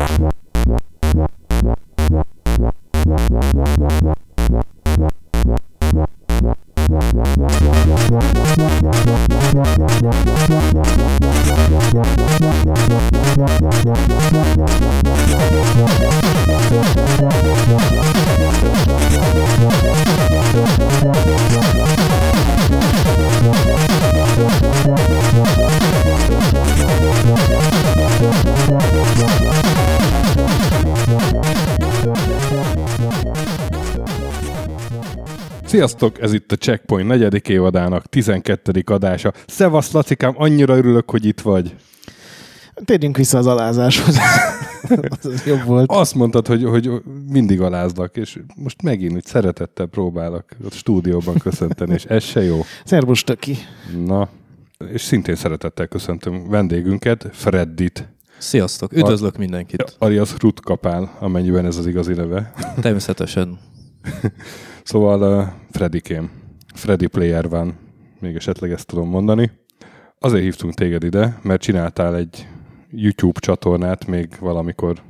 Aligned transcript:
What? 0.00 0.40
Sziasztok, 35.80 36.20
ez 36.20 36.32
itt 36.32 36.52
a 36.52 36.56
Checkpoint 36.56 37.08
negyedik 37.08 37.48
évadának 37.48 38.06
12. 38.06 38.82
adása. 38.86 39.32
Szevasz, 39.46 39.92
Lacikám, 39.92 40.34
annyira 40.36 40.76
örülök, 40.76 41.10
hogy 41.10 41.24
itt 41.24 41.40
vagy. 41.40 41.74
Térjünk 42.84 43.16
vissza 43.16 43.38
az 43.38 43.46
alázáshoz. 43.46 44.16
az 45.22 45.46
jobb 45.46 45.64
volt. 45.64 45.90
Azt 45.90 46.14
mondtad, 46.14 46.46
hogy, 46.46 46.64
hogy 46.64 46.90
mindig 47.28 47.60
alázlak, 47.60 48.16
és 48.16 48.38
most 48.56 48.82
megint 48.82 49.14
úgy 49.14 49.24
szeretettel 49.24 49.86
próbálok 49.86 50.44
a 50.64 50.70
stúdióban 50.70 51.38
köszönteni, 51.38 51.92
és 51.92 52.04
ez 52.04 52.24
se 52.24 52.42
jó. 52.42 52.60
Szervus, 52.84 53.24
Töki. 53.24 53.56
Na, 54.06 54.28
és 54.92 55.02
szintén 55.02 55.34
szeretettel 55.34 55.86
köszöntöm 55.86 56.48
vendégünket, 56.48 57.28
Freddit. 57.32 58.08
Sziasztok, 58.38 58.92
üdvözlök 58.92 59.36
mindenkit. 59.36 59.96
Alias 59.98 60.34
Rutkapál, 60.38 61.16
amennyiben 61.20 61.66
ez 61.66 61.76
az 61.76 61.86
igazi 61.86 62.12
neve. 62.12 62.52
Természetesen. 62.80 63.58
Szóval 64.82 65.38
uh, 65.38 65.48
Freddikém, 65.70 66.30
Freddy 66.74 67.06
Player 67.06 67.48
van, 67.48 67.78
még 68.20 68.34
esetleg 68.36 68.72
ezt 68.72 68.86
tudom 68.86 69.08
mondani. 69.08 69.50
Azért 70.18 70.42
hívtunk 70.42 70.74
téged 70.74 71.04
ide, 71.04 71.38
mert 71.42 71.62
csináltál 71.62 72.16
egy 72.16 72.46
YouTube 72.90 73.40
csatornát 73.40 74.06
még 74.06 74.28
valamikor 74.40 75.02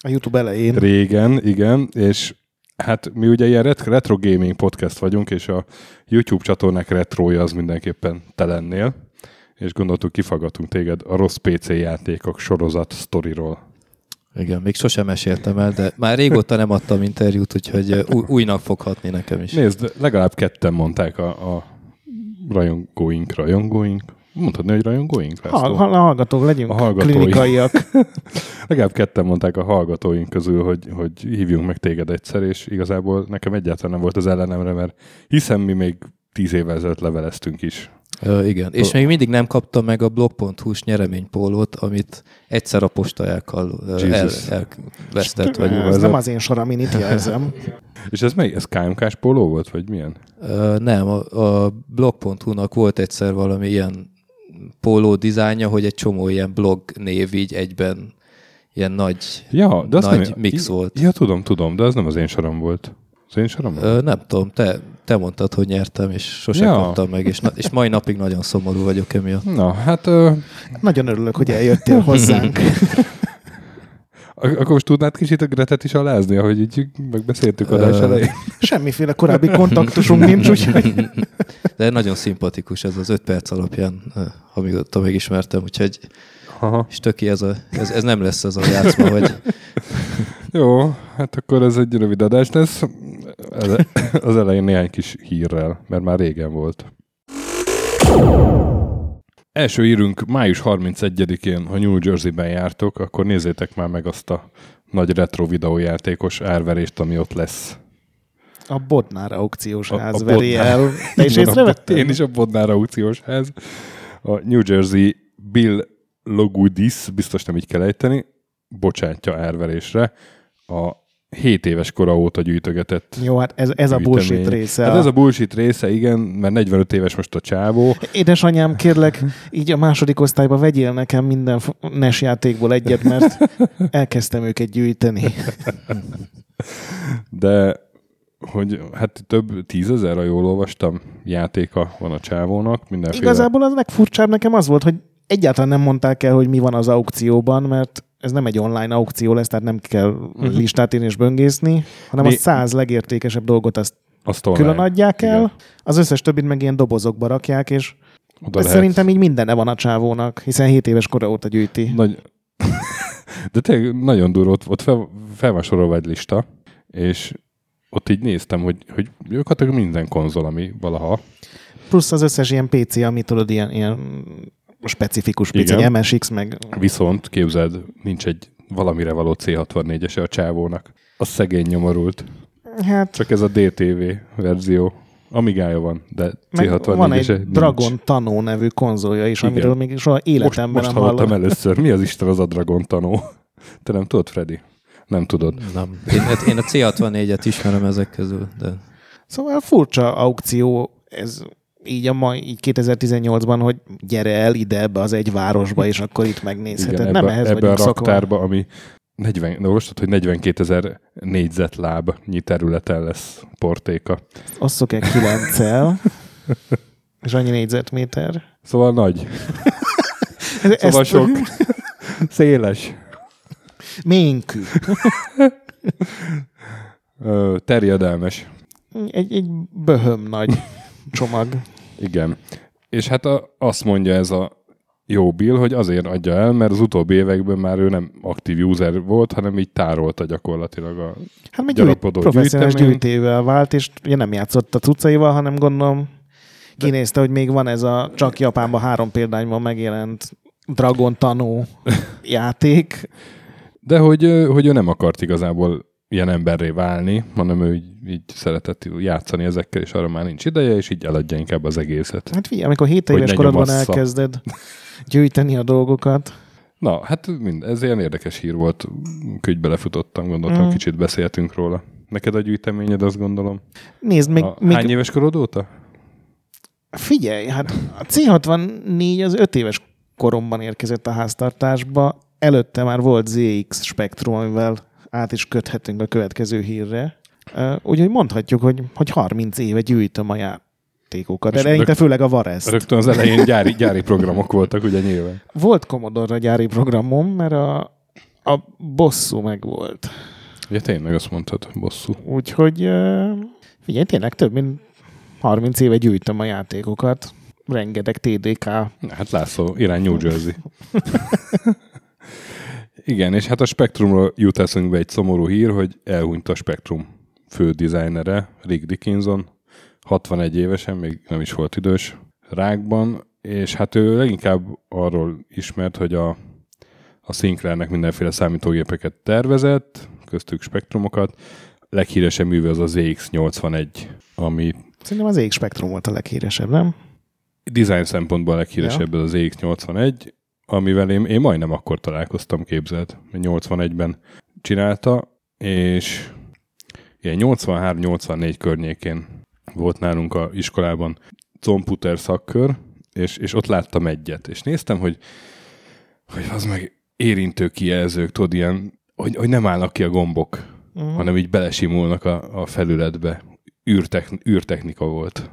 A 0.00 0.08
YouTube 0.08 0.38
elején. 0.38 0.74
régen, 0.74 1.46
igen, 1.46 1.88
és 1.92 2.34
hát 2.76 3.14
mi 3.14 3.26
ugye 3.28 3.46
ilyen 3.46 3.62
ret- 3.62 3.80
retro 3.86 4.16
gaming 4.16 4.56
podcast 4.56 4.98
vagyunk, 4.98 5.30
és 5.30 5.48
a 5.48 5.64
YouTube 6.08 6.44
csatornák 6.44 6.88
retroja 6.88 7.42
az 7.42 7.52
mindenképpen 7.52 8.22
te 8.34 8.44
lennél, 8.44 8.94
és 9.54 9.72
gondoltuk 9.72 10.12
kifaggatunk 10.12 10.68
téged 10.68 11.00
a 11.06 11.16
rossz 11.16 11.36
PC 11.36 11.68
játékok 11.68 12.38
sorozat 12.38 12.92
sztoriról. 12.92 13.67
Igen, 14.38 14.62
még 14.62 14.74
sosem 14.74 15.06
meséltem 15.06 15.58
el, 15.58 15.70
de 15.70 15.92
már 15.96 16.16
régóta 16.18 16.56
nem 16.56 16.70
adtam 16.70 17.02
interjút, 17.02 17.54
úgyhogy 17.54 18.04
újnak 18.26 18.60
foghatni 18.60 19.10
nekem 19.10 19.42
is. 19.42 19.52
Nézd, 19.52 19.92
legalább 20.00 20.34
ketten 20.34 20.72
mondták 20.72 21.18
a, 21.18 21.54
a 21.56 21.64
rajongóink, 22.48 23.34
rajongóink, 23.34 24.02
mondhatni, 24.32 24.70
hogy 24.72 24.82
rajongóink? 24.82 25.38
Ha, 25.38 25.60
László? 25.60 25.74
ha, 25.74 25.86
hallgatók, 25.86 26.44
legyünk 26.44 26.70
A 26.70 26.74
hallgatói. 26.74 27.12
klinikaiak. 27.12 27.70
Legalább 28.68 28.92
ketten 28.92 29.24
mondták 29.24 29.56
a 29.56 29.64
hallgatóink 29.64 30.28
közül, 30.28 30.62
hogy, 30.62 30.88
hogy 30.92 31.10
hívjunk 31.20 31.66
meg 31.66 31.76
téged 31.76 32.10
egyszer, 32.10 32.42
és 32.42 32.66
igazából 32.66 33.24
nekem 33.28 33.52
egyáltalán 33.52 33.90
nem 33.92 34.00
volt 34.00 34.16
az 34.16 34.26
ellenemre, 34.26 34.72
mert 34.72 34.94
hiszen 35.28 35.60
mi 35.60 35.72
még 35.72 35.96
tíz 36.32 36.52
évvel 36.52 36.76
ezelőtt 36.76 37.00
leveleztünk 37.00 37.62
is. 37.62 37.90
Ö, 38.22 38.44
igen, 38.44 38.72
és 38.72 38.92
még 38.92 39.06
mindig 39.06 39.28
nem 39.28 39.46
kaptam 39.46 39.84
meg 39.84 40.02
a 40.02 40.08
blog.hu-s 40.08 40.82
nyereménypólót, 40.82 41.76
amit 41.76 42.22
egyszer 42.48 42.82
a 42.82 42.88
postajákkal 42.88 43.80
ö, 43.86 44.12
el, 44.12 44.28
elvesztett. 44.50 45.56
Vagy, 45.56 45.72
Ez 45.72 45.94
ez 45.94 46.02
nem 46.02 46.14
az 46.14 46.26
én 46.28 46.38
soram, 46.38 46.70
én 46.70 46.80
itt 46.80 46.92
jelzem. 46.92 47.52
És 48.10 48.22
ez 48.22 48.32
melyik? 48.32 48.54
Ez 48.54 48.64
KMK-s 48.64 49.14
póló 49.14 49.48
volt, 49.48 49.70
vagy 49.70 49.88
milyen? 49.88 50.16
Ö, 50.40 50.76
nem, 50.78 51.08
a, 51.08 51.40
a 51.64 51.72
blog.hu-nak 51.86 52.74
volt 52.74 52.98
egyszer 52.98 53.32
valami 53.32 53.68
ilyen 53.68 54.10
póló 54.80 55.14
dizájnja, 55.14 55.68
hogy 55.68 55.84
egy 55.84 55.94
csomó 55.94 56.28
ilyen 56.28 56.52
blog 56.54 56.82
név 56.94 57.34
így 57.34 57.54
egyben 57.54 58.12
ilyen 58.72 58.92
nagy, 58.92 59.46
Ja, 59.50 59.86
de 59.88 59.96
az 59.96 60.04
nagy 60.04 60.20
nem, 60.20 60.32
mix 60.36 60.66
volt. 60.66 61.00
Ja, 61.00 61.10
tudom, 61.10 61.42
tudom, 61.42 61.76
de 61.76 61.82
az 61.82 61.94
nem 61.94 62.06
az 62.06 62.16
én 62.16 62.26
sorom 62.26 62.58
volt. 62.58 62.94
Az 63.28 63.36
én 63.36 63.46
sorom 63.46 63.74
volt? 63.74 63.84
Ö, 63.84 64.00
nem 64.00 64.20
tudom, 64.26 64.50
te, 64.50 64.80
te 65.08 65.16
mondtad, 65.16 65.54
hogy 65.54 65.66
nyertem, 65.66 66.10
és 66.10 66.22
sosem 66.24 66.66
Ja. 66.66 66.72
kaptam 66.74 67.08
meg, 67.08 67.26
és, 67.26 67.40
na, 67.40 67.50
és 67.54 67.70
mai 67.70 67.88
napig 67.88 68.16
nagyon 68.16 68.42
szomorú 68.42 68.82
vagyok 68.84 69.14
emiatt. 69.14 69.54
Na, 69.54 69.72
hát 69.72 70.06
ö, 70.06 70.30
Nagyon 70.80 71.06
örülök, 71.06 71.36
hogy 71.36 71.50
eljöttél 71.50 72.00
hozzánk. 72.00 72.58
ak- 74.34 74.56
akkor 74.58 74.68
most 74.72 74.84
tudnád 74.84 75.16
kicsit 75.16 75.42
a 75.42 75.46
Gretet 75.46 75.84
is 75.84 75.94
alázni, 75.94 76.36
ahogy 76.36 76.60
így 76.60 76.86
megbeszéltük 77.10 77.70
adás 77.70 77.98
elején? 78.00 78.30
Semmiféle 78.58 79.12
korábbi 79.12 79.48
kontaktusunk 79.48 80.24
nincs, 80.24 80.48
úgyhogy 80.48 80.94
De 81.76 81.90
nagyon 81.90 82.14
szimpatikus 82.14 82.84
ez 82.84 82.96
az 82.96 83.08
öt 83.08 83.22
perc 83.22 83.50
alapján, 83.50 84.02
ö, 84.16 84.20
amióta 84.54 85.00
megismertem, 85.00 85.62
úgyhogy 85.62 85.98
Aha. 86.60 86.86
és 86.90 86.98
töki 86.98 87.28
ez, 87.28 87.42
a, 87.42 87.54
ez, 87.70 87.90
ez 87.90 88.02
nem 88.02 88.22
lesz 88.22 88.44
ez 88.44 88.56
a 88.56 88.66
játszma, 88.66 89.08
hogy 89.10 89.34
Jó, 90.58 90.94
hát 91.16 91.36
akkor 91.36 91.62
ez 91.62 91.76
egy 91.76 91.94
rövid 91.94 92.22
adás 92.22 92.50
lesz. 92.50 92.82
Ez- 93.50 93.76
Az 94.22 94.36
elején 94.36 94.64
néhány 94.64 94.90
kis 94.90 95.16
hírrel, 95.22 95.80
mert 95.88 96.02
már 96.02 96.18
régen 96.18 96.52
volt. 96.52 96.84
Első 99.52 99.86
írünk 99.86 100.26
május 100.26 100.60
31-én, 100.64 101.66
ha 101.66 101.78
New 101.78 101.98
Jersey-ben 102.00 102.48
jártok, 102.48 102.98
akkor 102.98 103.26
nézzétek 103.26 103.74
már 103.74 103.88
meg 103.88 104.06
azt 104.06 104.30
a 104.30 104.50
nagy 104.90 105.14
retro 105.16 105.46
videójátékos 105.46 106.40
árverést, 106.40 107.00
ami 107.00 107.18
ott 107.18 107.32
lesz. 107.32 107.78
a 108.70 108.78
Bodnár 108.88 109.32
aukciós 109.32 109.90
A- 109.90 109.94
a 109.94 109.98
ház 109.98 110.22
veri 110.24 110.50
Bodnár. 110.54 110.66
el. 110.78 110.90
Te 111.14 111.24
is 111.24 111.36
észrevetted? 111.36 111.96
Én 111.96 112.08
is 112.08 112.20
a 112.20 112.26
Bodnár 112.26 112.70
aukciós 112.70 113.20
ház. 113.20 113.52
A 114.22 114.38
New 114.44 114.60
Jersey 114.64 115.16
Bill 115.52 115.86
Logudis, 116.22 117.08
biztos 117.14 117.44
nem 117.44 117.56
így 117.56 117.66
kell 117.66 117.82
ejteni, 117.82 118.24
bocsátja 118.68 119.36
árverésre 119.36 120.12
a 120.68 121.06
7 121.36 121.66
éves 121.66 121.92
kora 121.92 122.16
óta 122.16 122.40
gyűjtögetett 122.40 123.16
Jó, 123.22 123.38
hát 123.38 123.52
ez, 123.56 123.70
ez 123.74 123.90
a 123.90 123.98
bullshit 123.98 124.48
része. 124.48 124.84
Hát 124.84 124.96
ez 124.96 125.06
a 125.06 125.10
bullshit 125.10 125.54
része, 125.54 125.90
igen, 125.90 126.18
mert 126.18 126.52
45 126.52 126.92
éves 126.92 127.16
most 127.16 127.34
a 127.34 127.40
csávó. 127.40 127.96
Édesanyám, 128.12 128.76
kérlek, 128.76 129.24
így 129.50 129.70
a 129.70 129.76
második 129.76 130.20
osztályba 130.20 130.56
vegyél 130.56 130.92
nekem 130.92 131.24
minden 131.24 131.60
NES 131.92 132.22
játékból 132.22 132.72
egyet, 132.72 133.02
mert 133.02 133.38
elkezdtem 133.90 134.42
őket 134.42 134.70
gyűjteni. 134.70 135.22
De 137.30 137.76
hogy 138.50 138.80
hát 138.92 139.24
több 139.26 139.66
tízezer, 139.66 140.16
ha 140.16 140.22
jól 140.22 140.44
olvastam, 140.44 141.00
játéka 141.24 141.90
van 141.98 142.12
a 142.12 142.20
csávónak, 142.20 142.90
mindenféle. 142.90 143.24
Igazából 143.24 143.62
az 143.62 143.74
legfurcsább 143.74 144.28
nekem 144.28 144.54
az 144.54 144.66
volt, 144.66 144.82
hogy 144.82 144.94
egyáltalán 145.26 145.68
nem 145.68 145.80
mondták 145.80 146.22
el, 146.22 146.34
hogy 146.34 146.48
mi 146.48 146.58
van 146.58 146.74
az 146.74 146.88
aukcióban, 146.88 147.62
mert 147.62 148.04
ez 148.18 148.32
nem 148.32 148.46
egy 148.46 148.58
online 148.58 148.94
aukció 148.94 149.34
lesz, 149.34 149.46
tehát 149.46 149.64
nem 149.64 149.78
kell 149.78 150.30
listát 150.40 150.94
írni 150.94 151.06
és 151.06 151.16
böngészni, 151.16 151.84
hanem 152.10 152.24
Mi- 152.26 152.34
a 152.34 152.36
száz 152.36 152.72
legértékesebb 152.72 153.44
dolgot 153.44 153.76
azt 153.76 153.94
azt 154.24 154.46
online. 154.46 154.64
külön 154.64 154.78
adják 154.78 155.22
el, 155.22 155.36
Igen. 155.36 155.52
az 155.82 155.96
összes 155.96 156.20
többit 156.20 156.44
meg 156.44 156.62
ilyen 156.62 156.76
dobozokba 156.76 157.26
rakják, 157.26 157.70
és 157.70 157.94
Oda 158.40 158.58
lehet. 158.58 158.74
szerintem 158.74 159.08
így 159.08 159.16
mindene 159.16 159.54
van 159.54 159.68
a 159.68 159.74
csávónak, 159.74 160.40
hiszen 160.40 160.68
7 160.68 160.86
éves 160.86 161.08
kora 161.08 161.30
óta 161.30 161.48
gyűjti. 161.48 161.92
Nagy... 161.96 162.22
De 163.52 163.60
tényleg 163.60 164.02
nagyon 164.02 164.32
durva, 164.32 164.50
ott, 164.50 164.68
ott 164.68 164.82
fel, 164.82 165.08
fel 165.34 165.52
van 165.52 165.62
sorolva 165.62 165.94
egy 165.96 166.06
lista, 166.06 166.44
és 166.90 167.32
ott 167.90 168.08
így 168.08 168.20
néztem, 168.20 168.62
hogy, 168.62 168.76
hogy 168.94 169.10
gyakorlatilag 169.28 169.74
minden 169.74 170.08
konzol, 170.08 170.44
ami 170.44 170.72
valaha. 170.80 171.20
Plusz 171.88 172.12
az 172.12 172.22
összes 172.22 172.50
ilyen 172.50 172.68
PC, 172.68 172.96
ami 172.96 173.22
tudod, 173.22 173.50
ilyen, 173.50 173.70
ilyen 173.70 173.98
specifikus 174.84 175.50
PC, 175.50 175.70
Igen. 175.70 175.92
MSX, 175.92 176.28
meg 176.28 176.58
Viszont 176.78 177.28
képzeld, 177.28 177.84
nincs 178.02 178.26
egy 178.26 178.50
valamire 178.68 179.12
való 179.12 179.36
C64-ese 179.38 180.22
a 180.22 180.26
csávónak. 180.26 180.92
Az 181.16 181.28
szegény 181.28 181.66
nyomorult. 181.68 182.24
hát 182.86 183.12
Csak 183.14 183.30
ez 183.30 183.40
a 183.40 183.48
DTV 183.48 184.02
verzió. 184.36 184.92
Amigája 185.30 185.80
van, 185.80 186.02
de 186.08 186.32
meg 186.50 186.68
C64-ese 186.70 186.96
van 186.96 187.12
egy 187.12 187.26
nincs. 187.26 187.52
Dragon 187.52 188.00
Tanó 188.04 188.40
nevű 188.40 188.66
konzolja 188.66 189.26
is, 189.26 189.38
Igen. 189.38 189.50
amiről 189.52 189.74
még 189.74 189.98
soha 189.98 190.14
Most, 190.14 190.26
életemben 190.26 190.70
most 190.70 190.84
nem 190.86 190.94
hallottam 190.94 191.16
hallottam. 191.26 191.42
először. 191.42 191.78
Mi 191.78 191.90
az 191.90 192.00
Isten 192.00 192.28
az 192.28 192.38
a 192.38 192.46
Dragon 192.46 192.82
tanó? 192.82 193.22
Te 193.82 193.92
nem 193.92 194.04
tudod, 194.04 194.28
Freddy? 194.28 194.60
Nem 195.06 195.26
tudod. 195.26 195.54
nem. 195.74 196.00
Én, 196.12 196.20
hát 196.20 196.42
én 196.46 196.58
a 196.58 196.62
C64-et 196.62 197.40
ismerem 197.44 197.84
ezek 197.84 198.10
közül, 198.10 198.48
de 198.58 198.74
Szóval 199.26 199.60
furcsa 199.60 200.14
aukció 200.16 200.90
ez 201.04 201.42
így 201.88 202.06
a 202.06 202.12
mai, 202.12 202.48
így 202.48 202.58
2018-ban, 202.62 203.58
hogy 203.60 203.76
gyere 204.00 204.32
el 204.32 204.54
ide 204.54 204.80
ebbe 204.80 205.00
az 205.00 205.12
egy 205.12 205.32
városba, 205.32 205.86
és 205.86 206.00
akkor 206.00 206.26
itt 206.26 206.42
megnézheted. 206.42 206.98
Igen, 207.00 207.12
nem 207.12 207.24
ebbe, 207.24 207.32
ehhez 207.32 207.48
ebbe 207.48 207.70
a 207.70 207.76
raktárba, 207.76 208.40
ami 208.40 208.66
40, 209.14 209.62
de 209.62 209.66
olvastad, 209.68 209.98
hogy 209.98 210.08
42 210.08 210.62
ezer 210.62 211.00
négyzetlábnyi 211.12 212.40
területen 212.40 213.02
lesz 213.02 213.42
portéka. 213.58 214.18
Osszuk 214.58 214.92
el 214.92 215.00
kilenccel, 215.00 216.00
és 217.26 217.34
annyi 217.34 217.50
négyzetméter. 217.50 218.42
Szóval 218.62 218.92
nagy. 218.92 219.26
Szóval 220.62 221.00
ezt- 221.00 221.04
sok. 221.04 221.28
Széles. 222.30 222.94
Ménkű. 224.04 224.60
Terjedelmes. 227.64 228.48
Egy, 229.10 229.32
egy 229.32 229.50
böhöm 229.70 230.22
nagy 230.28 230.62
csomag. 231.10 231.48
Igen. 231.98 232.36
És 232.88 233.08
hát 233.08 233.24
a, 233.24 233.54
azt 233.58 233.84
mondja 233.84 234.14
ez 234.14 234.30
a 234.30 234.56
jó 235.06 235.32
Bill, 235.32 235.56
hogy 235.56 235.72
azért 235.72 236.06
adja 236.06 236.32
el, 236.32 236.52
mert 236.52 236.70
az 236.70 236.80
utóbbi 236.80 237.14
években 237.14 237.58
már 237.58 237.78
ő 237.78 237.88
nem 237.88 238.10
aktív 238.22 238.66
user 238.66 239.02
volt, 239.02 239.32
hanem 239.32 239.58
így 239.58 239.70
tárolta 239.70 240.24
gyakorlatilag 240.24 240.98
a 240.98 241.14
Hát 241.50 241.66
meg 241.66 241.74
gyűjt, 241.74 241.98
professzionális 241.98 242.74
gyűjtővel 242.74 243.42
vált, 243.42 243.72
és 243.72 243.90
ugye 244.04 244.16
nem 244.16 244.32
játszott 244.32 244.74
a 244.74 244.78
cuccaival, 244.78 245.32
hanem 245.32 245.54
gondolom 245.54 246.08
kinézte, 246.76 247.20
hogy 247.20 247.30
még 247.30 247.50
van 247.50 247.66
ez 247.66 247.82
a 247.82 248.10
csak 248.14 248.38
Japánban 248.38 248.80
három 248.80 249.10
példányban 249.10 249.62
megjelent 249.62 250.30
Dragon 250.66 251.16
Tanó 251.18 251.64
játék. 252.22 253.08
De 253.80 253.98
hogy, 253.98 254.46
hogy 254.48 254.66
ő 254.66 254.72
nem 254.72 254.88
akart 254.88 255.22
igazából 255.22 255.86
ilyen 256.08 256.28
emberré 256.28 256.70
válni, 256.70 257.24
hanem 257.34 257.62
ő 257.62 257.74
így, 257.74 258.08
így 258.08 258.22
szeretett 258.26 258.88
játszani 258.98 259.44
ezekkel, 259.44 259.82
és 259.82 259.92
arra 259.92 260.08
már 260.08 260.24
nincs 260.24 260.44
ideje, 260.44 260.76
és 260.76 260.90
így 260.90 261.04
eladja 261.04 261.38
inkább 261.38 261.64
az 261.64 261.78
egészet. 261.78 262.30
Hát 262.34 262.46
figyelj, 262.46 262.66
amikor 262.66 262.86
7 262.86 263.08
Hogy 263.08 263.16
éves 263.18 263.32
korodban 263.32 263.70
elkezded 263.70 264.40
gyűjteni 265.06 265.56
a 265.56 265.62
dolgokat, 265.62 266.32
Na, 266.78 267.04
hát 267.04 267.26
mind, 267.38 267.62
ez 267.62 267.82
ilyen 267.82 268.00
érdekes 268.00 268.36
hír 268.38 268.54
volt, 268.54 268.86
hogy 269.42 269.58
belefutottam, 269.58 270.28
gondoltam, 270.28 270.66
Mm. 270.66 270.70
kicsit 270.70 270.96
beszéltünk 270.96 271.54
róla. 271.54 271.82
Neked 272.08 272.34
a 272.34 272.40
gyűjteményed, 272.40 273.02
azt 273.02 273.18
gondolom. 273.18 273.60
nézd, 274.00 274.30
még, 274.30 274.44
a, 274.44 274.56
még 274.60 274.76
Hány 274.76 274.90
éves 274.90 275.10
korod 275.10 275.36
óta? 275.36 275.68
figyelj, 276.90 277.46
hát 277.46 277.70
a 277.98 278.02
C64 278.02 279.24
az 279.24 279.34
5 279.34 279.54
éves 279.54 279.80
koromban 280.16 280.60
érkezett 280.60 281.06
a 281.06 281.10
háztartásba, 281.10 282.18
előtte 282.38 282.82
már 282.82 283.00
volt 283.00 283.26
ZX 283.26 283.82
Spectrum, 283.82 284.34
amivel 284.34 284.76
át 285.10 285.32
is 285.32 285.46
köthetünk 285.46 286.02
a 286.02 286.06
következő 286.06 286.60
hírre. 286.60 287.16
Úgyhogy 287.82 288.08
mondhatjuk, 288.08 288.60
hogy, 288.60 288.82
hogy 288.94 289.10
30 289.10 289.58
éve 289.58 289.80
gyűjtöm 289.80 290.30
a 290.30 290.36
játékokat. 290.36 291.54
És 291.54 291.60
Eleinte 291.60 291.84
rögt- 291.84 291.98
főleg 291.98 292.20
a 292.20 292.28
Varest. 292.28 292.68
Rögtön 292.68 292.98
az 292.98 293.08
elején 293.08 293.44
gyári, 293.44 293.72
gyári 293.72 294.02
programok 294.02 294.52
voltak, 294.52 294.84
ugye 294.84 295.00
nyilván. 295.00 295.42
Volt 295.52 295.86
Commodore 295.86 296.38
gyári 296.38 296.66
programom, 296.66 297.28
mert 297.28 297.52
a, 297.52 297.78
a 298.44 298.58
bosszú 298.78 299.40
meg 299.40 299.64
volt. 299.64 300.08
Ugye 300.70 300.80
tényleg 300.80 301.14
azt 301.14 301.30
mondtad, 301.30 301.68
bosszú. 301.74 302.12
Úgyhogy 302.24 302.76
figyelj, 303.80 304.04
tényleg 304.04 304.34
több 304.34 304.52
mint 304.52 304.80
30 305.40 305.80
éve 305.80 305.96
gyűjtöm 305.96 306.40
a 306.40 306.44
játékokat. 306.44 307.32
Rengeteg 307.66 308.16
TDK. 308.16 308.64
Hát 309.08 309.30
László, 309.30 309.74
irány 309.78 310.02
New 310.02 310.16
Jersey. 310.20 310.52
Igen, 313.04 313.34
és 313.34 313.46
hát 313.46 313.60
a 313.60 313.66
Spectrumról 313.66 314.32
jut 314.36 314.58
eszünkbe 314.58 314.98
egy 314.98 315.08
szomorú 315.08 315.48
hír, 315.48 315.70
hogy 315.70 316.00
elhunyt 316.04 316.48
a 316.48 316.54
Spectrum 316.54 317.06
fő 317.48 317.70
dizájnere, 317.70 318.48
Rick 318.62 318.84
Dickinson, 318.84 319.48
61 320.00 320.56
évesen, 320.56 320.96
még 320.96 321.20
nem 321.28 321.40
is 321.40 321.52
volt 321.52 321.76
idős, 321.76 322.16
rákban, 322.48 323.26
és 323.40 323.74
hát 323.74 323.94
ő 323.94 324.16
leginkább 324.16 324.66
arról 324.88 325.44
ismert, 325.48 325.96
hogy 325.96 326.14
a, 326.14 326.36
a 327.20 327.32
Sinclairnek 327.32 327.90
mindenféle 327.90 328.30
számítógépeket 328.30 329.14
tervezett, 329.14 330.08
köztük 330.24 330.62
spektrumokat. 330.62 331.40
Leghíresebb 331.88 332.46
műve 332.46 332.70
az 332.70 332.78
a 332.78 332.84
ZX81, 332.84 333.88
ami 334.34 334.74
Szerintem 335.02 335.26
az 335.26 335.36
EX 335.36 335.54
Spectrum 335.54 335.90
volt 335.90 336.06
a 336.06 336.12
leghíresebb, 336.12 336.68
nem? 336.70 336.94
design 337.72 338.02
szempontból 338.02 338.54
a 338.54 338.56
leghíresebb 338.56 339.14
ja. 339.14 339.20
az 339.20 339.32
ZX81, 339.34 340.32
amivel 340.70 341.10
én, 341.10 341.24
én 341.24 341.40
majdnem 341.40 341.72
akkor 341.72 342.00
találkoztam, 342.00 342.64
képzelt. 342.64 343.16
81-ben 343.32 344.18
csinálta, 344.60 345.40
és 345.58 346.30
ilyen 347.20 347.36
83-84 347.40 348.54
környékén 348.58 349.26
volt 349.74 349.98
nálunk 349.98 350.34
a 350.34 350.50
iskolában 350.52 351.18
computer 351.60 352.18
szakkör, 352.18 352.76
és, 353.12 353.36
és 353.36 353.54
ott 353.54 353.66
láttam 353.66 354.06
egyet, 354.06 354.48
és 354.48 354.62
néztem, 354.62 354.98
hogy, 354.98 355.18
hogy 356.26 356.44
az 356.52 356.64
meg 356.64 356.98
érintő 357.16 357.68
kijelzők, 357.68 358.32
tudod, 358.32 358.52
ilyen, 358.52 359.00
hogy, 359.14 359.36
hogy 359.36 359.48
nem 359.48 359.66
állnak 359.66 359.92
ki 359.92 360.02
a 360.02 360.08
gombok, 360.08 360.64
uh-huh. 360.94 361.12
hanem 361.14 361.36
így 361.36 361.50
belesimulnak 361.50 362.24
a, 362.24 362.60
a 362.60 362.66
felületbe. 362.66 363.42
Űrtechn, 363.90 364.34
űrtechnika 364.48 365.04
volt. 365.04 365.50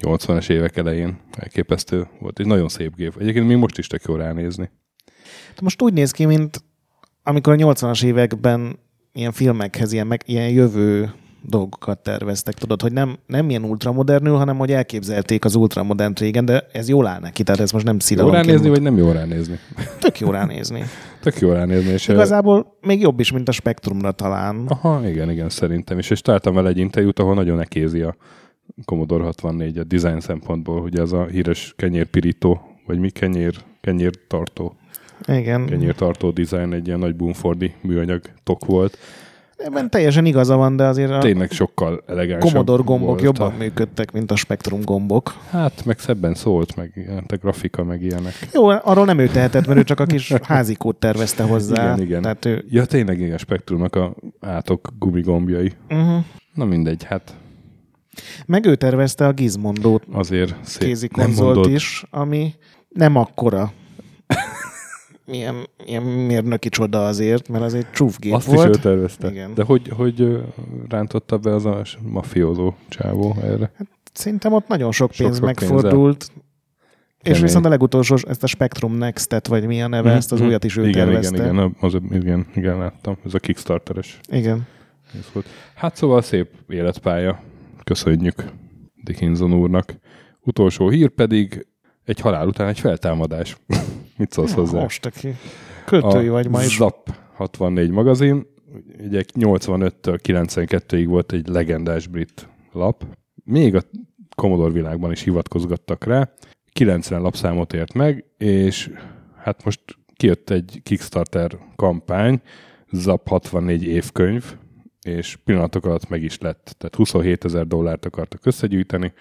80-as 0.00 0.50
évek 0.50 0.76
elején. 0.76 1.18
Elképesztő 1.36 2.08
volt. 2.20 2.38
Egy 2.38 2.46
nagyon 2.46 2.68
szép 2.68 2.96
gép. 2.96 3.14
Egyébként 3.18 3.46
még 3.46 3.56
most 3.56 3.78
is 3.78 3.86
tök 3.86 4.02
jó 4.08 4.14
ránézni. 4.14 4.70
De 5.54 5.60
most 5.62 5.82
úgy 5.82 5.92
néz 5.92 6.10
ki, 6.10 6.24
mint 6.24 6.64
amikor 7.22 7.52
a 7.52 7.56
80-as 7.56 8.04
években 8.04 8.78
ilyen 9.12 9.32
filmekhez 9.32 9.92
ilyen, 9.92 10.06
meg, 10.06 10.22
ilyen 10.26 10.48
jövő 10.48 11.12
dolgokat 11.48 11.98
terveztek, 11.98 12.54
tudod, 12.54 12.82
hogy 12.82 12.92
nem, 12.92 13.18
nem 13.26 13.50
ilyen 13.50 13.64
ultramodernül, 13.64 14.36
hanem 14.36 14.56
hogy 14.56 14.72
elképzelték 14.72 15.44
az 15.44 15.54
ultramodernt 15.54 16.18
régen, 16.18 16.44
de 16.44 16.66
ez 16.72 16.88
jól 16.88 17.06
áll 17.06 17.20
neki, 17.20 17.42
tehát 17.42 17.60
ez 17.60 17.70
most 17.70 17.84
nem 17.84 17.94
Jó 17.94 18.00
szidalomként. 18.00 18.46
ránézni, 18.46 18.68
vagy 18.68 18.82
nem 18.82 18.96
jó 18.96 19.10
ránézni? 19.10 19.58
Tök 20.00 20.18
jó 20.20 20.30
ránézni. 20.30 20.84
Tök 21.22 21.38
jó 21.38 21.52
ránézni. 21.52 21.92
És 21.92 22.08
Igazából 22.08 22.76
még 22.80 23.00
jobb 23.00 23.20
is, 23.20 23.32
mint 23.32 23.48
a 23.48 23.52
Spektrumra 23.52 24.12
talán. 24.12 24.66
Aha, 24.68 25.08
igen, 25.08 25.30
igen, 25.30 25.48
szerintem. 25.48 25.98
És, 25.98 26.10
és 26.10 26.20
találtam 26.20 26.54
vele 26.54 26.68
egy 26.68 26.78
interjút, 26.78 27.18
ahol 27.18 27.34
nagyon 27.34 27.56
nekézi 27.56 28.00
a 28.00 28.16
Commodore 28.84 29.24
64 29.24 29.78
a 29.78 29.84
design 29.84 30.18
szempontból, 30.18 30.80
ugye 30.80 31.00
ez 31.00 31.12
a 31.12 31.24
híres 31.24 31.74
kenyérpirító, 31.76 32.60
vagy 32.86 32.98
mi 32.98 33.10
kenyér, 33.10 33.54
kenyértartó, 33.80 34.76
Igen. 35.26 35.66
kenyértartó 35.66 36.30
design, 36.30 36.72
egy 36.72 36.86
ilyen 36.86 36.98
nagy 36.98 37.16
Bumfordi 37.16 37.74
műanyag 37.80 38.20
tok 38.44 38.64
volt. 38.64 38.98
Ebben 39.56 39.90
teljesen 39.90 40.24
igaza 40.24 40.56
van, 40.56 40.76
de 40.76 40.84
azért 40.84 41.10
a 41.10 41.18
Tényleg 41.18 41.50
sokkal 41.50 42.02
elegánsabb 42.06 42.50
Commodore 42.50 42.82
gombok 42.82 43.08
volt 43.08 43.20
jobban 43.20 43.52
a- 43.52 43.56
működtek, 43.56 44.12
mint 44.12 44.30
a 44.30 44.36
Spectrum 44.36 44.80
gombok. 44.82 45.34
Hát, 45.50 45.84
meg 45.84 45.98
szebben 45.98 46.34
szólt, 46.34 46.76
meg 46.76 46.92
ilyen, 46.94 47.24
a 47.28 47.36
grafika, 47.36 47.84
meg 47.84 48.02
ilyenek. 48.02 48.34
Jó, 48.52 48.66
arról 48.68 49.04
nem 49.04 49.18
ő 49.18 49.26
tehetett, 49.28 49.66
mert 49.66 49.78
ő 49.78 49.82
csak 49.82 50.00
a 50.00 50.04
kis 50.06 50.32
házikót 50.42 50.96
tervezte 50.96 51.42
hozzá. 51.42 51.82
Igen, 51.94 52.06
igen. 52.06 52.22
Tehát 52.22 52.44
ő... 52.44 52.64
Ja, 52.68 52.84
tényleg 52.84 53.20
igen, 53.20 53.34
a 53.34 53.38
Spectrumnak 53.38 53.96
a 53.96 54.14
átok 54.40 54.88
gumigombjai. 54.98 55.72
Uh-huh. 55.90 56.24
Na 56.54 56.64
mindegy, 56.64 57.04
hát 57.04 57.34
Meg 58.46 58.64
ő 58.66 58.74
tervezte 58.76 59.26
a 59.26 59.32
Gizmondót 59.32 60.02
azért 60.12 60.54
szép. 60.64 60.88
kézi 60.88 61.08
konzolt 61.08 61.66
is, 61.66 62.04
ami 62.10 62.54
nem 62.88 63.16
akkora. 63.16 63.72
Ilyen, 65.28 65.66
ilyen 65.84 66.02
mérnöki 66.02 66.68
csoda 66.68 67.06
azért, 67.06 67.48
mert 67.48 67.64
az 67.64 67.74
egy 67.74 67.90
csúfgép 67.90 68.32
Azt 68.32 68.46
volt. 68.46 68.68
is 68.68 68.76
ő 68.76 68.80
tervezte. 68.80 69.30
Igen. 69.30 69.54
De 69.54 69.62
hogy, 69.62 69.88
hogy 69.88 70.44
rántotta 70.88 71.38
be 71.38 71.54
az 71.54 71.64
a 71.64 71.82
mafiózó 72.02 72.74
csávó 72.88 73.36
erre? 73.42 73.72
Szerintem 74.12 74.52
ott 74.52 74.68
nagyon 74.68 74.92
sok 74.92 75.10
pénz 75.16 75.36
Sok-sok 75.38 75.54
pénzzel. 75.56 75.74
megfordult. 75.76 76.30
És 77.22 77.32
Kemény. 77.32 77.42
viszont 77.42 77.64
a 77.64 77.68
legutolsó, 77.68 78.16
ezt 78.28 78.42
a 78.42 78.46
Spectrum 78.46 78.94
Next-et, 78.96 79.46
vagy 79.46 79.66
mi 79.66 79.82
a 79.82 79.86
neve, 79.88 80.10
ezt 80.12 80.32
az 80.32 80.38
Mhm. 80.38 80.48
újat 80.48 80.64
is 80.64 80.76
ő 80.76 80.88
igen, 80.88 81.06
tervezte. 81.06 81.36
Igen, 81.36 81.54
igen, 81.54 81.76
az, 81.80 81.94
igen, 82.10 82.46
igen, 82.54 82.78
láttam. 82.78 83.16
Ez 83.24 83.34
a 83.34 83.38
Kickstarteres 83.38 84.20
igen. 84.30 84.66
ez 85.14 85.24
volt. 85.32 85.46
Hát 85.74 85.96
szóval 85.96 86.22
szép 86.22 86.48
életpálya. 86.68 87.40
Köszönjük 87.90 88.44
Dickinson 88.94 89.52
úrnak. 89.52 89.94
Utolsó 90.40 90.88
hír 90.88 91.08
pedig 91.08 91.66
egy 92.04 92.20
halál 92.20 92.46
után 92.46 92.68
egy 92.68 92.80
feltámadás. 92.80 93.56
Mit 94.18 94.32
szólsz 94.32 94.52
hozzá? 94.52 94.80
Most 94.80 95.06
aki. 95.06 95.34
Költői 95.84 96.28
vagy 96.28 96.48
ma 96.48 96.62
is. 96.62 96.76
ZAP 96.76 97.14
64 97.34 97.90
magazin, 97.90 98.46
ugye 99.04 99.22
85-től 99.34 100.18
92-ig 100.22 101.04
volt 101.08 101.32
egy 101.32 101.48
legendás 101.48 102.06
brit 102.06 102.48
lap. 102.72 103.04
Még 103.44 103.74
a 103.74 103.82
Commodore 104.36 104.72
világban 104.72 105.12
is 105.12 105.22
hivatkozgattak 105.22 106.04
rá. 106.04 106.32
90 106.72 107.20
lapszámot 107.20 107.72
ért 107.72 107.92
meg, 107.92 108.24
és 108.38 108.90
hát 109.36 109.64
most 109.64 109.80
kijött 110.14 110.50
egy 110.50 110.80
Kickstarter 110.82 111.58
kampány, 111.76 112.40
ZAP 112.90 113.28
64 113.28 113.84
évkönyv, 113.84 114.56
és 115.06 115.38
pillanatok 115.44 115.86
alatt 115.86 116.08
meg 116.08 116.22
is 116.22 116.38
lett. 116.38 116.74
Tehát 116.78 116.94
27 116.94 117.44
ezer 117.44 117.66
dollárt 117.66 118.04
akartak 118.04 118.46
összegyűjteni, 118.46 119.12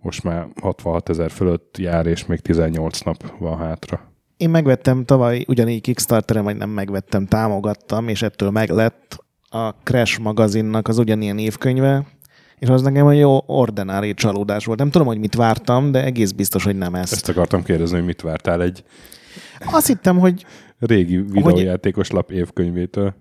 most 0.00 0.22
már 0.22 0.48
66 0.60 1.08
ezer 1.08 1.30
fölött 1.30 1.78
jár, 1.78 2.06
és 2.06 2.26
még 2.26 2.40
18 2.40 3.00
nap 3.00 3.38
van 3.38 3.58
hátra. 3.58 4.12
Én 4.36 4.50
megvettem 4.50 5.04
tavaly 5.04 5.44
ugyanígy 5.48 5.80
Kickstarteren, 5.80 6.44
vagy 6.44 6.56
nem 6.56 6.70
megvettem, 6.70 7.26
támogattam, 7.26 8.08
és 8.08 8.22
ettől 8.22 8.50
meglett 8.50 9.24
a 9.48 9.70
Crash 9.70 10.20
magazinnak 10.20 10.88
az 10.88 10.98
ugyanilyen 10.98 11.38
évkönyve, 11.38 12.06
és 12.58 12.68
az 12.68 12.82
nekem 12.82 13.08
egy 13.08 13.18
jó 13.18 13.38
ordinári 13.46 14.14
csalódás 14.14 14.64
volt. 14.64 14.78
Nem 14.78 14.90
tudom, 14.90 15.06
hogy 15.06 15.18
mit 15.18 15.34
vártam, 15.34 15.90
de 15.90 16.04
egész 16.04 16.30
biztos, 16.30 16.64
hogy 16.64 16.76
nem 16.76 16.94
ezt. 16.94 17.12
Ezt 17.12 17.28
akartam 17.28 17.62
kérdezni, 17.62 17.96
hogy 17.96 18.06
mit 18.06 18.20
vártál 18.20 18.62
egy 18.62 18.84
Azt 19.72 19.86
hittem, 19.86 20.18
hogy 20.18 20.44
régi 20.78 21.16
videójátékos 21.16 22.10
lap 22.10 22.30
évkönyvétől. 22.30 23.14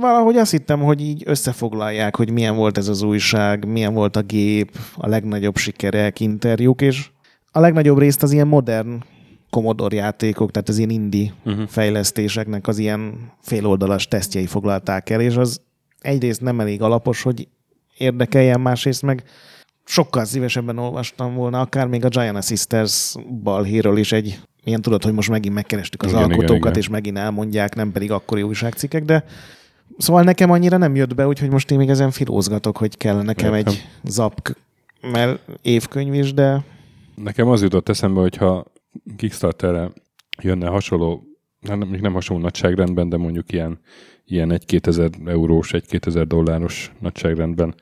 Valahogy 0.00 0.36
azt 0.36 0.50
hittem, 0.50 0.80
hogy 0.80 1.00
így 1.00 1.22
összefoglalják, 1.26 2.16
hogy 2.16 2.30
milyen 2.30 2.56
volt 2.56 2.78
ez 2.78 2.88
az 2.88 3.02
újság, 3.02 3.66
milyen 3.66 3.94
volt 3.94 4.16
a 4.16 4.22
gép, 4.22 4.76
a 4.96 5.08
legnagyobb 5.08 5.56
sikerek, 5.56 6.20
interjúk, 6.20 6.80
és 6.80 7.08
a 7.52 7.60
legnagyobb 7.60 7.98
részt 7.98 8.22
az 8.22 8.32
ilyen 8.32 8.46
modern 8.46 9.02
Commodore 9.50 9.96
játékok, 9.96 10.50
tehát 10.50 10.68
az 10.68 10.78
ilyen 10.78 10.90
indie 10.90 11.32
uh-huh. 11.44 11.66
fejlesztéseknek 11.66 12.66
az 12.66 12.78
ilyen 12.78 13.32
féloldalas 13.40 14.08
tesztjei 14.08 14.46
foglalták 14.46 15.10
el, 15.10 15.20
és 15.20 15.36
az 15.36 15.60
egyrészt 16.00 16.40
nem 16.40 16.60
elég 16.60 16.82
alapos, 16.82 17.22
hogy 17.22 17.48
érdekeljen, 17.96 18.60
másrészt 18.60 19.02
meg 19.02 19.22
sokkal 19.84 20.24
szívesebben 20.24 20.78
olvastam 20.78 21.34
volna, 21.34 21.60
akár 21.60 21.86
még 21.86 22.04
a 22.04 22.08
Giant 22.08 22.44
Sisters 22.44 23.14
balhéről 23.42 23.96
is 23.96 24.12
egy 24.12 24.40
ilyen 24.64 24.82
tudod, 24.82 25.04
hogy 25.04 25.12
most 25.12 25.30
megint 25.30 25.54
megkerestük 25.54 26.02
az 26.02 26.10
Igen, 26.10 26.24
igen, 26.24 26.32
alkotókat, 26.32 26.70
igen. 26.70 26.82
és 26.82 26.88
megint 26.88 27.18
elmondják, 27.18 27.74
nem 27.74 27.92
pedig 27.92 28.10
akkori 28.10 28.42
újságcikkek, 28.42 29.04
de 29.04 29.24
szóval 29.96 30.22
nekem 30.22 30.50
annyira 30.50 30.76
nem 30.76 30.94
jött 30.94 31.14
be, 31.14 31.26
úgyhogy 31.26 31.50
most 31.50 31.70
én 31.70 31.78
még 31.78 31.88
ezen 31.88 32.10
filózgatok, 32.10 32.76
hogy 32.76 32.96
kell 32.96 33.22
nekem 33.22 33.54
Értem. 33.54 33.72
egy 33.72 33.88
zapk 34.04 34.56
mert 35.00 35.40
évkönyv 35.62 36.14
is, 36.14 36.34
de 36.34 36.64
Nekem 37.14 37.48
az 37.48 37.62
jutott 37.62 37.88
eszembe, 37.88 38.20
hogyha 38.20 38.64
Kickstarterre 39.16 39.90
jönne 40.42 40.68
hasonló, 40.68 41.22
hát 41.68 41.78
nem, 41.78 41.98
nem 42.00 42.12
hasonló 42.12 42.42
nagyságrendben, 42.42 43.08
de 43.08 43.16
mondjuk 43.16 43.52
ilyen, 43.52 43.80
ilyen 44.24 44.52
egy 44.52 44.64
2000 44.64 45.10
eurós, 45.26 45.72
egy 45.72 45.86
2000 45.86 46.26
dolláros 46.26 46.92
nagyságrendben 47.00 47.74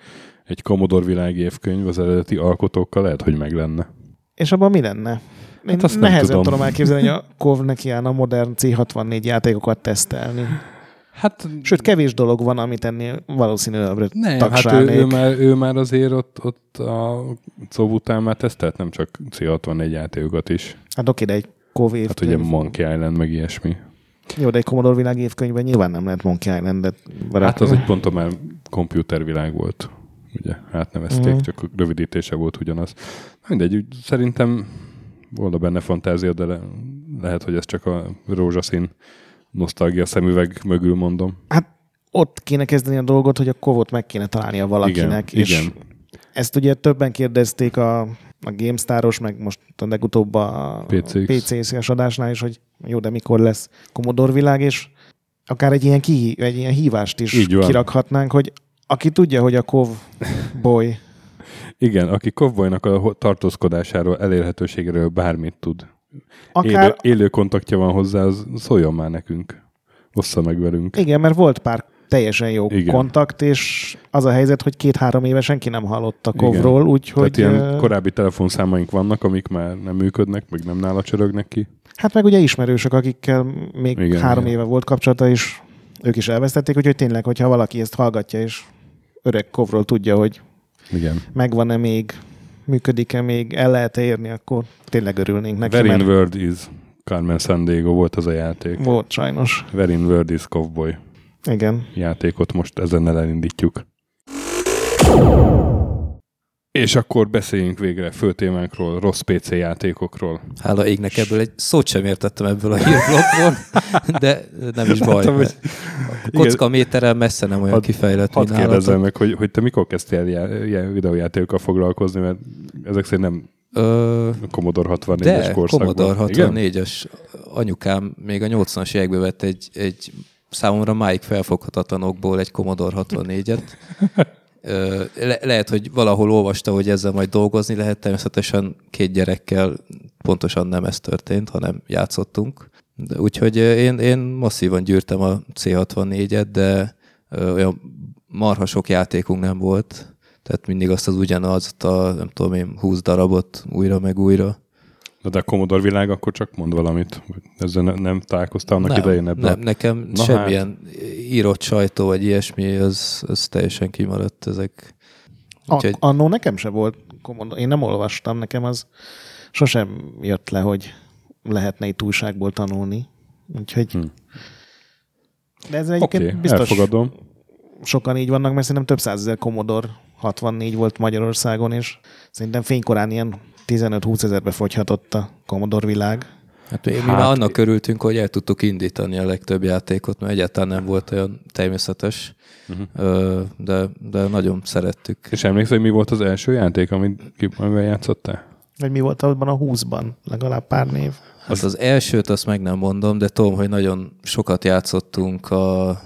egy 0.45 0.63
Commodore 0.63 1.05
világi 1.05 1.41
évkönyv 1.41 1.87
az 1.87 1.99
eredeti 1.99 2.37
alkotókkal 2.37 3.03
lehet, 3.03 3.23
hogy 3.23 3.37
meg 3.37 3.53
lenne. 3.53 3.89
és 4.35 4.53
abban 4.53 4.71
mi 4.71 4.81
lenne? 4.81 5.21
Én 5.65 5.75
Hát 5.75 5.83
azt 5.83 6.01
nehezen 6.01 6.27
tudom. 6.27 6.43
tudom. 6.43 6.63
elképzelni, 6.63 7.09
hogy 7.09 7.19
a 7.19 7.25
Kov 7.39 7.61
neki 7.61 7.91
a 7.91 8.13
modern 8.13 8.53
C64 8.57 9.23
játékokat 9.23 9.79
tesztelni. 9.79 10.47
Hát 11.17 11.49
Sőt, 11.63 11.81
kevés 11.81 12.15
dolog 12.15 12.43
van, 12.43 12.59
amit 12.59 12.85
ennél 12.85 13.23
valószínűleg 13.27 14.11
nem, 14.13 14.51
hát 14.51 14.73
ő, 14.73 14.89
ő, 14.89 15.05
már, 15.05 15.39
ő 15.39 15.55
már 15.55 15.77
azért 15.77 16.13
ott, 16.13 16.45
ott 16.45 16.77
a 16.77 17.25
COV 17.71 17.93
után 17.93 18.23
már 18.23 18.37
tesztelt 18.37 18.77
nem 18.77 18.91
csak 18.91 19.19
C64 19.31 19.91
játékokat 19.91 20.49
is. 20.49 20.77
Hát 20.97 21.09
oké, 21.09 21.25
de 21.25 21.33
egy 21.33 21.49
Hát 21.79 21.95
évkönyv. 21.95 22.35
ugye 22.35 22.49
Monkey 22.49 22.93
Island, 22.93 23.17
meg 23.17 23.33
ilyesmi. 23.33 23.77
Jó, 24.37 24.51
de 24.51 24.59
egy 24.59 24.65
Commodore 24.65 24.95
világ 24.97 25.19
évkönyvben 25.19 25.65
nyilván 25.65 25.91
nem 25.91 26.05
lehet 26.05 26.23
Monkey 26.23 26.57
Island-et 26.57 26.97
Hát 27.33 27.61
az 27.61 27.73
egy 27.73 27.85
ponton 27.85 28.13
már 28.13 28.31
komputervilág 28.71 29.55
volt. 29.55 29.91
Ugye 30.41 30.57
átnevezték, 30.71 31.35
mm. 31.35 31.39
csak 31.39 31.71
rövidítése 31.77 32.35
volt 32.35 32.57
ugyanaz. 32.61 32.95
Mindegy, 33.49 33.85
szerintem 34.03 34.67
volna 35.31 35.59
benne 35.59 35.81
fantázia, 35.81 36.33
de 36.33 36.45
le, 36.45 36.61
lehet, 37.21 37.43
hogy 37.43 37.55
ez 37.55 37.65
csak 37.65 37.87
a 37.87 38.07
rózsaszín 38.27 38.91
nosztalgia 39.57 40.07
szemüveg 40.07 40.61
mögül 40.65 40.95
mondom. 40.95 41.37
Hát 41.49 41.69
ott 42.11 42.43
kéne 42.43 42.65
kezdeni 42.65 42.97
a 42.97 43.03
dolgot, 43.03 43.39
hogy 43.39 43.49
a 43.49 43.53
kovot 43.53 43.91
meg 43.91 44.07
kéne 44.07 44.27
találnia 44.27 44.67
valakinek. 44.67 45.33
Igen, 45.33 45.45
és 45.45 45.61
igen. 45.61 45.73
Ezt 46.33 46.57
ugye 46.57 46.75
többen 46.75 47.13
kérdezték 47.13 47.77
a, 47.77 48.01
a 48.41 48.53
GameStar-os, 48.57 49.19
meg 49.19 49.39
most 49.39 49.61
a 49.77 49.87
legutóbb 49.87 50.35
a 50.35 50.85
PCX. 50.87 51.25
PCX-es 51.25 51.89
adásnál 51.89 52.31
is, 52.31 52.41
hogy 52.41 52.61
jó, 52.87 52.99
de 52.99 53.11
mikor 53.11 53.41
lesz 53.41 53.69
Commodore 53.93 54.33
világ, 54.33 54.61
és 54.61 54.89
akár 55.47 55.73
egy 55.73 55.85
ilyen, 55.85 56.01
ki, 56.01 56.35
egy 56.39 56.57
ilyen 56.57 56.73
hívást 56.73 57.21
is 57.21 57.33
Így 57.33 57.55
van. 57.55 57.67
kirakhatnánk, 57.67 58.33
hogy 58.33 58.53
aki 58.87 59.11
tudja, 59.11 59.43
hogy 59.43 59.55
a 59.55 59.63
Kov 59.63 59.89
boy, 60.63 60.97
Igen, 61.79 62.09
aki 62.09 62.31
kovbolynak 62.31 62.87
a 62.87 63.15
tartózkodásáról, 63.19 64.19
elérhetőségéről 64.19 65.09
bármit 65.09 65.55
tud. 65.61 65.87
Akár, 66.53 66.83
Élő, 66.83 66.95
élő 67.01 67.29
kontaktja 67.29 67.79
van 67.79 67.93
hozzá, 67.93 68.23
az 68.23 68.47
szóljon 68.57 68.95
már 68.95 69.11
nekünk. 69.11 69.65
Ossza 70.15 70.43
meg 70.43 70.61
velünk. 70.61 70.97
igen, 70.97 71.21
mert 71.21 71.35
volt 71.35 71.59
pár 71.59 71.85
teljesen 72.09 72.51
jó 72.51 72.67
Igen. 72.71 72.95
kontakt, 72.95 73.43
és 73.43 73.97
az 74.11 74.25
a 74.25 74.31
helyzet, 74.31 74.63
hogy 74.63 74.77
két-három 74.77 75.25
éve 75.25 75.41
senki 75.41 75.69
nem 75.69 75.85
hallott 75.85 76.27
a. 76.27 76.33
Kovról, 76.33 76.87
úgyhogy... 76.87 77.31
Tehát 77.31 77.55
ilyen 77.59 77.79
korábbi 77.79 78.11
telefonszámaink 78.11 78.91
vannak, 78.91 79.25
amik 79.25 79.49
már 79.49 79.77
nem 79.77 79.97
működnek, 79.97 80.45
meg 80.51 80.65
nem 80.65 80.79
nála 80.79 81.03
csörögnek 81.03 81.49
ki. 81.49 81.69
Hát 81.97 82.15
meg 82.15 82.25
ugye 82.25 82.39
ismerősök, 82.39 82.93
akikkel 82.93 83.47
még 83.73 83.99
igen, 83.99 84.21
három 84.21 84.45
igen. 84.47 84.59
éve 84.59 84.69
volt 84.69 84.85
kapcsolata, 84.85 85.29
és 85.29 85.61
ők 86.03 86.17
is 86.17 86.29
elvesztették, 86.29 86.77
úgyhogy 86.77 86.97
tényleg, 86.97 87.25
hogyha 87.25 87.49
valaki 87.49 87.81
ezt 87.81 87.95
hallgatja, 87.95 88.41
és 88.41 88.65
öreg 89.23 89.51
kovról 89.51 89.85
tudja, 89.85 90.17
hogy 90.17 90.41
Igen. 90.93 91.23
megvan-e 91.33 91.77
még, 91.77 92.13
működik-e 92.67 93.21
még, 93.21 93.53
el 93.53 93.71
lehet 93.71 93.97
érni, 93.97 94.29
akkor 94.29 94.65
tényleg 94.85 95.19
örülnénk 95.19 95.59
neki, 95.59 95.77
Very 95.77 95.89
in 95.89 95.97
mert 95.97 96.09
World 96.09 96.35
is 96.35 96.59
Carmen 97.05 97.39
Sandiego 97.39 97.93
volt 97.93 98.17
az 98.17 98.27
a 98.27 98.33
játék. 98.33 98.85
volt 98.85 99.11
sajnos. 99.11 99.65
Very 99.73 99.93
in 99.93 100.05
World 100.05 100.31
is 100.31 100.47
Cowboy 100.47 100.95
Igen. 101.51 101.87
játékot 101.95 102.53
most 102.53 102.79
ezennel 102.79 103.19
elindítjuk. 103.19 103.87
És 106.81 106.97
akkor 106.97 107.29
beszéljünk 107.29 107.79
végre 107.79 108.11
fő 108.11 108.33
témánkról, 108.33 109.01
rossz 109.01 109.21
PC 109.21 109.51
játékokról. 109.51 110.41
Hála 110.63 110.87
égnek 110.87 111.17
ebből 111.17 111.41
egy 111.41 111.51
szót 111.57 111.87
sem 111.87 112.05
értettem 112.05 112.47
ebből 112.47 112.73
a 112.73 112.77
hírblokkból, 112.77 113.57
de 114.21 114.49
nem 114.75 114.91
is 114.91 114.99
baj. 114.99 115.15
Láttam, 115.15 115.35
hogy- 115.37 115.55
a 116.33 116.39
kocka 116.39 116.69
méterrel 116.69 117.15
messze 117.15 117.47
nem 117.47 117.61
olyan 117.61 117.73
Hadd- 117.73 117.85
kifejlett, 117.85 118.33
Hadd 118.33 118.49
mint 118.49 118.59
kérdezzem 118.59 119.01
meg, 119.01 119.17
hogy, 119.17 119.33
hogy 119.33 119.51
te 119.51 119.61
mikor 119.61 119.87
kezdtél 119.87 120.27
ilyen 120.67 120.93
videójátékokkal 120.93 121.59
foglalkozni, 121.59 122.21
mert 122.21 122.39
ezek 122.85 123.05
szerint 123.05 123.23
nem 123.23 123.49
Ö, 123.73 124.31
Commodore 124.51 124.89
64-es 124.93 125.17
de, 125.19 125.51
korszakban. 125.53 125.95
Commodore 125.95 126.33
Igen? 126.33 126.53
64-es. 126.55 127.05
Anyukám 127.55 128.15
még 128.25 128.43
a 128.43 128.47
80-as 128.47 128.95
években 128.95 129.21
vett 129.21 129.43
egy, 129.43 129.69
egy 129.75 130.13
számomra 130.51 130.95
máig 130.95 131.21
felfoghatatlanokból 131.23 132.39
egy 132.39 132.51
Commodore 132.51 132.97
64-et. 133.09 133.61
Le- 135.15 135.39
lehet, 135.43 135.69
hogy 135.69 135.93
valahol 135.93 136.31
olvasta, 136.31 136.73
hogy 136.73 136.89
ezzel 136.89 137.13
majd 137.13 137.29
dolgozni 137.29 137.75
lehet, 137.75 137.99
természetesen 137.99 138.77
két 138.91 139.13
gyerekkel 139.13 139.77
pontosan 140.19 140.67
nem 140.67 140.85
ez 140.85 141.01
történt, 141.01 141.49
hanem 141.49 141.83
játszottunk. 141.87 142.71
De, 142.95 143.21
úgyhogy 143.21 143.57
én, 143.57 143.99
én 143.99 144.19
masszívan 144.19 144.85
gyűrtem 144.85 145.21
a 145.21 145.41
C64-et, 145.55 146.47
de 146.53 146.97
olyan 147.31 147.81
marha 148.27 148.67
sok 148.67 148.89
játékunk 148.89 149.41
nem 149.41 149.59
volt, 149.59 150.17
tehát 150.43 150.67
mindig 150.67 150.91
azt 150.91 151.09
az 151.09 151.17
ugyanaz, 151.17 151.75
a 151.79 152.13
nem 152.13 152.29
tudom 152.29 152.53
én, 152.53 152.77
20 152.79 153.03
darabot 153.03 153.65
újra 153.73 153.99
meg 153.99 154.19
újra. 154.19 154.59
Na 155.27 155.33
de 155.33 155.39
a 155.39 155.43
Commodore 155.43 155.83
világ, 155.83 156.11
akkor 156.11 156.33
csak 156.33 156.57
mond 156.57 156.75
valamit. 156.75 157.23
Ezzel 157.59 157.83
ne, 157.83 157.93
nem 157.93 158.21
találkoztál 158.21 158.77
annak 158.77 158.91
nem, 158.91 158.99
idején 158.99 159.29
ebben? 159.29 159.51
nem, 159.51 159.59
nekem 159.59 160.11
Na 160.15 160.25
semmilyen 160.25 160.79
írott 161.19 161.63
sajtó 161.63 162.07
vagy 162.07 162.23
ilyesmi, 162.23 162.77
az, 162.77 163.25
az 163.27 163.49
teljesen 163.49 163.91
kimaradt 163.91 164.47
ezek. 164.47 164.95
Úgyhogy 165.67 165.97
A, 165.99 166.07
annó 166.07 166.29
nekem 166.29 166.57
se 166.57 166.69
volt 166.69 166.97
Commodore. 167.23 167.61
Én 167.61 167.69
nem 167.69 167.83
olvastam, 167.83 168.39
nekem 168.39 168.65
az 168.65 168.87
sosem 169.51 170.15
jött 170.21 170.51
le, 170.51 170.61
hogy 170.61 170.95
lehetne 171.43 171.87
itt 171.87 172.03
újságból 172.03 172.53
tanulni. 172.53 173.07
Úgyhogy... 173.59 173.93
Hm. 173.93 174.01
De 175.71 175.77
ez 175.77 175.89
egyébként 175.89 176.23
okay, 176.23 176.41
biztos 176.41 176.61
elfogadom. 176.61 177.13
sokan 177.83 178.17
így 178.17 178.29
vannak, 178.29 178.53
mert 178.53 178.67
szerintem 178.67 178.97
több 178.97 179.05
százezer 179.05 179.39
Commodore 179.39 179.89
64 180.17 180.75
volt 180.75 180.99
Magyarországon, 180.99 181.73
és 181.73 181.99
szerintem 182.31 182.63
fénykorán 182.63 183.11
ilyen 183.11 183.55
15-20 183.67 184.23
ezerbe 184.23 184.51
fogyhatott 184.51 185.15
a 185.15 185.31
Commodore 185.47 185.87
világ. 185.87 186.27
hát 186.71 186.85
mi, 186.85 186.93
mi 186.93 186.99
Hát- 186.99 187.07
már 187.17 187.27
annak 187.27 187.57
örültünk, 187.57 188.03
hogy 188.03 188.17
el 188.17 188.29
tudtuk 188.29 188.63
indítani 188.63 189.19
a 189.19 189.25
legtöbb 189.27 189.63
játékot, 189.63 190.21
mert 190.21 190.33
egyáltalán 190.33 190.69
nem 190.69 190.85
volt 190.85 191.11
olyan 191.11 191.41
természetes, 191.53 192.35
Uh-huh. 192.69 193.43
De, 193.57 193.87
de 194.11 194.27
nagyon 194.27 194.61
szerettük. 194.65 195.19
És 195.31 195.45
emlékszel, 195.45 195.77
hogy 195.77 195.87
mi 195.87 195.93
volt 195.93 196.11
az 196.11 196.21
első 196.21 196.53
játék, 196.53 196.91
amit 196.91 197.21
amivel 197.57 197.83
játszottál? 197.83 198.45
Vagy 198.79 198.91
mi 198.91 199.01
volt 199.01 199.23
abban 199.23 199.49
a 199.49 199.57
20-ban? 199.59 200.05
Legalább 200.25 200.67
pár 200.67 200.87
név. 200.87 201.13
Hát 201.47 201.63
az 201.63 201.79
elsőt 201.79 202.29
azt 202.29 202.47
meg 202.47 202.61
nem 202.61 202.79
mondom, 202.79 203.19
de 203.19 203.29
tudom, 203.29 203.55
hogy 203.55 203.69
nagyon 203.69 204.13
sokat 204.23 204.65
játszottunk 204.65 205.51
a 205.51 206.01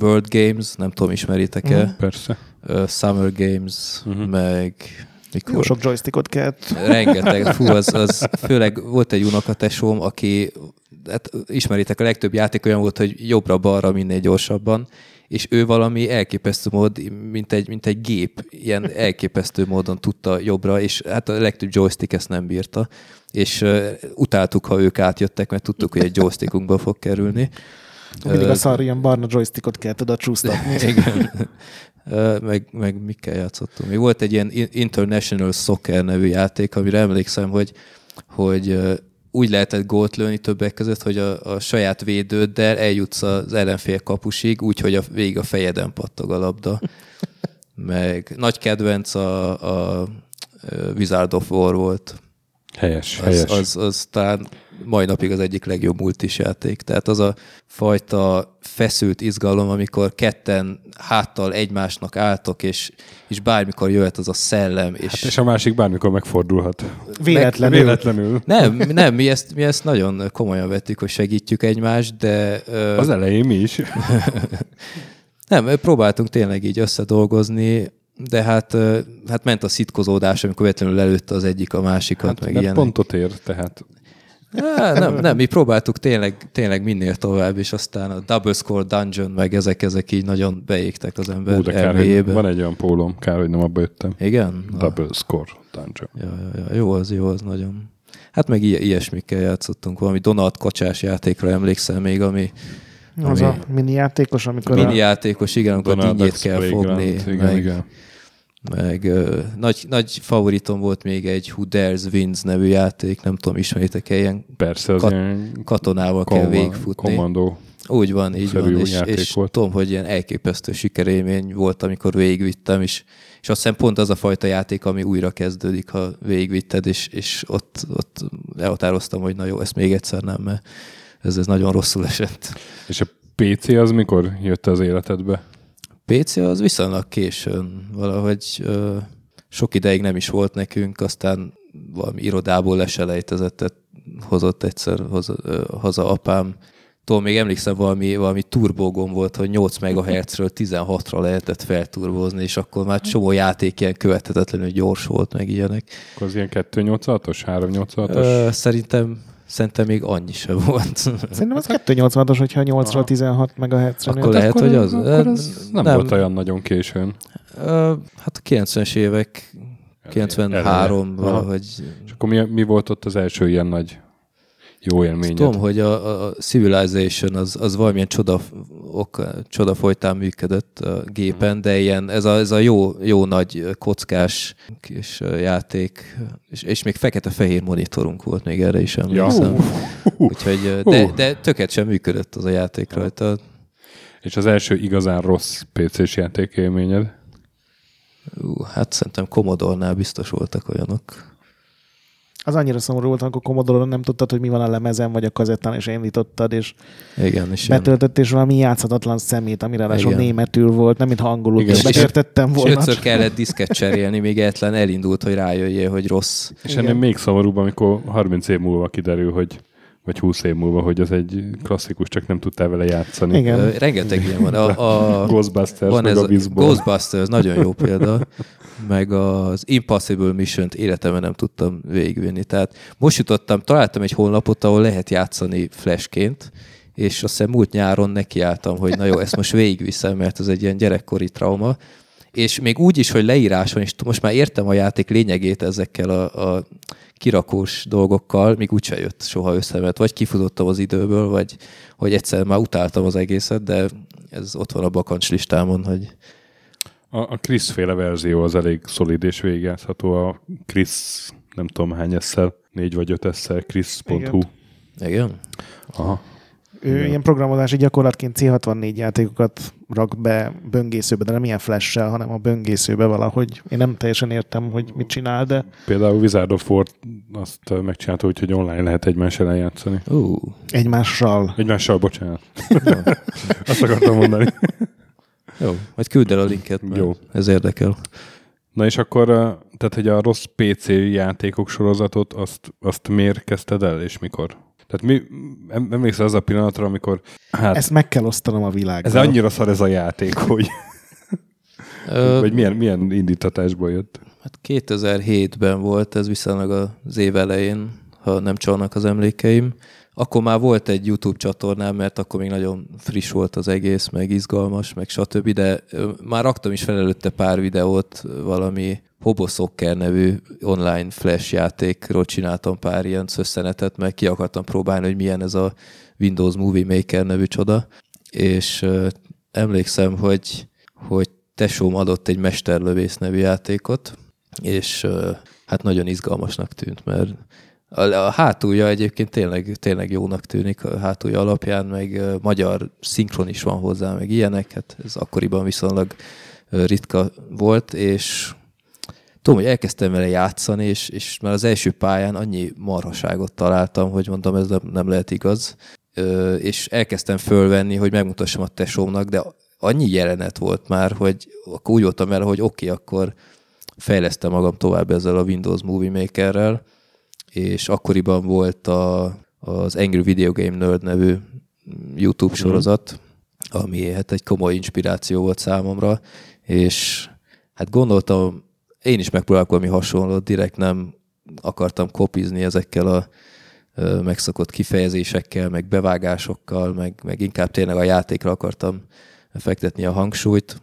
World 0.00 0.26
Games, 0.28 0.74
nem 0.74 0.90
tudom, 0.90 1.12
ismeritek-e? 1.12 1.82
Mhm. 1.82 1.90
Persze. 1.98 2.36
Ö, 2.62 2.84
Summer 2.86 3.32
Games, 3.32 4.00
Mhm. 4.04 4.20
meg 4.20 4.74
mikor? 5.32 5.54
Jó 5.54 5.62
sok 5.62 5.82
joystickot 5.82 6.28
kellett. 6.28 6.68
Rengeteg, 6.86 7.54
fú, 7.54 7.66
az, 7.66 7.94
az 8.04 8.28
főleg 8.38 8.82
volt 8.82 9.12
egy 9.12 9.22
unokatesóm, 9.22 10.00
aki, 10.00 10.52
hát 11.10 11.30
ismeritek, 11.46 12.00
a 12.00 12.04
legtöbb 12.04 12.34
játék 12.34 12.66
olyan 12.66 12.80
volt, 12.80 12.98
hogy 12.98 13.28
jobbra-balra 13.28 13.92
minél 13.92 14.20
gyorsabban, 14.20 14.88
és 15.28 15.46
ő 15.50 15.66
valami 15.66 16.10
elképesztő 16.10 16.70
mód, 16.72 17.12
mint 17.30 17.52
egy, 17.52 17.68
mint 17.68 17.86
egy 17.86 18.00
gép, 18.00 18.46
ilyen 18.50 18.90
elképesztő 18.90 19.64
módon 19.66 20.00
tudta 20.00 20.38
jobbra, 20.40 20.80
és 20.80 21.02
hát 21.08 21.28
a 21.28 21.40
legtöbb 21.40 21.68
joystick 21.72 22.12
ezt 22.12 22.28
nem 22.28 22.46
bírta, 22.46 22.88
és 23.30 23.60
uh, 23.60 23.88
utáltuk, 24.14 24.66
ha 24.66 24.80
ők 24.80 24.98
átjöttek, 24.98 25.50
mert 25.50 25.62
tudtuk, 25.62 25.92
hogy 25.92 26.02
egy 26.02 26.16
joystickunkba 26.16 26.78
fog 26.78 26.98
kerülni. 26.98 27.50
Mindig 28.24 28.48
a 28.48 28.54
szar 28.54 28.80
ilyen 28.80 29.00
barna 29.00 29.26
joystickot 29.28 29.78
kell 29.78 29.94
oda 30.00 30.16
csúsztatni. 30.16 30.74
igen. 30.90 31.30
Meg, 32.42 32.66
meg 32.70 33.02
mikkel 33.02 33.34
játszottunk. 33.34 33.88
Még 33.88 33.98
volt 33.98 34.22
egy 34.22 34.32
ilyen 34.32 34.50
International 34.70 35.52
Soccer 35.52 36.04
nevű 36.04 36.26
játék, 36.26 36.76
amire 36.76 36.98
emlékszem, 36.98 37.50
hogy, 37.50 37.72
hogy 38.26 38.78
úgy 39.30 39.50
lehetett 39.50 39.86
gólt 39.86 40.16
lőni 40.16 40.38
többek 40.38 40.74
között, 40.74 41.02
hogy 41.02 41.18
a, 41.18 41.42
a 41.42 41.60
saját 41.60 42.04
védőddel 42.04 42.76
eljutsz 42.76 43.22
az 43.22 43.52
ellenfél 43.52 43.98
kapusig, 43.98 44.62
úgy, 44.62 44.80
hogy 44.80 44.94
a, 44.94 45.02
végig 45.12 45.38
a 45.38 45.42
fejeden 45.42 45.92
pattog 45.92 46.32
a 46.32 46.38
labda. 46.38 46.80
Meg 47.74 48.34
nagy 48.36 48.58
kedvenc 48.58 49.14
a, 49.14 50.00
a 50.00 50.08
Wizard 50.96 51.34
of 51.34 51.50
War 51.50 51.74
volt. 51.74 52.14
Helyes, 52.78 53.18
az, 53.18 53.24
helyes. 53.24 53.50
az, 53.50 53.76
az 53.76 54.08
talán 54.10 54.48
mai 54.84 55.04
napig 55.04 55.30
az 55.30 55.40
egyik 55.40 55.64
legjobb 55.64 56.00
multis 56.00 56.38
játék. 56.38 56.82
Tehát 56.82 57.08
az 57.08 57.18
a 57.18 57.34
fajta 57.66 58.56
feszült 58.60 59.20
izgalom, 59.20 59.68
amikor 59.68 60.14
ketten 60.14 60.80
háttal 60.98 61.52
egymásnak 61.52 62.16
álltok, 62.16 62.62
és, 62.62 62.90
és 63.28 63.40
bármikor 63.40 63.90
jöhet 63.90 64.18
az 64.18 64.28
a 64.28 64.32
szellem. 64.32 64.94
És, 64.94 65.06
Hát 65.06 65.22
és 65.22 65.38
a 65.38 65.44
másik 65.44 65.74
bármikor 65.74 66.10
megfordulhat. 66.10 66.84
Véletlenül. 67.22 67.78
Véletlenül. 67.78 68.40
nem, 68.44 68.82
nem 68.88 69.14
mi, 69.14 69.28
ezt, 69.28 69.54
mi 69.54 69.62
ezt 69.62 69.84
nagyon 69.84 70.30
komolyan 70.32 70.68
vettük, 70.68 70.98
hogy 70.98 71.08
segítjük 71.08 71.62
egymást, 71.62 72.16
de... 72.16 72.62
Az 72.96 73.08
elején 73.08 73.46
mi 73.46 73.54
is. 73.54 73.80
Nem, 75.48 75.78
próbáltunk 75.80 76.28
tényleg 76.28 76.64
így 76.64 76.78
összedolgozni, 76.78 77.92
de 78.30 78.42
hát, 78.42 78.76
hát 79.28 79.44
ment 79.44 79.62
a 79.64 79.68
szitkozódás, 79.68 80.44
amikor 80.44 80.62
véletlenül 80.62 81.00
előtte 81.00 81.34
az 81.34 81.44
egyik 81.44 81.72
a 81.74 81.80
másikat, 81.80 82.28
Hát, 82.28 82.40
meg 82.40 82.52
ilyenek. 82.52 82.74
pontot 82.74 83.12
ér, 83.12 83.30
tehát 83.44 83.84
Á, 84.76 84.92
nem, 84.92 85.14
nem, 85.26 85.36
mi 85.36 85.46
próbáltuk 85.46 85.98
tényleg, 85.98 86.36
tényleg 86.52 86.82
minél 86.82 87.14
tovább, 87.14 87.58
és 87.58 87.72
aztán 87.72 88.10
a 88.10 88.20
Double 88.26 88.52
Score 88.52 88.82
Dungeon, 88.82 89.30
meg 89.30 89.54
ezek, 89.54 89.82
ezek 89.82 90.12
így 90.12 90.24
nagyon 90.24 90.62
beégtek 90.66 91.18
az 91.18 91.28
ember 91.28 91.58
Ú, 91.58 91.62
de 91.62 91.72
kár, 91.72 91.96
hogy 91.96 92.32
van 92.32 92.46
egy 92.46 92.58
olyan 92.58 92.76
pólom, 92.76 93.18
kár, 93.18 93.38
hogy 93.38 93.50
nem 93.50 93.60
abba 93.60 93.80
jöttem. 93.80 94.14
Igen? 94.18 94.64
Double 94.78 95.06
score 95.12 95.50
dungeon. 95.72 96.08
ja, 96.14 96.50
ja, 96.54 96.64
ja, 96.68 96.74
jó 96.74 96.90
az, 96.90 97.12
jó 97.12 97.26
az 97.26 97.40
nagyon. 97.40 97.88
Hát 98.32 98.48
meg 98.48 98.62
ilyes, 98.62 98.80
ilyesmikkel 98.80 99.40
játszottunk, 99.40 99.98
valami 99.98 100.18
Donald 100.18 100.56
kocsás 100.56 101.02
játékra 101.02 101.50
emlékszel 101.50 102.00
még, 102.00 102.22
ami 102.22 102.52
Az 103.22 103.40
ami- 103.40 103.40
a 103.40 103.56
mini 103.74 103.92
játékos, 103.92 104.46
amikor 104.46 104.74
mini 104.76 104.86
a, 104.86 104.94
játékos, 104.94 105.56
igen, 105.56 105.72
amikor 105.74 105.94
Donald 105.96 106.16
dinnyét 106.16 106.32
Duck's 106.32 106.40
kell 106.42 106.56
Playground, 106.56 106.86
fogni, 106.86 107.04
Igen, 107.32 107.36
meg, 107.46 107.56
igen. 107.56 107.84
Meg 108.76 109.04
ö, 109.04 109.40
nagy, 109.56 109.86
nagy 109.88 110.18
favoritom 110.22 110.80
volt 110.80 111.02
még 111.02 111.26
egy 111.26 111.50
Who 111.56 111.64
Dares 111.64 112.04
Wins 112.04 112.42
nevű 112.42 112.66
játék, 112.66 113.22
nem 113.22 113.36
tudom, 113.36 113.58
ismeritek-e, 113.58 114.16
ilyen 114.16 114.44
Persze, 114.56 114.94
Kat- 114.94 115.10
ilyen 115.10 115.52
katonával 115.64 116.24
kell 116.24 116.38
komma- 116.38 116.52
végigfutni. 116.52 116.92
kommandó. 117.14 117.58
Úgy 117.86 118.12
van, 118.12 118.36
így 118.36 118.52
van, 118.52 118.78
és, 118.78 119.00
és 119.04 119.32
volt. 119.32 119.50
tudom, 119.50 119.72
hogy 119.72 119.90
ilyen 119.90 120.04
elképesztő 120.04 120.72
sikerélmény 120.72 121.54
volt, 121.54 121.82
amikor 121.82 122.14
végigvittem, 122.14 122.82
és, 122.82 123.04
és 123.40 123.48
azt 123.48 123.62
hiszem 123.62 123.76
pont 123.76 123.98
az 123.98 124.10
a 124.10 124.14
fajta 124.14 124.46
játék, 124.46 124.84
ami 124.84 125.02
újra 125.02 125.30
kezdődik, 125.30 125.88
ha 125.90 126.08
végigvitted, 126.26 126.86
és, 126.86 127.06
és 127.06 127.44
ott, 127.46 127.86
ott 127.96 128.24
elhatároztam, 128.58 129.20
hogy 129.20 129.36
na 129.36 129.44
jó, 129.44 129.60
ezt 129.60 129.74
még 129.74 129.92
egyszer 129.92 130.22
nem, 130.22 130.40
mert 130.42 130.68
ez, 131.20 131.36
ez 131.36 131.46
nagyon 131.46 131.72
rosszul 131.72 132.04
esett. 132.06 132.58
És 132.88 133.00
a 133.00 133.04
PC 133.34 133.68
az 133.68 133.90
mikor 133.90 134.32
jött 134.42 134.66
az 134.66 134.80
életedbe? 134.80 135.42
PC 136.12 136.36
az 136.36 136.60
viszonylag 136.60 137.08
későn, 137.08 137.88
valahogy 137.92 138.60
ö, 138.64 138.96
sok 139.48 139.74
ideig 139.74 140.00
nem 140.00 140.16
is 140.16 140.28
volt 140.28 140.54
nekünk, 140.54 141.00
aztán 141.00 141.52
valami 141.92 142.22
irodából 142.22 142.76
leselejtezettet 142.76 143.74
hozott 144.20 144.62
egyszer 144.62 145.00
hoza, 145.10 145.34
ö, 145.42 145.62
haza 145.80 146.10
apám. 146.10 146.54
Tudom, 147.04 147.22
még 147.22 147.36
emlékszem, 147.36 147.74
valami, 147.74 148.16
valami 148.16 148.42
turbógom 148.42 149.12
volt, 149.12 149.36
hogy 149.36 149.50
8 149.50 149.78
MHz-ről 149.78 150.50
16-ra 150.54 151.20
lehetett 151.20 151.62
felturbózni, 151.62 152.42
és 152.42 152.56
akkor 152.56 152.86
már 152.86 153.00
csomó 153.00 153.30
játék 153.30 153.80
ilyen 153.80 153.94
követhetetlenül 153.94 154.70
gyors 154.70 155.06
volt, 155.06 155.32
meg 155.32 155.48
ilyenek. 155.48 155.84
Akkor 156.14 156.26
az 156.26 156.34
ilyen 156.34 156.48
286-os, 156.50 157.38
386-os? 157.46 158.14
Ö, 158.14 158.48
szerintem, 158.52 159.22
szerintem 159.48 159.86
még 159.86 160.02
annyi 160.02 160.32
sem 160.32 160.58
volt. 160.66 160.96
Szerintem 161.30 161.56
az 161.56 161.66
286-os, 161.86 162.34
hogyha 162.38 162.62
8-ról 162.64 163.04
16 163.04 163.56
MHz-re 163.56 163.92
Akkor 164.10 164.22
nőtt. 164.22 164.32
lehet, 164.32 164.50
akkor, 164.50 164.62
hogy 164.62 164.74
az- 164.76 164.94
Akkor 164.94 165.26
az 165.26 165.68
nem, 165.72 165.84
nem. 165.84 165.94
volt 165.94 166.10
olyan 166.12 166.32
nagyon 166.32 166.62
későn. 166.62 167.14
Hát 168.16 168.36
a 168.36 168.40
90-es 168.48 168.94
évek, 168.96 169.54
93 170.10 171.00
Eleje. 171.00 171.14
valahogy 171.22 171.64
És 172.04 172.12
akkor 172.12 172.28
mi, 172.28 172.40
mi 172.40 172.62
volt 172.62 172.88
ott 172.90 173.04
az 173.04 173.16
első 173.16 173.48
ilyen 173.48 173.66
nagy 173.66 173.98
jó 174.80 175.04
élményed? 175.04 175.36
Tudom, 175.36 175.60
hogy 175.60 175.78
a, 175.78 176.26
a 176.26 176.32
Civilization 176.32 177.34
az, 177.34 177.56
az 177.60 177.76
valamilyen 177.76 178.06
csoda, 178.06 178.40
ok, 178.92 179.26
csoda 179.48 179.74
folytán 179.74 180.16
működött 180.16 180.78
a 180.78 181.02
gépen, 181.06 181.60
de 181.60 181.78
ilyen, 181.78 182.10
ez 182.10 182.24
a, 182.24 182.36
ez 182.36 182.50
a 182.50 182.58
jó, 182.58 182.92
jó 183.02 183.24
nagy 183.24 183.66
kockás 183.78 184.54
kis 184.80 185.20
játék, 185.20 186.18
és, 186.48 186.62
és 186.62 186.82
még 186.82 186.94
fekete-fehér 186.94 187.62
monitorunk 187.62 188.22
volt, 188.22 188.44
még 188.44 188.62
erre 188.62 188.80
is 188.80 188.96
emlékszem. 188.96 189.54
Ja. 189.54 189.64
Úgyhogy, 190.16 190.82
de, 190.84 191.12
de 191.16 191.34
töket 191.34 191.70
sem 191.70 191.86
működött 191.86 192.34
az 192.34 192.44
a 192.44 192.50
játék 192.50 192.92
rajta. 192.92 193.38
És 194.20 194.36
az 194.36 194.46
első 194.46 194.76
igazán 194.76 195.20
rossz 195.20 195.62
PC-s 195.72 196.16
játék 196.16 196.56
élményed? 196.56 197.16
Hát 198.72 198.92
szerintem 198.92 199.28
Commodore-nál 199.28 199.94
biztos 199.94 200.30
voltak 200.30 200.68
olyanok. 200.68 201.27
Az 202.48 202.54
annyira 202.54 202.78
szomorú 202.78 203.08
volt, 203.08 203.22
amikor 203.22 203.42
commodore 203.42 203.84
nem 203.84 204.02
tudtad, 204.02 204.30
hogy 204.30 204.40
mi 204.40 204.48
van 204.48 204.60
a 204.60 204.68
lemezen, 204.68 205.12
vagy 205.12 205.24
a 205.24 205.30
kazettán, 205.30 205.74
és 205.74 205.86
indítottad, 205.86 206.52
és 206.52 206.74
Igen, 207.24 207.50
és 207.52 207.68
betöltött, 207.68 208.18
és 208.18 208.30
valami 208.30 208.56
játszhatatlan 208.56 209.18
szemét, 209.18 209.62
amire 209.62 209.82
ráadásul 209.86 210.14
németül 210.14 210.70
volt, 210.70 210.98
nem 210.98 211.08
mintha 211.08 211.28
angolul 211.28 211.60
Igen, 211.60 211.74
és- 211.74 211.82
betértettem 211.82 212.48
és 212.50 212.54
volna. 212.56 212.70
ötször 212.80 212.98
kellett 212.98 213.34
diszket 213.34 213.70
cserélni, 213.72 214.18
még 214.18 214.38
egyetlen 214.38 214.74
elindult, 214.74 215.22
hogy 215.22 215.34
rájöjjél, 215.34 215.90
hogy 215.90 216.06
rossz. 216.06 216.50
És 216.62 216.72
Igen. 216.72 216.84
ennél 216.84 216.98
még 216.98 217.16
szomorúbb, 217.16 217.56
amikor 217.56 218.00
30 218.06 218.48
év 218.48 218.58
múlva 218.58 218.88
kiderül, 218.88 219.32
hogy 219.32 219.60
vagy 220.08 220.18
20 220.18 220.42
év 220.42 220.54
múlva, 220.54 220.80
hogy 220.80 221.00
ez 221.00 221.10
egy 221.10 221.44
klasszikus, 221.62 222.08
csak 222.08 222.26
nem 222.26 222.38
tudtál 222.38 222.68
vele 222.68 222.84
játszani. 222.84 223.38
Igen. 223.38 223.58
Ö, 223.58 223.70
Rengeteg 223.78 224.24
ilyen 224.24 224.42
van. 224.42 224.54
A, 224.54 225.22
a, 225.22 225.26
Ghostbusters, 225.26 225.92
van 225.92 226.02
meg 226.02 226.12
ez 226.12 226.18
a 226.18 226.22
a 226.22 226.26
Bizból. 226.26 226.64
Ghostbusters, 226.64 227.28
nagyon 227.28 227.56
jó 227.56 227.72
példa, 227.72 228.20
meg 228.88 229.12
az 229.12 229.62
Impossible 229.66 230.32
Mission-t 230.32 230.74
életemben 230.74 231.20
nem 231.20 231.32
tudtam 231.32 231.80
végigvinni. 231.88 232.44
Tehát 232.44 232.74
most 232.98 233.18
jutottam, 233.18 233.60
találtam 233.60 234.02
egy 234.02 234.12
honlapot, 234.12 234.64
ahol 234.64 234.80
lehet 234.80 235.10
játszani 235.10 235.68
flashként, 235.70 236.52
és 236.94 237.22
azt 237.22 237.36
hiszem 237.36 237.50
múlt 237.50 237.72
nyáron 237.72 238.10
nekiálltam, 238.10 238.78
hogy 238.78 238.96
na 238.96 239.04
jó, 239.04 239.18
ezt 239.18 239.36
most 239.36 239.52
végigviszem, 239.52 240.16
mert 240.16 240.40
ez 240.40 240.48
egy 240.48 240.62
ilyen 240.62 240.76
gyerekkori 240.76 241.28
trauma, 241.28 241.76
és 242.32 242.60
még 242.60 242.78
úgy 242.78 242.98
is, 242.98 243.10
hogy 243.10 243.24
leírás 243.24 243.72
van, 243.72 243.82
és 243.82 243.94
most 244.04 244.22
már 244.22 244.34
értem 244.34 244.68
a 244.68 244.72
játék 244.72 245.08
lényegét 245.08 245.62
ezekkel 245.62 246.10
a, 246.10 246.54
a 246.56 246.64
kirakós 247.14 247.86
dolgokkal, 247.88 248.54
még 248.58 248.72
úgyse 248.72 248.98
jött 248.98 249.22
soha 249.22 249.54
össze, 249.54 249.80
mert 249.80 249.98
vagy 249.98 250.12
kifutottam 250.12 250.66
az 250.66 250.78
időből, 250.78 251.28
vagy 251.28 251.56
hogy 251.96 252.14
egyszer 252.14 252.44
már 252.44 252.58
utáltam 252.58 253.04
az 253.04 253.16
egészet, 253.16 253.62
de 253.62 253.88
ez 254.30 254.56
ott 254.56 254.72
van 254.72 254.84
a 254.84 254.88
bakancs 254.88 255.30
listámon, 255.30 255.84
hogy 255.84 256.16
A, 257.10 257.18
a 257.18 257.38
Chris 257.40 257.70
féle 257.70 257.94
verzió 257.94 258.42
az 258.42 258.54
elég 258.54 258.80
szolid 258.84 259.24
és 259.24 259.40
végigjátszható. 259.40 260.12
A 260.12 260.40
Chris, 260.66 260.90
nem 261.54 261.66
tudom 261.66 261.92
hány 261.92 262.14
esszel, 262.14 262.54
négy 262.72 262.94
vagy 262.94 263.10
öt 263.10 263.24
esszel, 263.24 263.60
chris.hu. 263.60 264.40
igen. 265.00 265.40
Aha. 265.86 266.20
Ő 266.80 266.94
Igen. 266.96 267.06
ilyen 267.08 267.22
programozási 267.22 267.76
gyakorlatként 267.76 268.38
C64 268.40 268.94
játékokat 268.94 269.72
rak 269.88 270.20
be 270.20 270.52
böngészőbe, 270.70 271.24
de 271.24 271.32
nem 271.32 271.44
ilyen 271.44 271.58
flash 271.58 271.98
hanem 271.98 272.32
a 272.32 272.36
böngészőbe 272.36 273.04
valahogy. 273.04 273.62
Én 273.68 273.78
nem 273.78 273.96
teljesen 273.96 274.30
értem, 274.30 274.70
hogy 274.70 274.92
mit 274.94 275.06
csinál, 275.06 275.44
de 275.44 275.64
Például 275.86 276.20
Wizard 276.20 276.52
of 276.52 276.70
War 276.70 276.86
azt 277.32 277.82
megcsinálta 277.82 278.26
úgy, 278.26 278.38
hogy 278.38 278.52
online 278.52 278.82
lehet 278.82 279.06
egymás 279.06 279.40
ellen 279.40 279.56
játszani. 279.56 280.00
Ú, 280.06 280.36
egymással. 280.68 281.54
Egymással, 281.56 281.98
bocsánat. 281.98 282.40
azt 283.66 283.82
akartam 283.82 284.16
mondani. 284.16 284.46
jó, 285.60 285.76
majd 285.94 286.08
küld 286.08 286.30
el 286.30 286.38
a 286.38 286.44
linket, 286.44 286.82
mert 286.82 286.96
Jó. 286.96 287.16
ez 287.32 287.48
érdekel. 287.48 287.96
Na 288.72 288.84
és 288.84 288.98
akkor, 288.98 289.26
tehát 289.76 289.94
hogy 289.94 290.08
a 290.08 290.22
rossz 290.22 290.44
PC 290.56 290.88
játékok 290.88 291.68
sorozatot, 291.68 292.32
azt, 292.32 292.74
azt 292.80 293.08
miért 293.08 293.44
kezdted 293.44 293.82
el, 293.82 294.02
és 294.02 294.18
mikor? 294.18 294.56
Tehát 294.88 295.02
mi, 295.06 295.22
em- 295.68 295.92
emlékszel 295.92 296.24
az 296.24 296.34
a 296.34 296.40
pillanatra, 296.40 296.84
amikor 296.84 297.20
hát 297.50 297.76
Ezt 297.76 297.90
meg 297.90 298.08
kell 298.08 298.24
osztanom 298.24 298.62
a 298.62 298.70
világgal. 298.70 299.10
ez 299.12 299.26
annyira 299.26 299.50
szar 299.50 299.68
ez 299.68 299.80
a 299.80 299.86
játék, 299.86 300.36
hogy 300.36 300.68
vagy 302.40 302.52
milyen, 302.52 302.72
milyen 302.72 303.12
indítatásból 303.12 303.90
jött? 303.90 304.20
Hát 304.42 304.58
2007-ben 304.68 305.80
volt 305.80 306.16
ez 306.16 306.28
viszonylag 306.28 306.90
az 307.04 307.16
év 307.16 307.36
elején, 307.36 307.90
ha 308.20 308.38
nem 308.40 308.56
csalnak 308.56 308.94
az 308.94 309.04
emlékeim. 309.04 309.74
Akkor 310.14 310.42
már 310.42 310.60
volt 310.60 310.88
egy 310.88 311.06
YouTube 311.06 311.36
csatornám, 311.38 311.96
mert 311.96 312.18
akkor 312.18 312.40
még 312.40 312.50
nagyon 312.50 312.88
friss 312.98 313.30
volt 313.30 313.56
az 313.56 313.68
egész, 313.68 314.08
meg 314.08 314.30
izgalmas, 314.30 314.94
meg 314.94 315.08
stb. 315.08 315.50
De 315.50 315.84
már 316.24 316.44
raktam 316.44 316.72
is 316.72 316.82
fel 316.82 316.98
előtte 316.98 317.30
pár 317.30 317.60
videót, 317.60 318.24
valami 318.42 319.00
Hobo 319.20 319.46
Soccer 319.46 319.96
nevű 319.96 320.34
online 320.60 321.10
flash 321.10 321.52
játékról 321.52 322.24
csináltam 322.24 322.78
pár 322.78 323.06
ilyen 323.06 323.26
szösszenetet, 323.26 323.96
meg 323.96 324.14
ki 324.14 324.26
akartam 324.26 324.64
próbálni, 324.64 325.06
hogy 325.06 325.16
milyen 325.16 325.42
ez 325.42 325.54
a 325.54 325.72
Windows 326.18 326.56
Movie 326.56 326.84
Maker 326.96 327.26
nevű 327.26 327.44
csoda. 327.44 327.86
És 328.30 328.86
emlékszem, 329.50 330.18
hogy, 330.18 330.68
hogy 330.94 331.30
tesóm 331.54 331.94
adott 331.94 332.28
egy 332.28 332.38
Mesterlövész 332.38 333.16
nevű 333.16 333.38
játékot, 333.38 334.18
és 334.62 335.06
hát 335.66 335.82
nagyon 335.82 336.06
izgalmasnak 336.06 336.72
tűnt, 336.72 337.04
mert 337.04 337.30
a, 337.88 338.02
a 338.02 338.30
hátulja 338.30 338.88
egyébként 338.88 339.30
tényleg, 339.30 339.76
tényleg 339.76 340.10
jónak 340.10 340.40
tűnik, 340.40 340.84
a 340.84 340.98
hátulja 340.98 341.40
alapján, 341.40 341.86
meg 341.86 342.20
magyar 342.42 342.90
szinkron 343.00 343.48
is 343.48 343.62
van 343.62 343.78
hozzá, 343.78 344.14
meg 344.14 344.30
ilyenek, 344.30 344.72
hát 344.72 344.96
ez 345.04 345.16
akkoriban 345.16 345.64
viszonylag 345.64 346.14
ritka 346.70 347.30
volt, 347.48 347.94
és 347.94 348.54
tudom, 349.48 349.62
hogy 349.62 349.72
elkezdtem 349.72 350.12
vele 350.12 350.28
játszani, 350.28 350.84
és, 350.84 351.08
és 351.08 351.38
már 351.40 351.52
az 351.52 351.64
első 351.64 351.90
pályán 351.90 352.34
annyi 352.34 352.72
marhaságot 352.76 353.52
találtam, 353.52 354.10
hogy 354.10 354.28
mondtam, 354.28 354.54
ez 354.54 354.68
nem, 354.92 355.08
lehet 355.08 355.30
igaz. 355.30 355.76
Ö, 356.14 356.54
és 356.54 356.86
elkezdtem 356.86 357.36
fölvenni, 357.36 357.96
hogy 357.96 358.12
megmutassam 358.12 358.62
a 358.62 358.68
tesómnak, 358.68 359.28
de 359.28 359.42
annyi 359.78 360.10
jelenet 360.10 360.58
volt 360.58 360.88
már, 360.88 361.12
hogy 361.12 361.48
akkor 361.64 361.94
úgy 361.94 362.02
voltam 362.02 362.28
vele, 362.28 362.44
hogy 362.44 362.60
oké, 362.60 362.90
okay, 362.90 362.96
akkor 362.96 363.34
fejlesztem 363.96 364.50
magam 364.50 364.76
tovább 364.76 365.10
ezzel 365.10 365.36
a 365.36 365.42
Windows 365.42 365.82
Movie 365.82 366.10
Makerrel, 366.10 366.82
és 367.50 367.88
akkoriban 367.88 368.46
volt 368.46 368.86
a, 368.86 369.24
az 369.58 369.96
Angry 369.96 370.22
Video 370.22 370.52
Game 370.52 370.76
Nerd 370.76 371.02
nevű 371.02 371.36
YouTube 372.14 372.52
mhm. 372.52 372.62
sorozat, 372.62 373.20
ami 373.70 374.10
hát 374.10 374.32
egy 374.32 374.42
komoly 374.42 374.74
inspiráció 374.74 375.40
volt 375.40 375.58
számomra, 375.58 376.20
és 376.62 377.28
hát 377.74 377.90
gondoltam, 377.90 378.66
én 379.02 379.18
is 379.18 379.30
megpróbálok 379.30 379.70
valami 379.70 379.88
hasonlót, 379.88 380.44
direkt 380.44 380.76
nem 380.76 381.14
akartam 381.62 382.10
kopizni 382.10 382.62
ezekkel 382.62 383.06
a 383.06 383.28
megszokott 384.22 384.70
kifejezésekkel, 384.70 385.68
meg 385.68 385.88
bevágásokkal, 385.88 386.92
meg, 386.92 387.20
meg 387.22 387.40
inkább 387.40 387.70
tényleg 387.70 387.96
a 387.96 388.02
játékra 388.02 388.50
akartam 388.50 389.02
fektetni 389.54 390.04
a 390.04 390.12
hangsúlyt, 390.12 390.82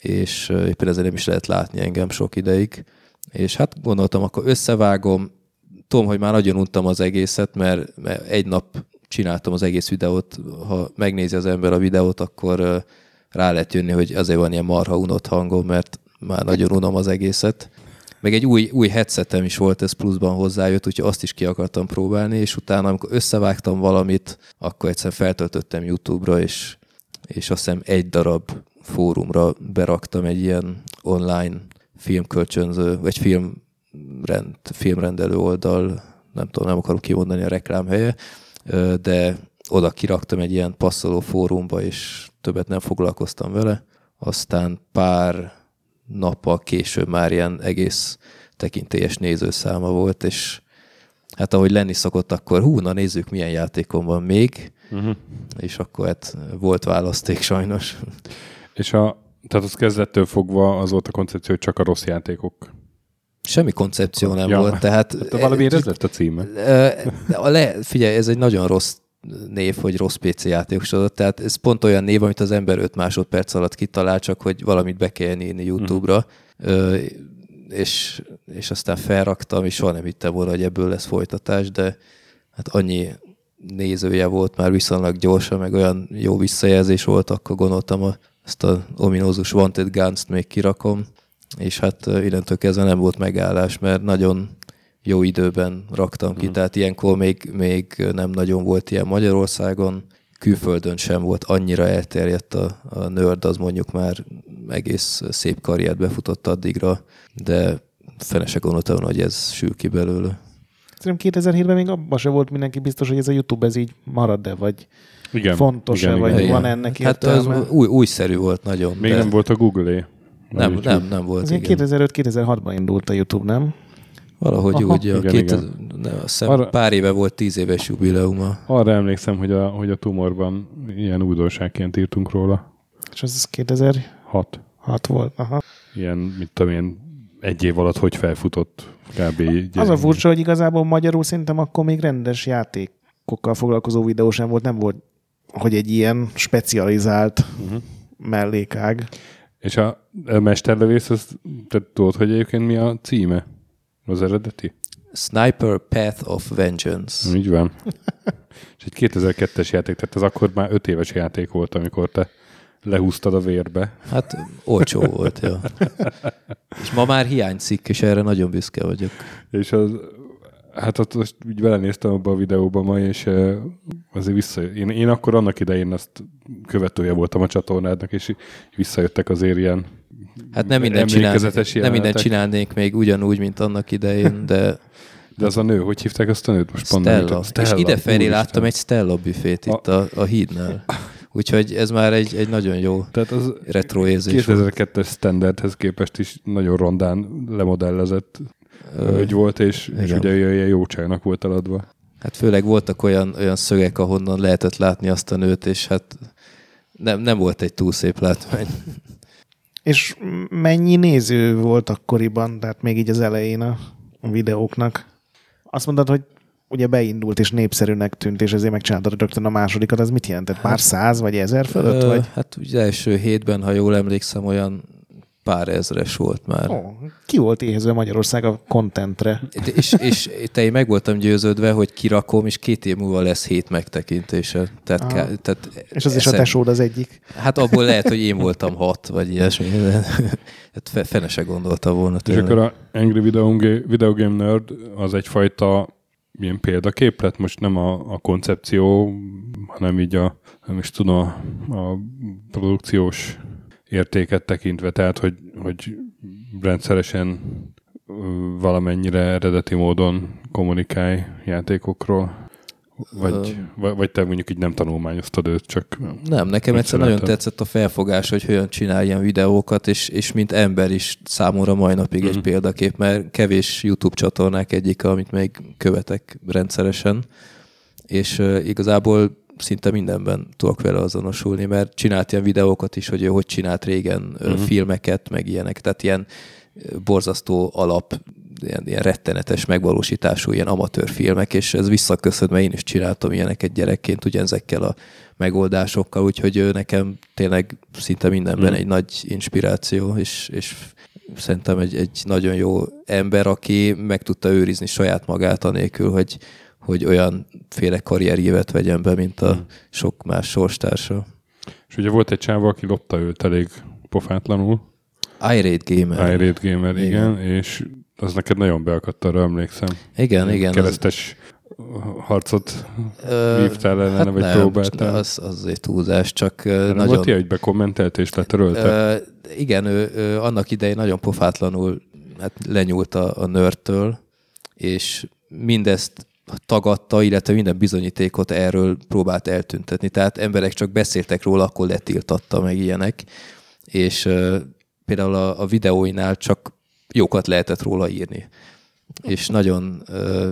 és 0.00 0.48
éppen 0.48 0.88
ezért 0.88 1.06
nem 1.06 1.14
is 1.14 1.24
lehet 1.24 1.46
látni 1.46 1.80
engem 1.80 2.10
sok 2.10 2.36
ideig. 2.36 2.84
És 3.32 3.56
hát 3.56 3.82
gondoltam, 3.82 4.22
akkor 4.22 4.42
összevágom, 4.46 5.30
tudom, 5.88 6.06
hogy 6.06 6.18
már 6.18 6.32
nagyon 6.32 6.56
untam 6.56 6.86
az 6.86 7.00
egészet, 7.00 7.54
mert, 7.54 7.96
mert 7.96 8.26
egy 8.26 8.46
nap 8.46 8.84
csináltam 9.08 9.52
az 9.52 9.62
egész 9.62 9.88
videót, 9.88 10.38
ha 10.66 10.90
megnézi 10.96 11.36
az 11.36 11.46
ember 11.46 11.72
a 11.72 11.78
videót, 11.78 12.20
akkor 12.20 12.84
rá 13.30 13.52
lehet 13.52 13.74
jönni, 13.74 13.92
hogy 13.92 14.14
azért 14.14 14.38
van 14.38 14.52
ilyen 14.52 14.64
marha 14.64 14.96
unott 14.96 15.26
hangom, 15.26 15.66
mert 15.66 16.00
már 16.26 16.44
nagyon 16.44 16.70
unom 16.70 16.94
az 16.94 17.06
egészet. 17.06 17.70
Meg 18.20 18.34
egy 18.34 18.46
új, 18.46 18.70
új 18.72 18.88
headsetem 18.88 19.44
is 19.44 19.56
volt, 19.56 19.82
ez 19.82 19.92
pluszban 19.92 20.34
hozzájött, 20.34 20.86
úgyhogy 20.86 21.06
azt 21.06 21.22
is 21.22 21.32
ki 21.32 21.44
akartam 21.44 21.86
próbálni, 21.86 22.36
és 22.36 22.56
utána, 22.56 22.88
amikor 22.88 23.08
összevágtam 23.12 23.78
valamit, 23.78 24.38
akkor 24.58 24.88
egyszer 24.88 25.12
feltöltöttem 25.12 25.84
YouTube-ra, 25.84 26.40
és, 26.40 26.76
és 27.26 27.50
azt 27.50 27.64
hiszem 27.64 27.80
egy 27.84 28.08
darab 28.08 28.50
fórumra 28.82 29.52
beraktam 29.72 30.24
egy 30.24 30.40
ilyen 30.40 30.82
online 31.02 31.60
filmkölcsönző, 31.96 32.98
vagy 32.98 33.18
filmrend, 33.18 34.54
filmrendelő 34.62 35.36
oldal, 35.36 36.02
nem 36.32 36.48
tudom, 36.48 36.68
nem 36.68 36.78
akarom 36.78 37.00
kimondani 37.00 37.42
a 37.42 37.48
reklámhelye, 37.48 38.14
de 39.00 39.38
oda 39.68 39.90
kiraktam 39.90 40.38
egy 40.38 40.52
ilyen 40.52 40.76
passzoló 40.76 41.20
fórumba, 41.20 41.82
és 41.82 42.28
többet 42.40 42.68
nem 42.68 42.80
foglalkoztam 42.80 43.52
vele. 43.52 43.84
Aztán 44.18 44.78
pár 44.92 45.52
nappal 46.06 46.58
később 46.58 47.08
már 47.08 47.32
ilyen 47.32 47.60
egész 47.62 48.18
tekintélyes 48.56 49.16
nézőszáma 49.16 49.90
volt, 49.90 50.24
és 50.24 50.60
hát 51.36 51.54
ahogy 51.54 51.70
lenni 51.70 51.92
szokott, 51.92 52.32
akkor 52.32 52.62
hú, 52.62 52.80
na 52.80 52.92
nézzük, 52.92 53.30
milyen 53.30 53.50
játékom 53.50 54.04
van 54.04 54.22
még, 54.22 54.72
uh-huh. 54.90 55.16
és 55.58 55.78
akkor 55.78 56.06
hát 56.06 56.36
volt 56.58 56.84
választék 56.84 57.40
sajnos. 57.40 57.98
És 58.74 58.92
a, 58.92 59.22
tehát 59.48 59.66
az 59.66 59.74
kezdettől 59.74 60.26
fogva 60.26 60.78
az 60.78 60.90
volt 60.90 61.08
a 61.08 61.10
koncepció, 61.10 61.54
hogy 61.54 61.64
csak 61.64 61.78
a 61.78 61.84
rossz 61.84 62.04
játékok 62.04 62.72
Semmi 63.46 63.72
koncepció 63.72 64.34
nem 64.34 64.48
ja, 64.48 64.58
volt, 64.58 64.80
tehát... 64.80 65.08
tehát 65.08 65.40
valami 65.40 65.64
ez 65.64 65.84
lett 65.84 66.02
a 66.02 66.08
címe. 66.08 66.44
Le, 67.26 67.82
figyelj, 67.82 68.16
ez 68.16 68.28
egy 68.28 68.38
nagyon 68.38 68.66
rossz 68.66 68.96
név, 69.48 69.76
hogy 69.80 69.96
rossz 69.96 70.14
PC 70.14 70.44
játékos 70.44 70.94
tehát 71.14 71.40
ez 71.40 71.54
pont 71.54 71.84
olyan 71.84 72.04
név, 72.04 72.22
amit 72.22 72.40
az 72.40 72.50
ember 72.50 72.78
5 72.78 72.94
másodperc 72.94 73.54
alatt 73.54 73.74
kitalál, 73.74 74.18
csak 74.18 74.42
hogy 74.42 74.64
valamit 74.64 74.96
be 74.96 75.08
kell 75.08 75.40
írni 75.40 75.64
YouTube-ra, 75.64 76.26
mm. 76.70 76.94
és, 77.68 78.22
és 78.54 78.70
aztán 78.70 78.96
felraktam, 78.96 79.64
és 79.64 79.74
soha 79.74 79.92
nem 79.92 80.04
hittem 80.04 80.32
volna, 80.32 80.50
hogy 80.50 80.62
ebből 80.62 80.88
lesz 80.88 81.06
folytatás, 81.06 81.70
de 81.70 81.96
hát 82.50 82.68
annyi 82.68 83.08
nézője 83.56 84.26
volt 84.26 84.56
már 84.56 84.70
viszonylag 84.70 85.16
gyorsan, 85.16 85.58
meg 85.58 85.72
olyan 85.72 86.08
jó 86.12 86.38
visszajelzés 86.38 87.04
volt, 87.04 87.30
akkor 87.30 87.56
gondoltam, 87.56 88.02
a, 88.02 88.16
ezt 88.44 88.62
a 88.62 88.86
ominózus 88.96 89.52
Wanted 89.52 89.96
Guns-t 89.96 90.28
még 90.28 90.46
kirakom, 90.46 91.04
és 91.58 91.78
hát 91.78 92.06
innentől 92.06 92.58
kezdve 92.58 92.84
nem 92.84 92.98
volt 92.98 93.18
megállás, 93.18 93.78
mert 93.78 94.02
nagyon 94.02 94.48
jó 95.04 95.22
időben 95.22 95.84
raktam 95.94 96.36
ki, 96.36 96.48
mm. 96.48 96.50
tehát 96.50 96.76
ilyenkor 96.76 97.16
még, 97.16 97.50
még 97.52 98.06
nem 98.12 98.30
nagyon 98.30 98.64
volt 98.64 98.90
ilyen 98.90 99.06
Magyarországon, 99.06 100.04
külföldön 100.38 100.96
sem 100.96 101.22
volt 101.22 101.44
annyira 101.44 101.88
elterjedt 101.88 102.54
a, 102.54 102.80
a 102.88 103.08
nerd, 103.08 103.44
az 103.44 103.56
mondjuk 103.56 103.92
már 103.92 104.24
egész 104.68 105.22
szép 105.30 105.60
karriert 105.60 105.96
befutott 105.96 106.46
addigra, 106.46 107.04
de 107.34 107.76
fene 108.18 108.46
se 108.46 108.58
gondoltam, 108.58 109.02
hogy 109.02 109.20
ez 109.20 109.50
sül 109.50 109.74
ki 109.74 109.88
belőle. 109.88 110.38
Szerintem 110.98 111.42
2007-ben 111.42 111.74
még 111.74 111.88
abban 111.88 112.18
se 112.18 112.28
volt 112.28 112.50
mindenki 112.50 112.78
biztos, 112.78 113.08
hogy 113.08 113.18
ez 113.18 113.28
a 113.28 113.32
YouTube 113.32 113.66
ez 113.66 113.76
így 113.76 113.94
marad-e, 114.04 114.54
vagy 114.54 114.88
igen, 115.32 115.56
fontos-e, 115.56 116.08
igen, 116.08 116.20
vagy 116.20 116.38
igen. 116.38 116.50
van 116.50 116.64
ennek 116.64 117.00
értelme. 117.00 117.54
Hát 117.54 117.62
az 117.62 117.70
új, 117.70 117.86
újszerű 117.86 118.36
volt 118.36 118.64
nagyon. 118.64 118.96
Még 119.00 119.10
de... 119.10 119.16
nem 119.16 119.30
volt 119.30 119.48
a 119.48 119.54
Google-é. 119.54 120.04
Nem, 120.50 120.78
nem, 120.82 121.06
nem 121.10 121.24
volt. 121.24 121.48
2005-2006-ban 121.50 122.74
indult 122.78 123.10
a 123.10 123.12
YouTube, 123.12 123.52
nem? 123.52 123.74
Valahogy 124.38 124.74
Aha, 124.74 124.92
úgy, 124.92 125.04
igen, 125.04 125.20
két, 125.20 125.40
igen. 125.40 125.90
Ne, 126.02 126.10
azt 126.10 126.42
Arra, 126.42 126.68
pár 126.68 126.92
éve 126.92 127.10
volt 127.10 127.34
tíz 127.34 127.56
éves 127.56 127.88
jubileuma. 127.88 128.58
Arra 128.66 128.92
emlékszem, 128.92 129.36
hogy 129.36 129.52
a, 129.52 129.68
hogy 129.68 129.90
a 129.90 129.96
tumorban 129.96 130.68
ilyen 130.96 131.22
újdonságként 131.22 131.96
írtunk 131.96 132.30
róla. 132.30 132.72
És 133.12 133.22
az 133.22 133.44
2006 133.44 134.60
6 134.76 135.06
volt, 135.06 135.32
aha. 135.36 135.62
Ilyen, 135.94 136.18
mit 136.18 136.50
tudom 136.52 136.72
én, 136.72 136.98
egy 137.40 137.64
év 137.64 137.78
alatt 137.78 137.96
hogy 137.96 138.16
felfutott 138.16 138.94
kb. 139.16 139.42
Az 139.78 139.88
a 139.88 139.96
furcsa, 139.96 140.28
hogy 140.28 140.38
igazából 140.38 140.84
magyarul 140.84 141.22
szerintem 141.22 141.58
akkor 141.58 141.84
még 141.84 142.00
rendes 142.00 142.46
játékokkal 142.46 143.54
foglalkozó 143.54 144.04
videó 144.04 144.30
sem 144.30 144.48
volt, 144.48 144.62
nem 144.62 144.78
volt, 144.78 144.96
hogy 145.52 145.74
egy 145.74 145.90
ilyen 145.90 146.28
specializált 146.34 147.44
uh-huh. 147.64 147.82
mellékág. 148.16 149.08
És 149.58 149.76
a, 149.76 150.08
a 150.26 150.38
mesterlövész, 150.38 151.10
az, 151.10 151.28
te 151.68 151.82
tudod, 151.92 152.14
hogy 152.14 152.32
egyébként 152.32 152.66
mi 152.66 152.76
a 152.76 152.98
címe? 153.02 153.46
Az 154.06 154.22
eredeti? 154.22 154.72
Sniper 155.12 155.78
Path 155.88 156.30
of 156.30 156.50
Vengeance. 156.54 157.36
Így 157.36 157.48
van. 157.48 157.72
És 158.78 158.84
egy 158.84 159.10
2002-es 159.12 159.70
játék, 159.70 159.96
tehát 159.96 160.16
ez 160.16 160.22
akkor 160.22 160.50
már 160.54 160.72
5 160.72 160.88
éves 160.88 161.10
játék 161.12 161.50
volt, 161.50 161.74
amikor 161.74 162.08
te 162.08 162.28
lehúztad 162.82 163.34
a 163.34 163.40
vérbe. 163.40 163.96
Hát 164.10 164.36
olcsó 164.64 165.00
volt, 165.00 165.40
jó. 165.42 165.54
És 166.82 166.90
ma 166.90 167.04
már 167.04 167.26
hiányzik, 167.26 167.88
és 167.88 168.02
erre 168.02 168.22
nagyon 168.22 168.50
büszke 168.50 168.84
vagyok. 168.84 169.10
És 169.50 169.72
az, 169.72 169.90
hát 170.74 170.98
ott 170.98 171.14
most 171.14 171.34
úgy 171.46 171.60
belenéztem 171.60 172.10
abba 172.10 172.30
a 172.30 172.36
videóba 172.36 172.82
ma, 172.82 172.98
és 172.98 173.30
azért 174.12 174.34
vissza, 174.34 174.62
én, 174.62 174.88
én 174.88 175.08
akkor 175.08 175.34
annak 175.34 175.60
idején 175.60 175.92
azt 175.92 176.10
követője 176.66 177.12
voltam 177.12 177.42
a 177.42 177.46
csatornádnak, 177.46 178.12
és 178.12 178.34
visszajöttek 178.76 179.28
azért 179.28 179.58
ilyen 179.58 179.86
Hát 180.52 180.66
nem 180.66 180.80
minden 180.80 181.06
csinálnék, 181.06 181.74
nem 181.74 181.92
minden 181.92 182.12
csinálnék 182.12 182.72
még 182.72 182.96
ugyanúgy, 182.96 183.38
mint 183.38 183.60
annak 183.60 183.90
idején, 183.90 184.46
de... 184.46 184.78
De 185.36 185.46
az 185.46 185.56
a 185.56 185.62
nő, 185.62 185.78
hogy 185.78 186.00
hívták 186.00 186.28
azt 186.28 186.48
a 186.48 186.52
nőt? 186.52 186.72
Most 186.72 186.86
Stella. 186.86 187.42
Stella. 187.42 187.68
És 187.68 187.80
idefelé 187.80 188.26
láttam 188.26 188.64
egy 188.64 188.74
Stella 188.74 189.16
büfét 189.16 189.66
itt 189.66 189.88
a, 189.88 190.08
a 190.14 190.24
hídnál. 190.24 190.84
Úgyhogy 191.32 191.74
ez 191.74 191.90
már 191.90 192.12
egy, 192.12 192.34
egy 192.34 192.48
nagyon 192.48 192.76
jó 192.76 193.04
Tehát 193.10 193.30
az 193.30 193.52
retro 193.66 194.06
érzés 194.06 194.44
2002-es 194.46 195.06
standardhez 195.06 195.76
képest 195.76 196.18
is 196.18 196.40
nagyon 196.44 196.76
rondán 196.76 197.44
lemodellezett 197.48 198.40
hölgy 198.96 199.32
volt, 199.32 199.58
és, 199.58 199.92
és 200.00 200.12
ugye 200.12 200.36
ilyen 200.36 200.66
jó 200.66 200.86
csajnak 200.86 201.22
volt 201.22 201.44
eladva. 201.44 201.84
Hát 202.18 202.36
főleg 202.36 202.64
voltak 202.64 203.02
olyan, 203.02 203.34
olyan 203.38 203.56
szögek, 203.56 203.98
ahonnan 203.98 204.40
lehetett 204.40 204.76
látni 204.76 205.08
azt 205.08 205.32
a 205.32 205.36
nőt, 205.36 205.66
és 205.66 205.86
hát 205.86 206.18
nem, 206.92 207.20
nem 207.20 207.38
volt 207.38 207.62
egy 207.62 207.74
túl 207.74 207.92
szép 207.92 208.18
látvány. 208.18 208.66
És 209.82 210.16
mennyi 210.48 210.96
néző 210.96 211.56
volt 211.56 211.90
akkoriban, 211.90 212.60
tehát 212.60 212.82
még 212.82 212.98
így 212.98 213.10
az 213.10 213.20
elején 213.20 213.60
a, 213.60 213.78
a 214.20 214.28
videóknak? 214.28 215.06
Azt 215.62 215.86
mondod, 215.86 216.08
hogy 216.08 216.20
ugye 216.68 216.86
beindult 216.86 217.38
és 217.38 217.50
népszerűnek 217.50 218.14
tűnt, 218.14 218.42
és 218.42 218.52
ezért 218.52 218.72
megcsináltad 218.72 219.20
rögtön 219.20 219.44
a 219.44 219.50
másodikat, 219.50 220.00
az 220.00 220.10
mit 220.10 220.26
jelentett? 220.26 220.60
Pár 220.60 220.70
hát, 220.70 220.80
száz 220.80 221.20
vagy 221.20 221.36
ezer 221.36 221.66
fölött? 221.66 222.02
Ö, 222.02 222.06
vagy? 222.06 222.26
Hát 222.32 222.56
ugye 222.56 222.80
első 222.80 223.16
hétben, 223.16 223.62
ha 223.62 223.70
jól 223.70 223.96
emlékszem, 223.96 224.44
olyan 224.44 224.82
pár 225.44 225.68
ezres 225.68 226.16
volt 226.16 226.46
már. 226.46 226.70
Oh, 226.70 226.84
ki 227.26 227.38
volt 227.38 227.62
éhezve 227.62 227.92
Magyarország 227.92 228.44
a 228.44 228.60
kontentre? 228.68 229.40
És, 229.74 229.96
és 229.98 230.30
te 230.52 230.62
én 230.62 230.72
meg 230.72 230.88
voltam 230.88 231.18
győződve, 231.18 231.70
hogy 231.70 231.92
kirakom, 231.92 232.46
és 232.46 232.58
két 232.58 232.86
év 232.86 232.96
múlva 232.96 233.20
lesz 233.20 233.46
hét 233.46 233.70
megtekintése. 233.70 234.70
Tehát, 234.84 235.02
ah. 235.02 235.08
ká, 235.08 235.28
tehát 235.42 235.68
és 235.88 236.04
az 236.04 236.16
eszem, 236.16 236.18
is 236.18 236.26
a 236.26 236.30
tesód 236.30 236.68
az 236.68 236.80
egyik? 236.80 237.20
Hát 237.36 237.58
abból 237.58 237.84
lehet, 237.84 238.08
hogy 238.08 238.20
én 238.20 238.36
voltam 238.36 238.74
hat, 238.74 239.06
vagy 239.06 239.30
ilyesmi. 239.30 239.66
Hát 240.74 241.06
fene 241.06 241.28
se 241.28 241.42
gondolta 241.42 241.92
volna. 241.92 242.18
Tényleg. 242.18 242.44
És 242.44 242.50
akkor 242.50 242.62
a 242.64 242.98
Angry 242.98 243.20
Video, 243.20 243.56
Video 243.86 244.12
Game 244.12 244.44
Nerd 244.44 244.70
az 244.96 245.14
egyfajta 245.14 245.88
milyen 246.38 246.60
példaképlet, 246.60 247.38
most 247.38 247.60
nem 247.60 247.76
a, 247.76 248.12
a 248.12 248.18
koncepció, 248.18 249.12
hanem 249.66 250.00
így 250.00 250.14
a, 250.14 250.38
nem 250.66 250.78
is 250.78 250.90
tudom, 250.90 251.16
a, 251.68 251.76
a 251.76 251.98
produkciós 252.50 253.38
értéket 253.88 254.44
tekintve, 254.44 254.90
tehát 254.90 255.18
hogy, 255.18 255.34
hogy 255.56 255.96
rendszeresen 256.60 257.40
valamennyire 258.58 259.18
eredeti 259.18 259.74
módon 259.74 260.40
kommunikálj 260.52 261.24
játékokról? 261.44 262.42
Vagy, 263.10 263.56
vagy, 263.76 263.96
vagy 263.96 264.10
te 264.10 264.24
mondjuk 264.24 264.50
így 264.50 264.58
nem 264.58 264.72
tanulmányoztad 264.72 265.46
őt, 265.46 265.66
csak... 265.66 265.98
Nem, 266.24 266.48
nekem 266.48 266.76
egyszer 266.76 266.98
nagyon 266.98 267.18
tetszett 267.18 267.60
a 267.60 267.64
felfogás, 267.64 268.30
hogy 268.30 268.44
hogyan 268.44 268.68
csinál 268.68 269.04
ilyen 269.04 269.20
videókat, 269.20 269.88
és, 269.88 270.08
és 270.08 270.32
mint 270.32 270.52
ember 270.52 270.90
is 270.90 271.18
számomra 271.24 271.74
mai 271.74 271.94
napig 271.94 272.22
mm. 272.24 272.26
egy 272.26 272.34
mhm. 272.34 272.42
példakép, 272.42 272.96
mert 272.96 273.30
kevés 273.30 273.82
YouTube 273.82 274.14
csatornák 274.14 274.72
egyik, 274.72 275.04
amit 275.04 275.30
még 275.30 275.50
követek 275.76 276.38
rendszeresen, 276.46 277.24
és 278.06 278.38
uh, 278.38 278.66
igazából 278.66 279.43
szinte 279.58 279.90
mindenben 279.90 280.46
tudok 280.56 280.82
vele 280.82 280.98
azonosulni, 280.98 281.64
mert 281.64 281.94
csinált 281.94 282.32
ilyen 282.32 282.44
videókat 282.44 282.96
is, 282.96 283.08
hogy 283.08 283.22
ő 283.22 283.26
hogy 283.26 283.46
csinált 283.46 283.84
régen 283.84 284.36
uh-huh. 284.40 284.58
filmeket, 284.58 285.28
meg 285.30 285.48
ilyenek, 285.48 285.80
tehát 285.80 286.02
ilyen 286.02 286.26
borzasztó 287.04 287.70
alap, 287.74 288.20
ilyen, 288.60 288.82
ilyen 288.86 289.02
rettenetes 289.02 289.64
megvalósítású 289.64 290.52
ilyen 290.52 290.66
amatőr 290.66 291.08
filmek, 291.08 291.54
és 291.54 291.74
ez 291.74 291.88
visszaköszön, 291.88 292.48
mert 292.50 292.64
én 292.64 292.72
is 292.72 292.82
csináltam 292.82 293.32
ilyeneket 293.32 293.72
gyerekként, 293.72 294.24
ugye 294.24 294.40
ezekkel 294.40 294.82
a 294.82 294.94
megoldásokkal, 295.36 296.22
úgyhogy 296.22 296.56
ő 296.56 296.70
nekem 296.70 297.18
tényleg 297.34 297.76
szinte 297.98 298.28
mindenben 298.28 298.64
uh-huh. 298.64 298.78
egy 298.78 298.86
nagy 298.86 299.20
inspiráció, 299.22 300.16
és, 300.16 300.48
és 300.52 300.74
szerintem 301.36 301.78
egy, 301.78 301.96
egy 301.96 302.22
nagyon 302.24 302.54
jó 302.54 302.82
ember, 303.04 303.46
aki 303.46 303.92
meg 303.92 304.22
tudta 304.22 304.48
őrizni 304.48 304.86
saját 304.86 305.26
magát 305.26 305.64
anélkül, 305.64 306.10
hogy 306.10 306.38
hogy 306.84 307.04
olyan 307.04 307.46
féle 307.68 307.98
karrierjévet 307.98 308.70
vegyen 308.70 309.02
be, 309.02 309.14
mint 309.14 309.40
a 309.40 309.52
hmm. 309.52 309.64
sok 309.90 310.22
más 310.22 310.50
sorstársa. 310.50 311.26
És 311.88 311.96
ugye 311.96 312.10
volt 312.10 312.30
egy 312.30 312.38
csáva, 312.38 312.68
aki 312.68 312.86
lopta 312.86 313.18
őt 313.18 313.42
elég 313.42 313.68
pofátlanul. 314.08 314.80
Irate 315.40 315.94
Gamer. 315.94 316.40
Irate 316.40 316.68
Gamer, 316.68 316.96
igen. 316.96 317.06
igen, 317.06 317.38
és 317.38 317.84
az 318.16 318.34
neked 318.34 318.56
nagyon 318.56 318.84
beakadt, 318.84 319.24
arra 319.24 319.42
emlékszem. 319.42 319.88
Igen, 320.16 320.52
igen. 320.52 320.72
Keresztes 320.72 321.36
az... 321.76 321.76
harcot 322.18 322.86
vívtál 323.58 324.02
ellene, 324.02 324.16
hát 324.16 324.24
vagy 324.24 324.42
nem, 324.42 324.58
próbáltál. 324.58 325.14
Az, 325.14 325.38
az 325.42 325.54
azért 325.54 325.80
túlzás, 325.80 326.32
csak 326.32 326.64
De 326.64 326.92
nagyon... 326.92 327.06
Volt 327.06 327.26
ilyen, 327.26 327.38
hogy 327.38 327.48
bekommentelt 327.48 328.18
és 328.18 328.34
letörölte? 328.34 329.14
Uh, 329.14 329.58
igen, 329.58 329.84
ő, 329.86 330.10
ő, 330.14 330.40
annak 330.40 330.70
idején 330.70 330.96
nagyon 330.96 331.20
pofátlanul 331.20 332.02
hát 332.40 332.52
lenyúlt 332.68 333.14
a, 333.14 333.42
a 333.42 333.46
nörtől, 333.46 334.18
és 334.74 335.26
mindezt 335.48 336.26
tagadta, 336.66 337.22
illetve 337.22 337.54
minden 337.54 337.78
bizonyítékot 337.78 338.50
erről 338.50 338.96
próbált 339.08 339.48
eltüntetni. 339.48 340.08
Tehát 340.08 340.38
emberek 340.38 340.72
csak 340.72 340.90
beszéltek 340.90 341.42
róla, 341.42 341.64
akkor 341.64 341.88
letiltatta 341.88 342.60
meg 342.60 342.78
ilyenek. 342.78 343.24
És 343.84 344.28
például 345.04 345.34
a, 345.34 345.60
a 345.60 345.66
videóinál 345.66 346.36
csak 346.36 346.72
jókat 347.12 347.46
lehetett 347.46 347.82
róla 347.82 348.08
írni. 348.08 348.48
És 349.22 349.48
nagyon, 349.48 350.02
uh, 350.08 350.48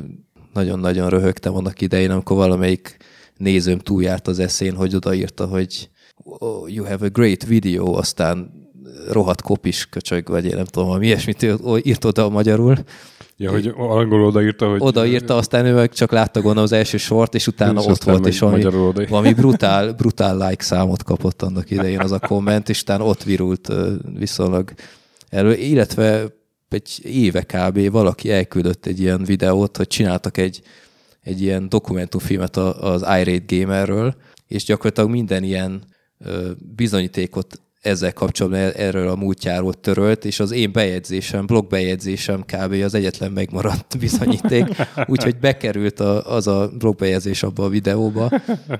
nagyon-nagyon 0.53 1.09
röhögtem 1.09 1.55
annak 1.55 1.81
idején, 1.81 2.11
amikor 2.11 2.37
valamelyik 2.37 2.97
nézőm 3.37 3.79
túljárt 3.79 4.29
az 4.29 4.39
eszén, 4.39 4.75
hogy 4.75 4.95
odaírta, 4.95 5.47
hogy 5.47 5.91
oh, 6.25 6.73
you 6.73 6.87
have 6.87 7.07
a 7.07 7.09
great 7.09 7.45
video, 7.45 7.93
aztán 7.93 8.61
rohadt 9.09 9.43
kopis 9.43 9.87
köcsög, 9.87 10.29
vagy 10.29 10.45
én 10.45 10.57
nem 10.57 10.65
tudom, 10.65 10.89
valami 10.89 11.07
ilyesmit 11.07 11.47
írt 11.83 12.05
oda 12.05 12.29
magyarul, 12.29 12.77
Ja, 13.43 13.51
hogy 13.51 13.73
angol 13.77 14.25
odaírta, 14.25 14.71
hogy... 14.71 14.81
Odaírta, 14.81 15.37
aztán 15.37 15.67
ő 15.67 15.75
meg 15.75 15.93
csak 15.93 16.13
látta 16.13 16.41
gondolom 16.41 16.65
az 16.65 16.73
első 16.73 16.97
sort, 16.97 17.35
és 17.35 17.47
utána 17.47 17.81
és 17.81 17.87
ott 17.87 18.03
volt, 18.03 18.27
és 18.27 18.39
valami, 18.39 18.63
valami 19.09 19.33
brutál, 19.33 19.93
brutál 19.93 20.49
like 20.49 20.63
számot 20.63 21.03
kapott 21.03 21.43
annak 21.43 21.71
idején 21.71 22.01
az 22.01 22.13
a 22.13 22.19
komment, 22.19 22.69
és 22.69 22.81
utána 22.83 23.05
ott 23.05 23.23
virult 23.23 23.73
viszonylag 24.19 24.73
elő, 25.29 25.55
illetve 25.55 26.27
egy 26.69 27.01
éve 27.03 27.43
kb. 27.43 27.91
valaki 27.91 28.31
elküldött 28.31 28.87
egy 28.87 29.01
ilyen 29.01 29.25
videót, 29.25 29.77
hogy 29.77 29.87
csináltak 29.87 30.37
egy, 30.37 30.63
egy 31.23 31.43
ilyen 31.43 31.69
dokumentumfilmet 31.69 32.57
az 32.57 33.03
iRate 33.03 33.57
Gamerről, 33.57 34.15
és 34.47 34.65
gyakorlatilag 34.65 35.11
minden 35.11 35.43
ilyen 35.43 35.83
bizonyítékot 36.77 37.61
ezzel 37.83 38.13
kapcsolatban 38.13 38.61
e- 38.61 38.73
erről 38.77 39.09
a 39.09 39.17
múltjáról 39.17 39.75
törölt, 39.75 40.25
és 40.25 40.41
az 40.41 40.51
én 40.51 40.73
bejegyzésem, 40.73 41.47
blog 41.47 41.67
bejegyzésem 41.67 42.43
kb. 42.43 42.73
az 42.73 42.95
egyetlen 42.95 43.33
megmaradt 43.33 43.99
bizonyíték, 44.01 44.65
úgyhogy 45.07 45.39
bekerült 45.39 46.01
a, 46.01 46.35
az 46.35 46.47
a 46.47 46.71
blogbejegyzés 46.79 47.43
abba 47.43 47.65
a 47.65 47.69
videóba, 47.69 48.31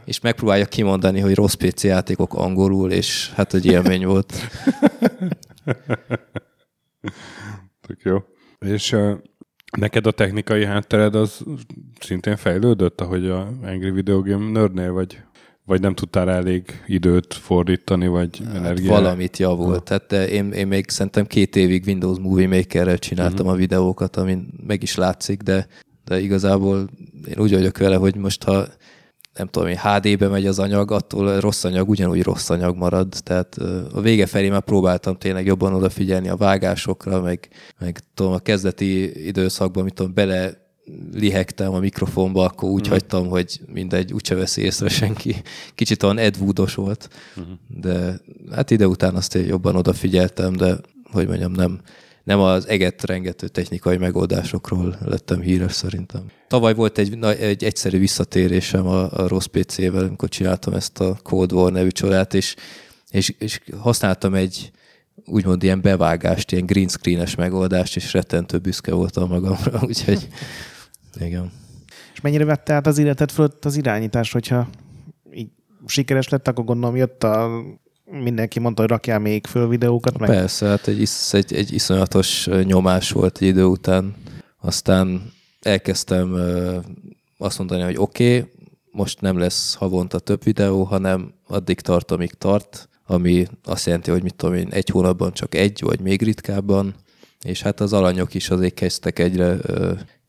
és 0.05 0.21
megpróbálja 0.21 0.67
kimondani, 0.67 1.21
hogy 1.21 1.35
rossz 1.35 1.55
PC 1.55 1.85
játékok 1.85 2.35
angolul, 2.35 2.91
és 2.91 3.31
hát 3.35 3.55
egy 3.55 3.67
élmény 3.67 4.07
volt. 4.07 4.35
Tök 7.87 8.01
jó. 8.03 8.19
És 8.59 8.93
uh, 8.93 9.13
neked 9.79 10.07
a 10.07 10.11
technikai 10.11 10.65
háttered 10.65 11.15
az 11.15 11.45
szintén 12.01 12.37
fejlődött, 12.37 13.01
ahogy 13.01 13.27
a 13.27 13.53
Angry 13.63 13.91
Video 13.91 14.23
Game 14.23 14.51
nerdnél 14.51 14.93
vagy? 14.93 15.23
Vagy 15.65 15.81
nem 15.81 15.95
tudtál 15.95 16.31
elég 16.31 16.83
időt 16.87 17.35
fordítani, 17.35 18.07
vagy 18.07 18.43
hát 18.45 18.55
energiát? 18.55 19.01
Valamit 19.01 19.37
javult. 19.37 19.89
Ha. 19.89 19.99
Tehát 19.99 20.31
én, 20.31 20.53
én 20.53 20.67
még 20.67 20.89
szerintem 20.89 21.27
két 21.27 21.57
évig 21.57 21.85
Windows 21.87 22.19
Movie 22.19 22.49
Maker-rel 22.49 22.99
csináltam 22.99 23.39
uh-huh. 23.39 23.53
a 23.53 23.57
videókat, 23.57 24.17
amin 24.17 24.49
meg 24.67 24.83
is 24.83 24.97
látszik, 24.97 25.43
de, 25.43 25.67
de 26.05 26.21
igazából 26.21 26.89
én 27.29 27.39
úgy 27.39 27.53
vagyok 27.53 27.79
vele, 27.79 27.97
hogy 27.97 28.17
most 28.17 28.43
ha 28.43 28.67
nem 29.35 29.47
tudom, 29.47 29.69
hogy 29.69 29.79
HD-be 29.79 30.29
megy 30.29 30.47
az 30.47 30.59
anyag, 30.59 30.91
attól 30.91 31.41
rossz 31.41 31.65
anyag 31.65 31.89
ugyanúgy 31.89 32.23
rossz 32.23 32.51
anyag 32.51 32.77
marad. 32.77 33.15
Tehát 33.23 33.57
a 33.93 34.01
vége 34.01 34.27
felé 34.27 34.49
már 34.49 34.61
próbáltam 34.61 35.17
tényleg 35.17 35.47
jobban 35.47 35.75
odafigyelni 35.75 36.29
a 36.29 36.37
vágásokra, 36.37 37.21
meg, 37.21 37.49
meg 37.79 37.99
tudom, 38.15 38.33
a 38.33 38.39
kezdeti 38.39 39.27
időszakban, 39.27 39.85
mit 39.85 39.95
tudom, 39.95 40.15
bele 40.15 40.62
lihegtem 41.13 41.75
a 41.75 41.79
mikrofonba, 41.79 42.45
akkor 42.45 42.71
úgy 42.71 42.81
uh-huh. 42.81 42.93
hagytam, 42.93 43.29
hogy 43.29 43.61
mindegy, 43.73 44.13
úgyse 44.13 44.35
veszi 44.35 44.63
észre 44.63 44.89
senki. 44.89 45.43
Kicsit 45.75 46.03
olyan 46.03 46.19
Ed 46.19 46.37
Woodos 46.41 46.75
volt, 46.75 47.09
uh-huh. 47.37 47.55
de 47.69 48.21
hát 48.51 48.71
ide 48.71 48.87
után 48.87 49.15
azt 49.15 49.35
én 49.35 49.47
jobban 49.47 49.77
odafigyeltem, 49.77 50.53
de 50.53 50.77
hogy 51.11 51.27
mondjam, 51.27 51.53
nem, 51.53 51.81
nem 52.25 52.41
az 52.41 52.69
eget 52.69 53.05
rengető 53.05 53.49
technikai 53.49 53.97
megoldásokról 53.97 54.99
lettem 55.05 55.41
híres 55.41 55.73
szerintem. 55.73 56.23
Tavaly 56.49 56.75
volt 56.75 56.99
egy, 56.99 57.19
na, 57.19 57.35
egy 57.35 57.65
egyszerű 57.65 57.99
visszatérésem 57.99 58.87
a, 58.87 59.13
a 59.13 59.29
rossz 59.29 59.45
PC-vel, 59.45 60.05
amikor 60.05 60.29
csináltam 60.29 60.75
ezt 60.75 61.01
a 61.01 61.19
Cold 61.23 61.53
War 61.53 61.73
nevű 61.73 61.89
csodát, 61.89 62.35
és, 62.35 62.55
és, 63.11 63.35
és 63.39 63.61
használtam 63.79 64.35
egy, 64.35 64.71
úgymond 65.25 65.63
ilyen 65.63 65.81
bevágást, 65.81 66.53
ilyen 66.53 66.67
green 66.67 66.89
screenes 66.89 67.35
megoldást, 67.35 67.97
és 67.97 68.13
rettentő 68.13 68.59
büszke 68.59 68.93
voltam 68.93 69.29
magamra, 69.29 69.81
úgyhogy 69.89 70.29
igen. 71.21 71.53
És 72.13 72.21
mennyire 72.21 72.45
vette 72.45 72.73
át 72.73 72.87
az 72.87 72.99
életet 72.99 73.33
fölött 73.33 73.65
az 73.65 73.77
irányítás, 73.77 74.33
hogyha 74.33 74.69
így 75.33 75.49
sikeres 75.87 76.29
lett, 76.29 76.49
akkor 76.49 76.65
gondolom 76.65 76.97
jött 76.97 77.25
a 77.25 77.63
mindenki 78.05 78.59
mondta, 78.59 78.81
hogy 78.81 78.91
rakjál 78.91 79.19
még 79.19 79.47
föl 79.47 79.69
videókat. 79.69 80.19
Meg. 80.19 80.29
Persze, 80.29 80.67
hát 80.67 80.87
egy, 80.87 81.01
isz, 81.01 81.35
egy, 81.35 81.55
egy 81.55 81.73
iszonyatos 81.73 82.49
nyomás 82.65 83.11
volt 83.11 83.39
egy 83.41 83.49
idő 83.49 83.65
után. 83.65 84.15
Aztán 84.61 85.33
elkezdtem 85.61 86.35
azt 87.39 87.59
mondani, 87.59 87.83
hogy 87.83 87.97
oké, 87.99 88.39
okay, 88.39 88.51
most 88.91 89.21
nem 89.21 89.39
lesz 89.39 89.75
havonta 89.75 90.19
több 90.19 90.45
videó, 90.45 90.83
hanem 90.83 91.35
addig 91.47 91.81
tart, 91.81 92.11
amíg 92.11 92.33
tart, 92.33 92.89
ami 93.07 93.47
azt 93.65 93.87
jelenti, 93.87 94.11
hogy 94.11 94.23
mit 94.23 94.35
tudom 94.35 94.55
én, 94.55 94.69
egy 94.71 94.89
hónapban 94.89 95.33
csak 95.33 95.55
egy, 95.55 95.81
vagy 95.83 96.01
még 96.01 96.23
ritkábban, 96.23 96.95
és 97.45 97.63
hát 97.63 97.81
az 97.81 97.93
alanyok 97.93 98.35
is 98.35 98.51
azért 98.51 98.75
kezdtek 98.75 99.19
egyre 99.19 99.57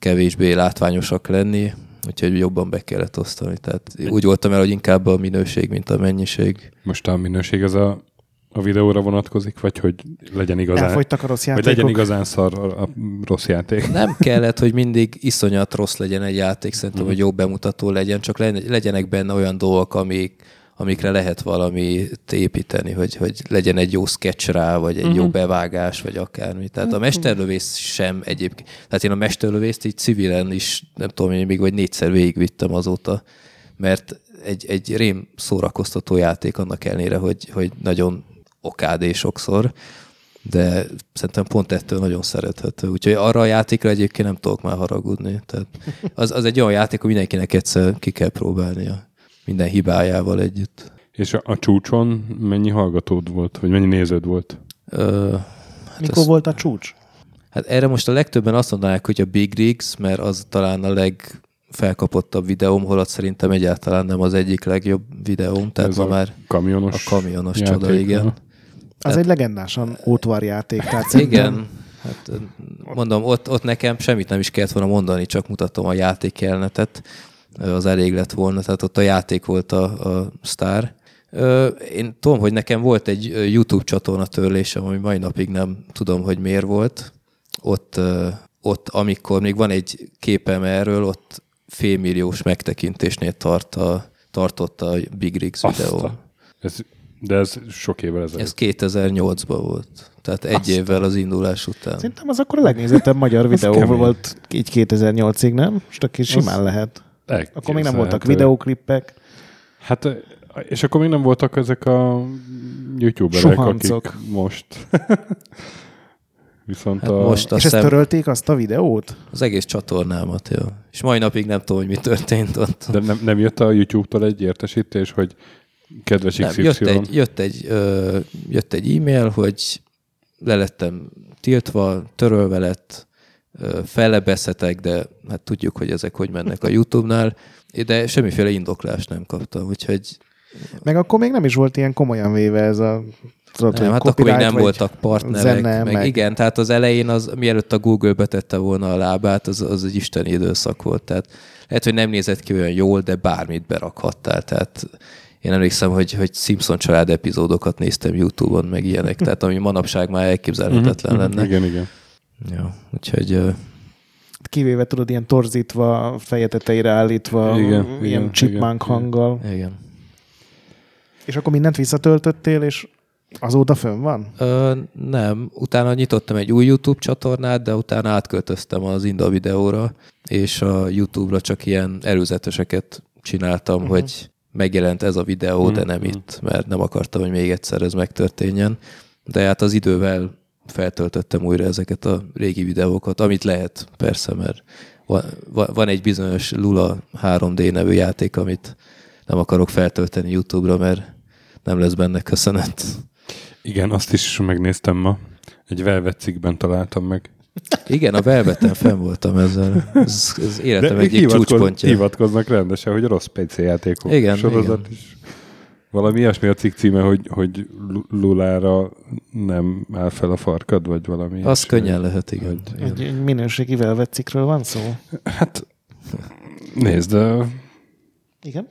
kevésbé 0.04 0.54
látványosak 0.54 1.28
lenni, 1.28 1.74
úgyhogy 2.08 2.38
jobban 2.38 2.70
be 2.70 2.80
kellett 2.80 3.20
osztani. 3.20 3.58
Tehát 3.58 3.92
úgy 4.10 4.24
voltam 4.24 4.52
el, 4.52 4.60
hogy 4.60 4.70
inkább 4.70 5.06
a 5.06 5.18
minőség, 5.18 5.70
mint 5.70 5.90
a 5.90 5.98
mennyiség. 5.98 6.72
Most 6.84 7.08
a 7.08 7.18
minőség 7.18 7.64
az 7.64 7.74
a, 7.74 8.04
a 8.50 8.62
videóra 8.62 9.02
vonatkozik, 9.02 9.60
vagy 9.60 9.78
hogy 9.80 9.96
legyen 10.34 10.60
igazán... 10.60 10.84
Elfogytak 10.84 11.24
a 11.24 11.28
rossz 11.28 11.46
játékok. 11.46 11.66
Vagy 11.66 11.78
legyen 11.78 11.92
igazán 11.92 12.24
szar 12.24 12.54
a, 12.54 12.82
a 12.82 12.90
rossz 13.26 13.48
játék. 13.48 13.92
Nem 13.92 14.16
kellett, 14.28 14.60
hogy 14.60 14.74
mindig 14.74 15.18
iszonyat 15.20 15.74
rossz 15.74 15.98
legyen 15.98 16.22
egy 16.22 16.36
játék, 16.36 16.74
szerintem, 16.74 17.04
mm. 17.04 17.08
hogy 17.08 17.18
jó 17.18 17.32
bemutató 17.32 17.90
legyen, 17.90 18.20
csak 18.20 18.38
legyenek 18.68 19.10
benne 19.10 19.34
olyan 19.34 19.58
dolgok, 19.58 19.96
amik, 19.96 20.44
amikre 20.76 21.12
lehet 21.12 21.42
valamit 21.42 22.32
építeni, 22.32 22.92
hogy, 22.92 23.16
hogy 23.16 23.42
legyen 23.50 23.78
egy 23.78 23.92
jó 23.92 24.06
sketch 24.06 24.50
rá, 24.50 24.78
vagy 24.78 24.96
egy 24.98 25.02
uh-huh. 25.02 25.18
jó 25.18 25.24
mhm. 25.24 25.32
bevágás, 25.32 26.02
vagy 26.02 26.18
akármi. 26.18 26.70
Tehát 26.70 26.90
uh-huh. 26.90 26.94
a 26.94 26.96
mhm. 26.96 27.02
mesterlövész 27.02 27.76
sem 27.76 28.22
egyébként. 28.26 28.70
Tehát 28.88 29.04
én 29.04 29.12
a 29.12 29.16
mesterlövészt 29.16 29.86
így 29.86 29.98
civilen 29.98 30.52
is, 30.52 30.84
nem 30.96 31.08
tudom 31.08 31.32
én 31.32 31.46
még, 31.46 31.60
vagy 31.60 31.74
négyszer 31.74 32.12
végigvittem 32.12 32.74
azóta, 32.74 33.24
mert 33.78 34.20
egy, 34.44 34.66
egy 34.68 34.96
rém 34.96 35.28
szórakoztató 35.36 36.16
játék 36.16 36.58
annak 36.58 36.86
ellenére, 36.86 37.18
hogy, 37.18 37.50
hogy 37.50 37.72
nagyon 37.82 38.24
okádé 38.62 39.12
sokszor, 39.12 39.74
de 40.50 40.86
szerintem 41.14 41.44
pont 41.44 41.72
ettől 41.72 42.00
nagyon 42.00 42.22
szerethető. 42.22 42.88
Úgyhogy 42.88 43.14
arra 43.14 43.40
a 43.40 43.46
játékra 43.46 43.90
egyébként 43.90 44.28
nem 44.28 44.38
tudok 44.38 44.62
már 44.62 44.78
haragudni. 44.78 45.42
Tehát 45.46 45.68
az, 46.14 46.32
az 46.32 46.46
egy 46.46 46.60
olyan 46.60 46.72
játék, 46.72 47.00
hogy 47.00 47.10
mindenkinek 47.10 47.54
egyszer 47.54 48.00
ki 48.00 48.12
kell 48.12 48.30
próbálnia 48.30 49.12
minden 49.46 49.68
hibájával 49.68 50.40
együtt. 50.40 50.92
És 51.12 51.34
a, 51.34 51.42
a 51.44 51.60
csúcson 51.60 52.08
mennyi 52.40 52.70
hallgatód 52.70 53.32
volt, 53.32 53.58
vagy 53.62 53.70
mennyi 53.70 53.86
néződ 53.86 54.26
volt? 54.26 54.58
Ö, 54.90 55.32
hát 55.88 56.00
Mikor 56.00 56.18
ez, 56.18 56.26
volt 56.26 56.48
a 56.48 56.54
csúcs? 56.54 56.94
Hát 57.50 57.66
erre 57.66 57.88
most 57.88 58.08
a 58.08 58.12
legtöbben 58.12 58.56
azt 58.56 58.72
mondanák, 58.72 59.06
hogy 59.06 59.22
a 59.22 59.26
Big 59.26 59.56
Rigs, 59.56 59.96
mert 59.98 60.20
az 60.20 60.46
talán 60.50 60.84
a 60.84 60.94
legfelkapottabb 60.94 62.46
videóm, 62.46 62.84
holott 62.84 63.08
szerintem 63.08 63.52
egyáltalán 63.52 64.06
nem 64.06 64.22
az 64.22 64.34
egyik 64.34 64.64
legjobb 64.64 65.02
videóm, 65.24 65.72
tehát 65.72 65.90
Ez 65.90 65.98
ma 65.98 66.04
a 66.04 66.08
már 66.08 66.34
kamionos 66.48 67.06
a 67.06 67.10
kamionos 67.16 67.60
játék, 67.60 67.74
csoda, 67.74 67.94
igen. 67.94 68.26
Az 68.26 68.34
Tehát- 69.00 69.18
egy 69.18 69.26
legendásan 69.26 69.98
ótvarjáték, 70.06 70.82
tehát 70.82 71.10
szerintem 71.10 71.54
Igen, 71.54 71.68
hát 72.04 72.32
mondom, 72.94 73.24
ott, 73.24 73.50
ott 73.50 73.64
nekem 73.64 73.98
semmit 73.98 74.30
nem 74.30 74.40
is 74.40 74.50
kellett 74.50 74.72
volna 74.72 74.90
mondani, 74.90 75.26
csak 75.26 75.48
mutatom 75.48 75.86
a 75.86 75.94
játékjelnetet, 75.94 77.04
az 77.60 77.86
elég 77.86 78.14
lett 78.14 78.32
volna, 78.32 78.62
tehát 78.62 78.82
ott 78.82 78.98
a 78.98 79.02
játék 79.02 79.46
volt 79.46 79.72
a, 79.72 80.18
a 80.18 80.32
sztár. 80.42 80.96
Én 81.92 82.16
tudom, 82.20 82.40
hogy 82.40 82.54
nekem 82.54 82.82
volt 82.82 83.08
egy 83.08 83.52
YouTube 83.52 83.84
csatorna 83.84 84.26
törlésem, 84.26 84.86
ami 84.86 84.98
mai 84.98 85.18
napig 85.18 85.50
nem 85.50 85.86
tudom, 85.92 86.22
hogy 86.22 86.40
miért 86.40 86.66
volt. 86.66 87.14
Ott, 87.62 88.00
ott 88.62 88.90
amikor 88.90 89.42
még 89.42 89.56
van 89.56 89.70
egy 89.70 90.10
képem 90.20 90.64
erről, 90.64 91.04
ott 91.04 91.44
félmilliós 91.68 92.42
megtekintésnél 92.42 93.32
tart 93.32 93.76
a, 93.76 94.06
tartott 94.32 94.82
a 94.82 94.96
Big 95.18 95.38
Rigs 95.38 95.62
videó. 95.62 96.10
Ez, 96.60 96.78
de 97.20 97.36
ez 97.36 97.54
sok 97.70 98.02
évvel 98.02 98.22
ezelőtt. 98.22 98.46
Ez 98.46 98.54
2008-ban 98.58 99.60
volt. 99.62 100.12
Tehát 100.22 100.46
egy 100.46 100.56
Azt. 100.56 100.70
évvel 100.70 101.04
az 101.04 101.16
indulás 101.16 101.68
után. 101.68 101.96
Szerintem 101.96 102.30
az 102.30 102.40
akkor 102.40 102.60
a 102.60 102.62
legnézettebb 102.62 103.16
magyar 103.16 103.48
videó 103.56 103.86
volt 103.86 104.38
így 104.52 104.70
2008-ig, 104.74 105.54
nem? 105.54 105.82
Most 105.86 106.04
aki 106.04 106.24
simán 106.24 106.64
lehet. 106.64 107.04
Akkor 107.26 107.76
még 107.76 107.84
nem 107.84 107.96
voltak 107.96 108.12
Elképzelhető. 108.14 108.28
videóklippek. 108.28 109.14
Hát, 109.80 110.08
és 110.70 110.84
akkor 110.84 111.02
még 111.02 111.10
nem 111.10 111.22
voltak 111.22 111.56
ezek 111.58 111.86
a 111.86 112.26
youtuberek, 112.98 113.42
Suhancok. 113.54 114.06
akik 114.06 114.30
most. 114.30 114.66
Viszont 116.66 117.02
Hát 117.02 117.10
a... 117.10 117.14
most 117.22 117.46
És 117.46 117.52
azt 117.52 117.74
ezt 117.74 117.84
törölték 117.84 118.28
azt 118.28 118.50
a 118.50 118.56
videót? 118.56 119.16
az 119.32 119.42
egész 119.42 119.66
csatornámat, 119.66 120.50
jó. 120.50 120.66
És 120.92 121.02
mai 121.02 121.20
napig 121.20 121.46
nem 121.46 121.60
tudom, 121.60 121.78
hogy 121.78 121.88
mi 121.88 121.96
történt 121.98 122.58
ott. 122.58 122.88
De 122.92 123.00
nem, 123.00 123.20
nem 123.24 123.40
jött 123.40 123.60
a 123.60 123.72
YouTube-tól 123.72 124.26
egy 124.26 124.42
értesítés, 124.42 125.12
hogy 125.12 125.36
kedves 126.04 126.36
Nem, 126.38 126.50
XY. 126.50 126.62
jött, 126.64 126.80
egy, 126.80 127.16
jött, 127.16 127.40
egy, 127.40 127.66
ö, 127.70 128.20
jött 128.50 128.74
egy 128.74 128.96
e-mail, 128.96 129.30
hogy 129.30 129.82
le 130.40 130.56
lettem 130.56 131.10
tiltva, 131.42 132.04
törölve 132.16 132.60
lett, 132.60 133.08
ö, 133.60 133.80
fellebezhetek, 133.86 134.80
de 134.80 135.06
hát 135.30 135.42
tudjuk, 135.42 135.78
hogy 135.78 135.92
ezek 135.92 136.16
hogy 136.16 136.30
mennek 136.30 136.64
a 136.64 136.68
YouTube-nál, 136.68 137.36
de 137.86 138.08
semmiféle 138.08 138.50
indoklást 138.50 139.10
nem 139.10 139.24
kaptam, 139.26 139.68
úgyhogy 139.68 140.18
Meg 140.84 140.96
akkor 140.96 141.20
még 141.20 141.32
nem 141.32 141.46
is 141.46 141.56
volt 141.56 141.78
ilyen 141.78 141.94
komolyan 141.94 142.34
véve 142.34 142.62
ez 142.62 142.80
a 142.80 143.04
tudod, 143.54 143.80
nem, 143.80 143.92
hát 143.92 144.06
akkor 144.08 144.26
még 144.26 144.36
nem 144.36 144.54
voltak 144.56 144.92
partnerek, 145.02 145.42
zene, 145.42 145.84
meg, 145.84 145.94
meg- 145.94 146.06
igen, 146.06 146.36
tehát 146.36 146.58
az 146.58 146.70
elején, 146.70 147.10
az, 147.10 147.32
mielőtt 147.36 147.74
a 147.74 147.80
Google 147.80 148.14
betette 148.14 148.58
volna 148.58 148.94
a 148.94 148.98
lábát, 148.98 149.48
az, 149.48 149.62
az 149.62 149.84
egy 149.84 149.96
isteni 149.96 150.30
időszak 150.32 150.82
volt, 150.84 151.04
tehát 151.04 151.26
lehet, 151.68 151.84
hogy 151.84 151.94
nem 151.94 152.10
nézett 152.10 152.40
ki 152.40 152.54
olyan 152.54 152.72
jól, 152.72 153.02
de 153.02 153.16
bármit 153.16 153.66
berakhattál, 153.68 154.42
tehát 154.42 154.88
én 155.42 155.52
emlékszem, 155.54 155.90
hogy, 155.92 156.14
hogy 156.14 156.34
Simpson 156.34 156.78
család 156.78 157.10
epizódokat 157.10 157.80
néztem 157.80 158.16
YouTube-on, 158.16 158.66
meg 158.66 158.86
ilyenek, 158.86 159.16
tehát 159.16 159.44
ami 159.44 159.58
manapság 159.58 160.10
már 160.10 160.26
elképzelhetetlen 160.26 161.14
Mhm, 161.14 161.22
lenne. 161.22 161.46
Igen, 161.46 161.64
igen. 161.64 161.88
Jó, 162.52 162.64
úgyhogy 162.94 163.32
ö, 163.32 163.50
Kivéve 164.50 164.86
tudod, 164.86 165.10
ilyen 165.10 165.28
torzítva, 165.28 166.16
feje 166.20 166.48
tetejére 166.48 166.90
állítva, 166.90 167.60
Igen, 167.60 167.86
ilyen 167.86 168.04
igen, 168.04 168.32
chipmunk 168.32 168.84
igen, 168.84 168.96
hanggal. 168.96 169.40
igen. 169.52 169.78
És 171.26 171.36
akkor 171.36 171.52
mindent 171.52 171.76
visszatöltöttél, 171.76 172.62
és 172.62 172.88
azóta 173.40 173.76
fönn 173.76 174.02
van? 174.02 174.28
Ö, 174.38 174.78
nem, 174.92 175.50
utána 175.54 175.94
nyitottam 175.94 176.36
egy 176.36 176.52
új 176.52 176.66
YouTube 176.66 177.00
csatornát, 177.00 177.62
de 177.62 177.76
utána 177.76 178.10
átköltöztem 178.10 178.84
az 178.84 179.04
Inda 179.04 179.30
videóra, 179.30 179.94
és 180.28 180.62
a 180.62 180.88
YouTube-ra 180.88 181.42
csak 181.42 181.66
ilyen 181.66 182.00
előzeteseket 182.04 183.04
csináltam, 183.22 183.76
uh-huh. 183.76 183.90
hogy 183.90 184.30
megjelent 184.52 185.04
ez 185.04 185.16
a 185.16 185.24
videó, 185.24 185.70
de 185.70 185.84
nem 185.84 186.04
itt, 186.04 186.40
mert 186.42 186.68
nem 186.68 186.82
akartam, 186.82 187.22
hogy 187.22 187.32
még 187.32 187.52
egyszer 187.52 187.82
ez 187.82 187.94
megtörténjen. 187.94 188.78
De 189.24 189.46
hát 189.46 189.62
az 189.62 189.74
idővel 189.74 190.43
feltöltöttem 190.66 191.46
újra 191.46 191.64
ezeket 191.64 192.06
a 192.06 192.24
régi 192.34 192.64
videókat, 192.64 193.20
amit 193.20 193.44
lehet, 193.44 193.88
persze, 193.98 194.34
mert 194.34 194.64
van, 195.74 195.88
egy 195.88 196.02
bizonyos 196.02 196.52
Lula 196.52 196.98
3D 197.22 197.72
nevű 197.72 197.92
játék, 197.92 198.38
amit 198.38 198.76
nem 199.26 199.38
akarok 199.38 199.70
feltölteni 199.70 200.32
YouTube-ra, 200.32 200.78
mert 200.78 201.02
nem 201.64 201.80
lesz 201.80 201.94
benne 201.94 202.22
köszönet. 202.22 202.84
Igen, 203.62 203.92
azt 203.92 204.14
is 204.14 204.40
megnéztem 204.40 204.98
ma. 204.98 205.18
Egy 205.68 205.84
Velvet 205.84 206.20
cikkben 206.20 206.58
találtam 206.58 207.06
meg. 207.06 207.30
Igen, 207.88 208.14
a 208.14 208.22
Velveten 208.22 208.74
fenn 208.74 208.98
voltam 208.98 209.38
ezzel. 209.38 209.92
Ez, 209.94 210.34
ez 210.38 210.60
életem 210.60 211.00
egyik 211.00 211.20
hivatkoz- 211.20 211.48
csúcspontja. 211.48 211.90
hivatkoznak 211.90 212.48
rendesen, 212.48 212.94
hogy 212.94 213.04
rossz 213.04 213.26
PC 213.26 213.58
játékok 213.58 214.12
Igen, 214.12 214.38
sorozat 214.38 214.80
igen. 214.80 214.92
is. 214.92 215.18
Valami 215.94 216.20
ilyesmi 216.20 216.48
a 216.48 216.54
cikk 216.54 216.74
címe, 216.76 217.02
hogy, 217.02 217.28
hogy 217.28 217.70
Lu- 217.88 218.06
Lulára 218.10 218.90
nem 219.32 219.88
áll 219.94 220.10
fel 220.10 220.32
a 220.32 220.36
farkad, 220.36 220.88
vagy 220.88 221.06
valami 221.06 221.38
Az 221.40 221.44
ilyesmi. 221.46 221.68
könnyen 221.68 222.02
lehet, 222.02 222.32
igen. 222.32 222.48
Hogy- 222.72 222.82
Egy, 222.82 223.00
igen. 223.00 223.16
egy 223.16 223.24
minőségi 223.24 223.76
velvetcikről 223.76 224.46
van 224.46 224.64
szó? 224.64 224.80
Hát 225.24 225.68
nézd, 226.76 227.12
de 227.12 227.46
Igen. 228.44 228.68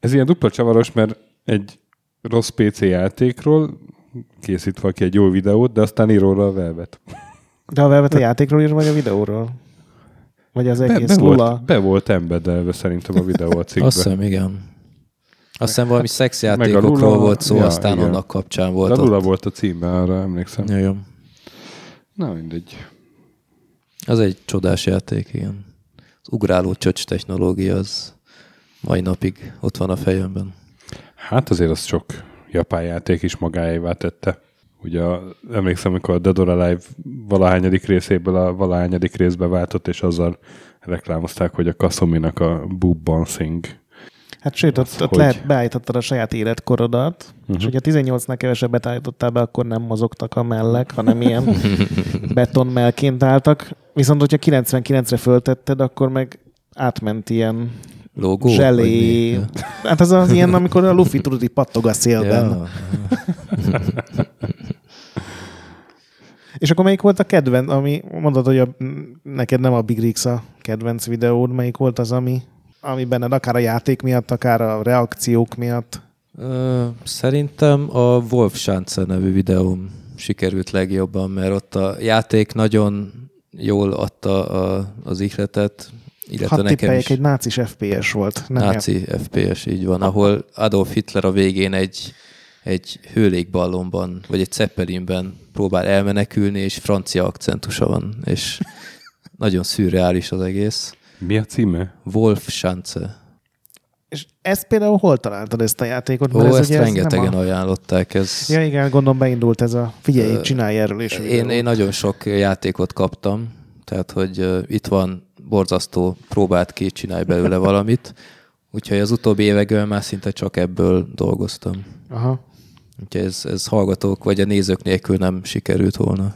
ez 0.00 0.12
ilyen 0.12 0.26
dupla 0.26 0.50
csavaros, 0.50 0.92
mert 0.92 1.18
egy 1.44 1.78
rossz 2.22 2.48
PC 2.48 2.80
játékról 2.80 3.78
készít 4.40 4.80
valaki 4.80 5.04
egy 5.04 5.14
jó 5.14 5.30
videót, 5.30 5.72
de 5.72 5.80
aztán 5.80 6.10
ír 6.10 6.20
róla 6.20 6.46
a 6.46 6.52
Velvet. 6.52 7.00
De 7.72 7.82
a 7.82 7.88
velvet 7.88 8.14
a 8.14 8.18
játékról 8.18 8.60
ír, 8.62 8.72
vagy 8.72 8.86
a 8.86 8.92
videóról? 8.92 9.50
Vagy 10.52 10.68
az 10.68 10.78
Be, 10.78 10.94
egész 10.94 11.16
be, 11.16 11.22
Lula? 11.22 11.48
volt, 11.48 11.64
be 11.64 11.78
volt 11.78 12.08
embedelve 12.08 12.72
szerintem 12.72 13.16
a 13.18 13.22
videó 13.24 13.58
a 13.58 13.64
cikkbe. 13.64 13.86
Azt 13.86 13.96
hiszem, 13.96 14.22
igen. 14.22 14.76
Azt 15.58 15.68
hiszem 15.74 15.88
valami 15.88 16.04
a 16.06 16.08
szexjátékokról 16.10 16.90
Lula- 16.90 17.20
volt 17.20 17.40
szó, 17.40 17.56
ja, 17.56 17.64
aztán 17.66 17.92
igen. 17.96 18.08
annak 18.08 18.26
kapcsán 18.26 18.66
De 18.66 18.72
volt 18.72 18.98
a 18.98 19.02
Lula 19.02 19.16
ott. 19.16 19.22
volt 19.22 19.46
a 19.46 19.50
címben, 19.50 19.94
arra 19.94 20.20
emlékszem. 20.20 20.64
Ja, 20.68 20.76
jó. 20.76 20.96
Na 22.14 22.32
mindegy. 22.32 22.76
Az 24.06 24.18
egy 24.20 24.36
csodás 24.44 24.86
játék, 24.86 25.28
igen. 25.32 25.64
Az 26.22 26.32
ugráló 26.32 26.74
csöcs 26.74 27.04
technológia 27.04 27.76
az 27.76 28.14
mai 28.80 29.00
napig 29.00 29.52
ott 29.60 29.76
van 29.76 29.90
a 29.90 29.96
fejemben. 29.96 30.54
Hát 31.14 31.50
azért 31.50 31.70
az 31.70 31.84
sok 31.84 32.04
japán 32.50 32.82
játék 32.82 33.22
is 33.22 33.36
magáévá 33.36 33.92
tette. 33.92 34.40
Ugye 34.82 35.02
emlékszem, 35.52 35.90
amikor 35.92 36.14
a 36.14 36.18
Dead 36.18 36.38
or 36.38 36.48
Alive 36.48 36.80
valahányadik 37.28 37.84
részéből 37.84 38.36
a 38.36 38.54
valahányadik 38.54 39.16
részbe 39.16 39.46
váltott, 39.46 39.88
és 39.88 40.02
azzal 40.02 40.38
reklámozták, 40.80 41.54
hogy 41.54 41.68
a 41.68 41.76
Kasuminak 41.76 42.38
a 42.40 42.66
Boob 42.78 43.02
Bouncing. 43.02 43.64
Hát 44.40 44.54
sőt, 44.54 44.78
ott, 44.78 44.88
ott 45.00 45.08
hogy? 45.08 45.18
lehet 45.18 45.46
beállítottad 45.46 45.96
a 45.96 46.00
saját 46.00 46.32
életkorodat, 46.32 47.24
Mhm. 47.28 47.40
uh-huh. 47.40 47.56
és 47.56 47.64
hogyha 47.64 47.80
18-nál 48.14 48.36
kevesebbet 48.36 48.86
állítottál 48.86 49.30
be, 49.30 49.40
akkor 49.40 49.66
nem 49.66 49.82
mozogtak 49.82 50.34
a 50.36 50.42
mellek, 50.42 50.92
hanem 50.94 51.20
ilyen 51.22 51.44
betonmelként 52.34 53.22
álltak. 53.22 53.70
Viszont, 53.94 54.20
hogyha 54.20 54.36
99-re 54.40 55.16
föltetted, 55.16 55.80
akkor 55.80 56.08
meg 56.08 56.38
átment 56.74 57.30
ilyen 57.30 57.70
Logó? 58.14 58.48
zselé. 58.48 59.38
Hát 59.82 60.00
az 60.00 60.10
az 60.10 60.32
ilyen, 60.32 60.54
amikor 60.54 60.84
a 60.84 60.92
Luffy 60.92 61.20
tudod, 61.20 61.42
így 61.42 61.48
pattog 61.48 61.86
a 61.86 61.92
szélben. 61.92 62.68
És 66.58 66.70
akkor 66.70 66.84
melyik 66.84 67.00
volt 67.00 67.18
a 67.18 67.24
kedvenc, 67.24 67.70
ami 67.70 68.02
mondod, 68.20 68.46
hogy 68.46 68.58
a, 68.58 68.68
neked 69.22 69.60
nem 69.60 69.72
a 69.72 69.80
Big 69.80 69.98
Rigs 70.00 70.24
a 70.24 70.42
kedvenc 70.60 71.06
videód, 71.06 71.52
melyik 71.52 71.76
volt 71.76 71.98
az, 71.98 72.12
ami, 72.12 72.42
ami 72.80 73.04
benned 73.04 73.32
akár 73.32 73.54
a 73.54 73.58
játék 73.58 74.02
miatt, 74.02 74.30
akár 74.30 74.60
a 74.60 74.82
reakciók 74.82 75.54
miatt? 75.56 76.00
Ö, 76.38 76.86
Szerintem 77.04 77.96
a 77.96 78.16
Wolf 78.30 78.56
Schanze 78.56 79.04
nevű 79.04 79.32
videóm 79.32 79.90
sikerült 80.16 80.70
legjobban, 80.70 81.30
mert 81.30 81.52
ott 81.52 81.74
a 81.74 81.96
játék 82.00 82.52
nagyon 82.52 83.12
jól 83.50 83.92
adta 83.92 84.46
a, 84.48 84.92
az 85.04 85.20
ihletet, 85.20 85.90
illetve 86.28 86.56
nekem 86.56 86.76
tippeljek, 86.76 87.02
is 87.02 87.10
egy 87.10 87.20
nácis 87.20 87.60
FPS 87.64 88.12
volt. 88.12 88.44
Nem 88.48 88.64
náci 88.64 89.04
FPS, 89.22 89.66
így 89.66 89.86
van, 89.86 90.02
ahol 90.02 90.44
Adolf 90.54 90.92
Hitler 90.92 91.24
a 91.24 91.30
végén 91.30 91.72
egy, 91.72 92.14
egy 92.62 93.00
hőlégballonban, 93.12 94.20
vagy 94.28 94.40
egy 94.40 94.52
Zeppelinben 94.52 95.36
próbál 95.52 95.86
elmenekülni, 95.86 96.60
és 96.60 96.74
francia 96.74 97.26
akcentusa 97.26 97.86
van, 97.86 98.16
és 98.24 98.60
nagyon 99.36 99.62
szürreális 99.62 100.32
az 100.32 100.40
egész. 100.40 100.92
Mi 101.18 101.38
a 101.38 101.44
címe? 101.44 101.94
Wolf 102.12 102.48
Schanze. 102.48 103.16
És 104.08 104.26
ezt 104.42 104.66
például 104.66 104.96
hol 104.96 105.16
találtad 105.16 105.62
ezt 105.62 105.80
a 105.80 105.84
játékot? 105.84 106.34
Ó, 106.34 106.38
Mert 106.38 106.50
ez 106.50 106.58
ezt 106.58 106.68
ugye 106.68 106.78
ez 106.78 106.84
rengetegen 106.84 107.30
nem 107.30 107.34
a... 107.34 107.38
ajánlották. 107.38 108.14
Ez, 108.14 108.46
Ja 108.48 108.64
igen, 108.64 108.90
gondolom 108.90 109.18
beindult 109.18 109.60
ez 109.60 109.74
a 109.74 109.92
figyelj, 110.00 110.34
Ö, 110.34 110.40
csinálj 110.40 110.78
erről 110.78 111.00
is. 111.00 111.12
Én, 111.12 111.48
én 111.48 111.62
nagyon 111.62 111.90
sok 111.90 112.26
játékot 112.26 112.92
kaptam, 112.92 113.48
tehát 113.84 114.10
hogy 114.10 114.38
uh, 114.38 114.58
itt 114.66 114.86
van 114.86 115.32
borzasztó, 115.48 116.16
próbált 116.28 116.72
ki, 116.72 116.90
csinálj 116.90 117.24
belőle 117.24 117.56
valamit. 117.68 118.14
Úgyhogy 118.70 118.98
az 118.98 119.10
utóbbi 119.10 119.42
években 119.42 119.88
már 119.88 120.02
szinte 120.02 120.30
csak 120.30 120.56
ebből 120.56 121.08
dolgoztam. 121.14 121.84
Aha. 122.10 122.40
Úgyhogy 123.02 123.24
ez, 123.24 123.44
ez 123.44 123.66
hallgatók 123.66 124.24
vagy 124.24 124.40
a 124.40 124.44
nézők 124.44 124.82
nélkül 124.82 125.16
nem 125.16 125.44
sikerült 125.44 125.96
volna. 125.96 126.34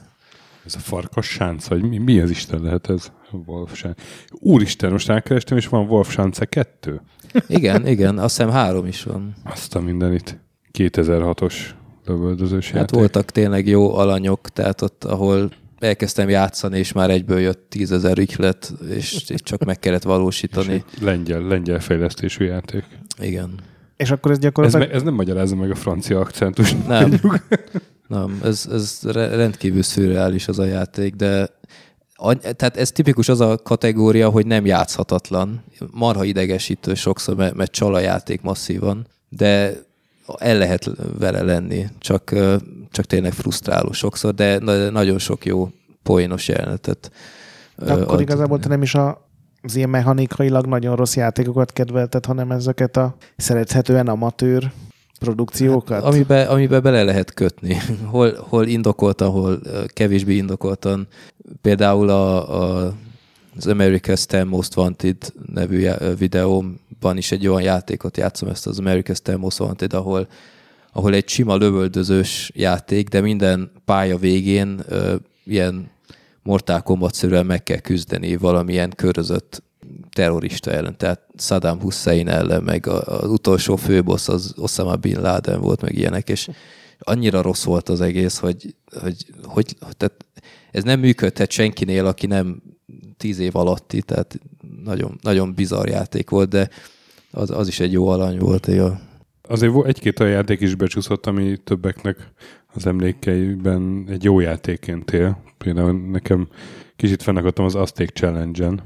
Ez 0.66 0.74
a 0.74 0.78
farkas 0.78 1.26
sánc, 1.26 1.66
vagy 1.66 1.83
mi, 1.83 1.99
mi 1.99 2.20
az 2.20 2.30
Isten 2.30 2.62
lehet 2.62 2.91
ez? 2.91 3.11
Wolf 3.47 3.74
sánc. 3.74 4.01
Úristen, 4.30 4.91
most 4.91 5.09
elkerestem, 5.09 5.57
és 5.57 5.68
van 5.68 5.87
Wolf 5.89 6.11
sánce 6.12 6.45
2? 6.45 7.01
Igen, 7.47 7.87
igen, 7.87 8.18
azt 8.18 8.37
hiszem 8.37 8.53
három 8.53 8.87
is 8.87 9.03
van. 9.03 9.35
Azt 9.45 9.74
a 9.74 9.80
mindenit. 9.80 10.39
2006-os 10.78 11.55
lövöldözős 12.07 12.66
Hát 12.66 12.74
játék. 12.74 12.99
voltak 12.99 13.30
tényleg 13.30 13.66
jó 13.66 13.95
alanyok, 13.95 14.49
tehát 14.49 14.83
ott, 14.83 15.05
ahol 15.05 15.51
elkezdtem 15.78 16.28
játszani, 16.28 16.78
és 16.78 16.93
már 16.93 17.11
egyből 17.11 17.39
jött 17.41 17.66
tízezer 17.70 18.18
ügylet, 18.18 18.72
és, 18.89 19.24
és 19.28 19.41
csak 19.43 19.64
meg 19.64 19.78
kellett 19.78 20.03
valósítani. 20.03 20.85
lengyel, 21.01 21.41
lengyel 21.41 21.80
fejlesztésű 21.80 22.45
játék. 22.45 22.85
Igen. 23.20 23.61
És 23.97 24.11
akkor 24.11 24.30
ez 24.30 24.37
Ez, 24.37 24.43
gyakorlatilag... 24.43 24.89
me, 24.89 24.95
ez 24.95 25.03
nem 25.03 25.14
magyarázza 25.14 25.57
meg 25.57 25.70
a 25.70 25.74
francia 25.74 26.20
akcentus. 26.20 26.74
Nem, 26.87 27.20
nem 28.09 28.41
ez, 28.45 28.68
ez 28.72 28.99
re- 29.05 29.37
rendkívül 29.37 29.83
szürreális 29.83 30.49
az 30.49 30.59
a 30.59 30.64
játék, 30.64 31.14
de 31.14 31.49
tehát 32.31 32.77
ez 32.77 32.91
tipikus 32.91 33.29
az 33.29 33.41
a 33.41 33.57
kategória, 33.57 34.29
hogy 34.29 34.47
nem 34.47 34.66
játszhatatlan. 34.66 35.64
Marha 35.91 36.25
idegesítő 36.25 36.95
sokszor, 36.95 37.37
mert, 37.37 37.55
mert 37.55 37.70
csal 37.70 37.95
a 37.95 37.99
játék 37.99 38.41
masszívan, 38.43 39.07
de 39.29 39.73
el 40.39 40.59
lehet 40.59 40.91
vele 41.18 41.43
lenni, 41.43 41.87
csak, 41.99 42.35
csak 42.91 43.05
tényleg 43.05 43.33
frusztráló 43.33 43.93
sokszor, 43.93 44.35
de 44.35 44.59
na- 44.59 44.91
nagyon 44.91 45.18
sok 45.18 45.45
jó 45.45 45.68
poénos 46.03 46.49
jelenetet. 46.49 47.11
De 47.77 47.93
akkor 47.93 48.14
ad. 48.14 48.20
igazából 48.20 48.59
te 48.59 48.68
nem 48.68 48.83
is 48.83 48.95
a, 48.95 49.29
az 49.62 49.77
ilyen 49.77 49.89
mechanikailag 49.89 50.66
nagyon 50.66 50.97
rossz 50.97 51.16
játékokat 51.16 51.73
kedvelted, 51.73 52.27
hanem 52.27 52.51
ezeket 52.51 52.97
a 52.97 53.16
szerethetően 53.37 54.09
amatőr 54.09 54.73
produkciókat? 55.23 56.03
Hát, 56.03 56.12
amiben, 56.12 56.47
amiben 56.47 56.83
bele 56.83 57.03
lehet 57.03 57.35
kötni. 57.35 57.77
Hol, 58.05 58.47
hol 58.49 58.66
indokoltan, 58.66 59.31
hol 59.31 59.61
kevésbé 59.87 60.35
indokoltan. 60.35 61.07
Például 61.61 62.09
a, 62.09 62.61
a, 62.61 62.93
az 63.57 63.66
America's 63.66 64.25
Ten 64.25 64.47
Most 64.47 64.77
Wanted 64.77 65.16
nevű 65.53 65.89
videómban 66.18 67.16
is 67.16 67.33
egy 67.33 67.47
olyan 67.47 67.62
játékot 67.62 68.16
játszom, 68.16 68.49
ezt 68.49 68.66
az 68.66 68.79
America's 68.81 69.16
Ten 69.16 69.39
Most 69.39 69.61
Wanted, 69.61 69.93
ahol, 69.93 70.29
ahol 70.93 71.14
egy 71.14 71.29
sima 71.29 71.57
lövöldözős 71.57 72.51
játék, 72.55 73.09
de 73.09 73.20
minden 73.20 73.70
pálya 73.85 74.16
végén 74.16 74.81
ö, 74.89 75.14
ilyen 75.45 75.91
Mortal 76.43 76.81
Kombat-szerűen 76.81 77.47
meg 77.47 77.62
kell 77.62 77.79
küzdeni 77.79 78.37
valamilyen 78.37 78.93
körözött 78.97 79.62
terrorista 80.12 80.70
ellen, 80.70 80.97
tehát 80.97 81.20
Saddam 81.36 81.80
Hussein 81.80 82.28
ellen, 82.28 82.62
meg 82.62 82.86
az 82.86 83.28
utolsó 83.28 83.76
főbossz 83.76 84.28
az 84.28 84.55
Osama 84.57 84.97
Bin 84.97 85.20
Laden 85.20 85.61
volt, 85.61 85.80
meg 85.80 85.95
ilyenek, 85.95 86.28
és 86.28 86.49
annyira 86.99 87.43
rossz 87.43 87.64
volt 87.64 87.88
az 87.88 88.01
egész, 88.01 88.38
hogy, 88.38 88.74
hogy, 89.01 89.26
hogy 89.43 89.76
tehát 89.78 90.24
ez 90.70 90.82
nem 90.82 91.01
működhet 91.01 91.51
senkinél, 91.51 92.07
aki 92.07 92.26
nem 92.26 92.62
tíz 93.16 93.38
év 93.38 93.57
alatti, 93.57 94.03
tehát 94.03 94.40
nagyon, 94.84 95.18
nagyon 95.22 95.55
bizarr 95.55 95.88
játék 95.88 96.30
volt, 96.30 96.49
de 96.49 96.68
az, 97.30 97.51
az 97.51 97.68
is 97.68 97.80
egy 97.80 97.93
jó 97.93 98.09
alany 98.09 98.38
volt. 98.38 98.66
Ja. 98.66 99.01
Azért 99.49 99.86
egy-két 99.86 100.20
olyan 100.20 100.32
játék 100.32 100.61
is 100.61 100.74
becsúszott, 100.74 101.26
ami 101.26 101.57
többeknek 101.64 102.32
az 102.74 102.86
emlékeiben 102.86 104.07
egy 104.09 104.24
jó 104.24 104.40
játékként 104.40 105.11
él. 105.11 105.43
Például 105.59 106.11
nekem 106.11 106.49
kicsit 106.97 107.22
fennakadtam 107.22 107.64
az 107.64 107.74
Azték 107.74 108.11
Challenge-en. 108.11 108.82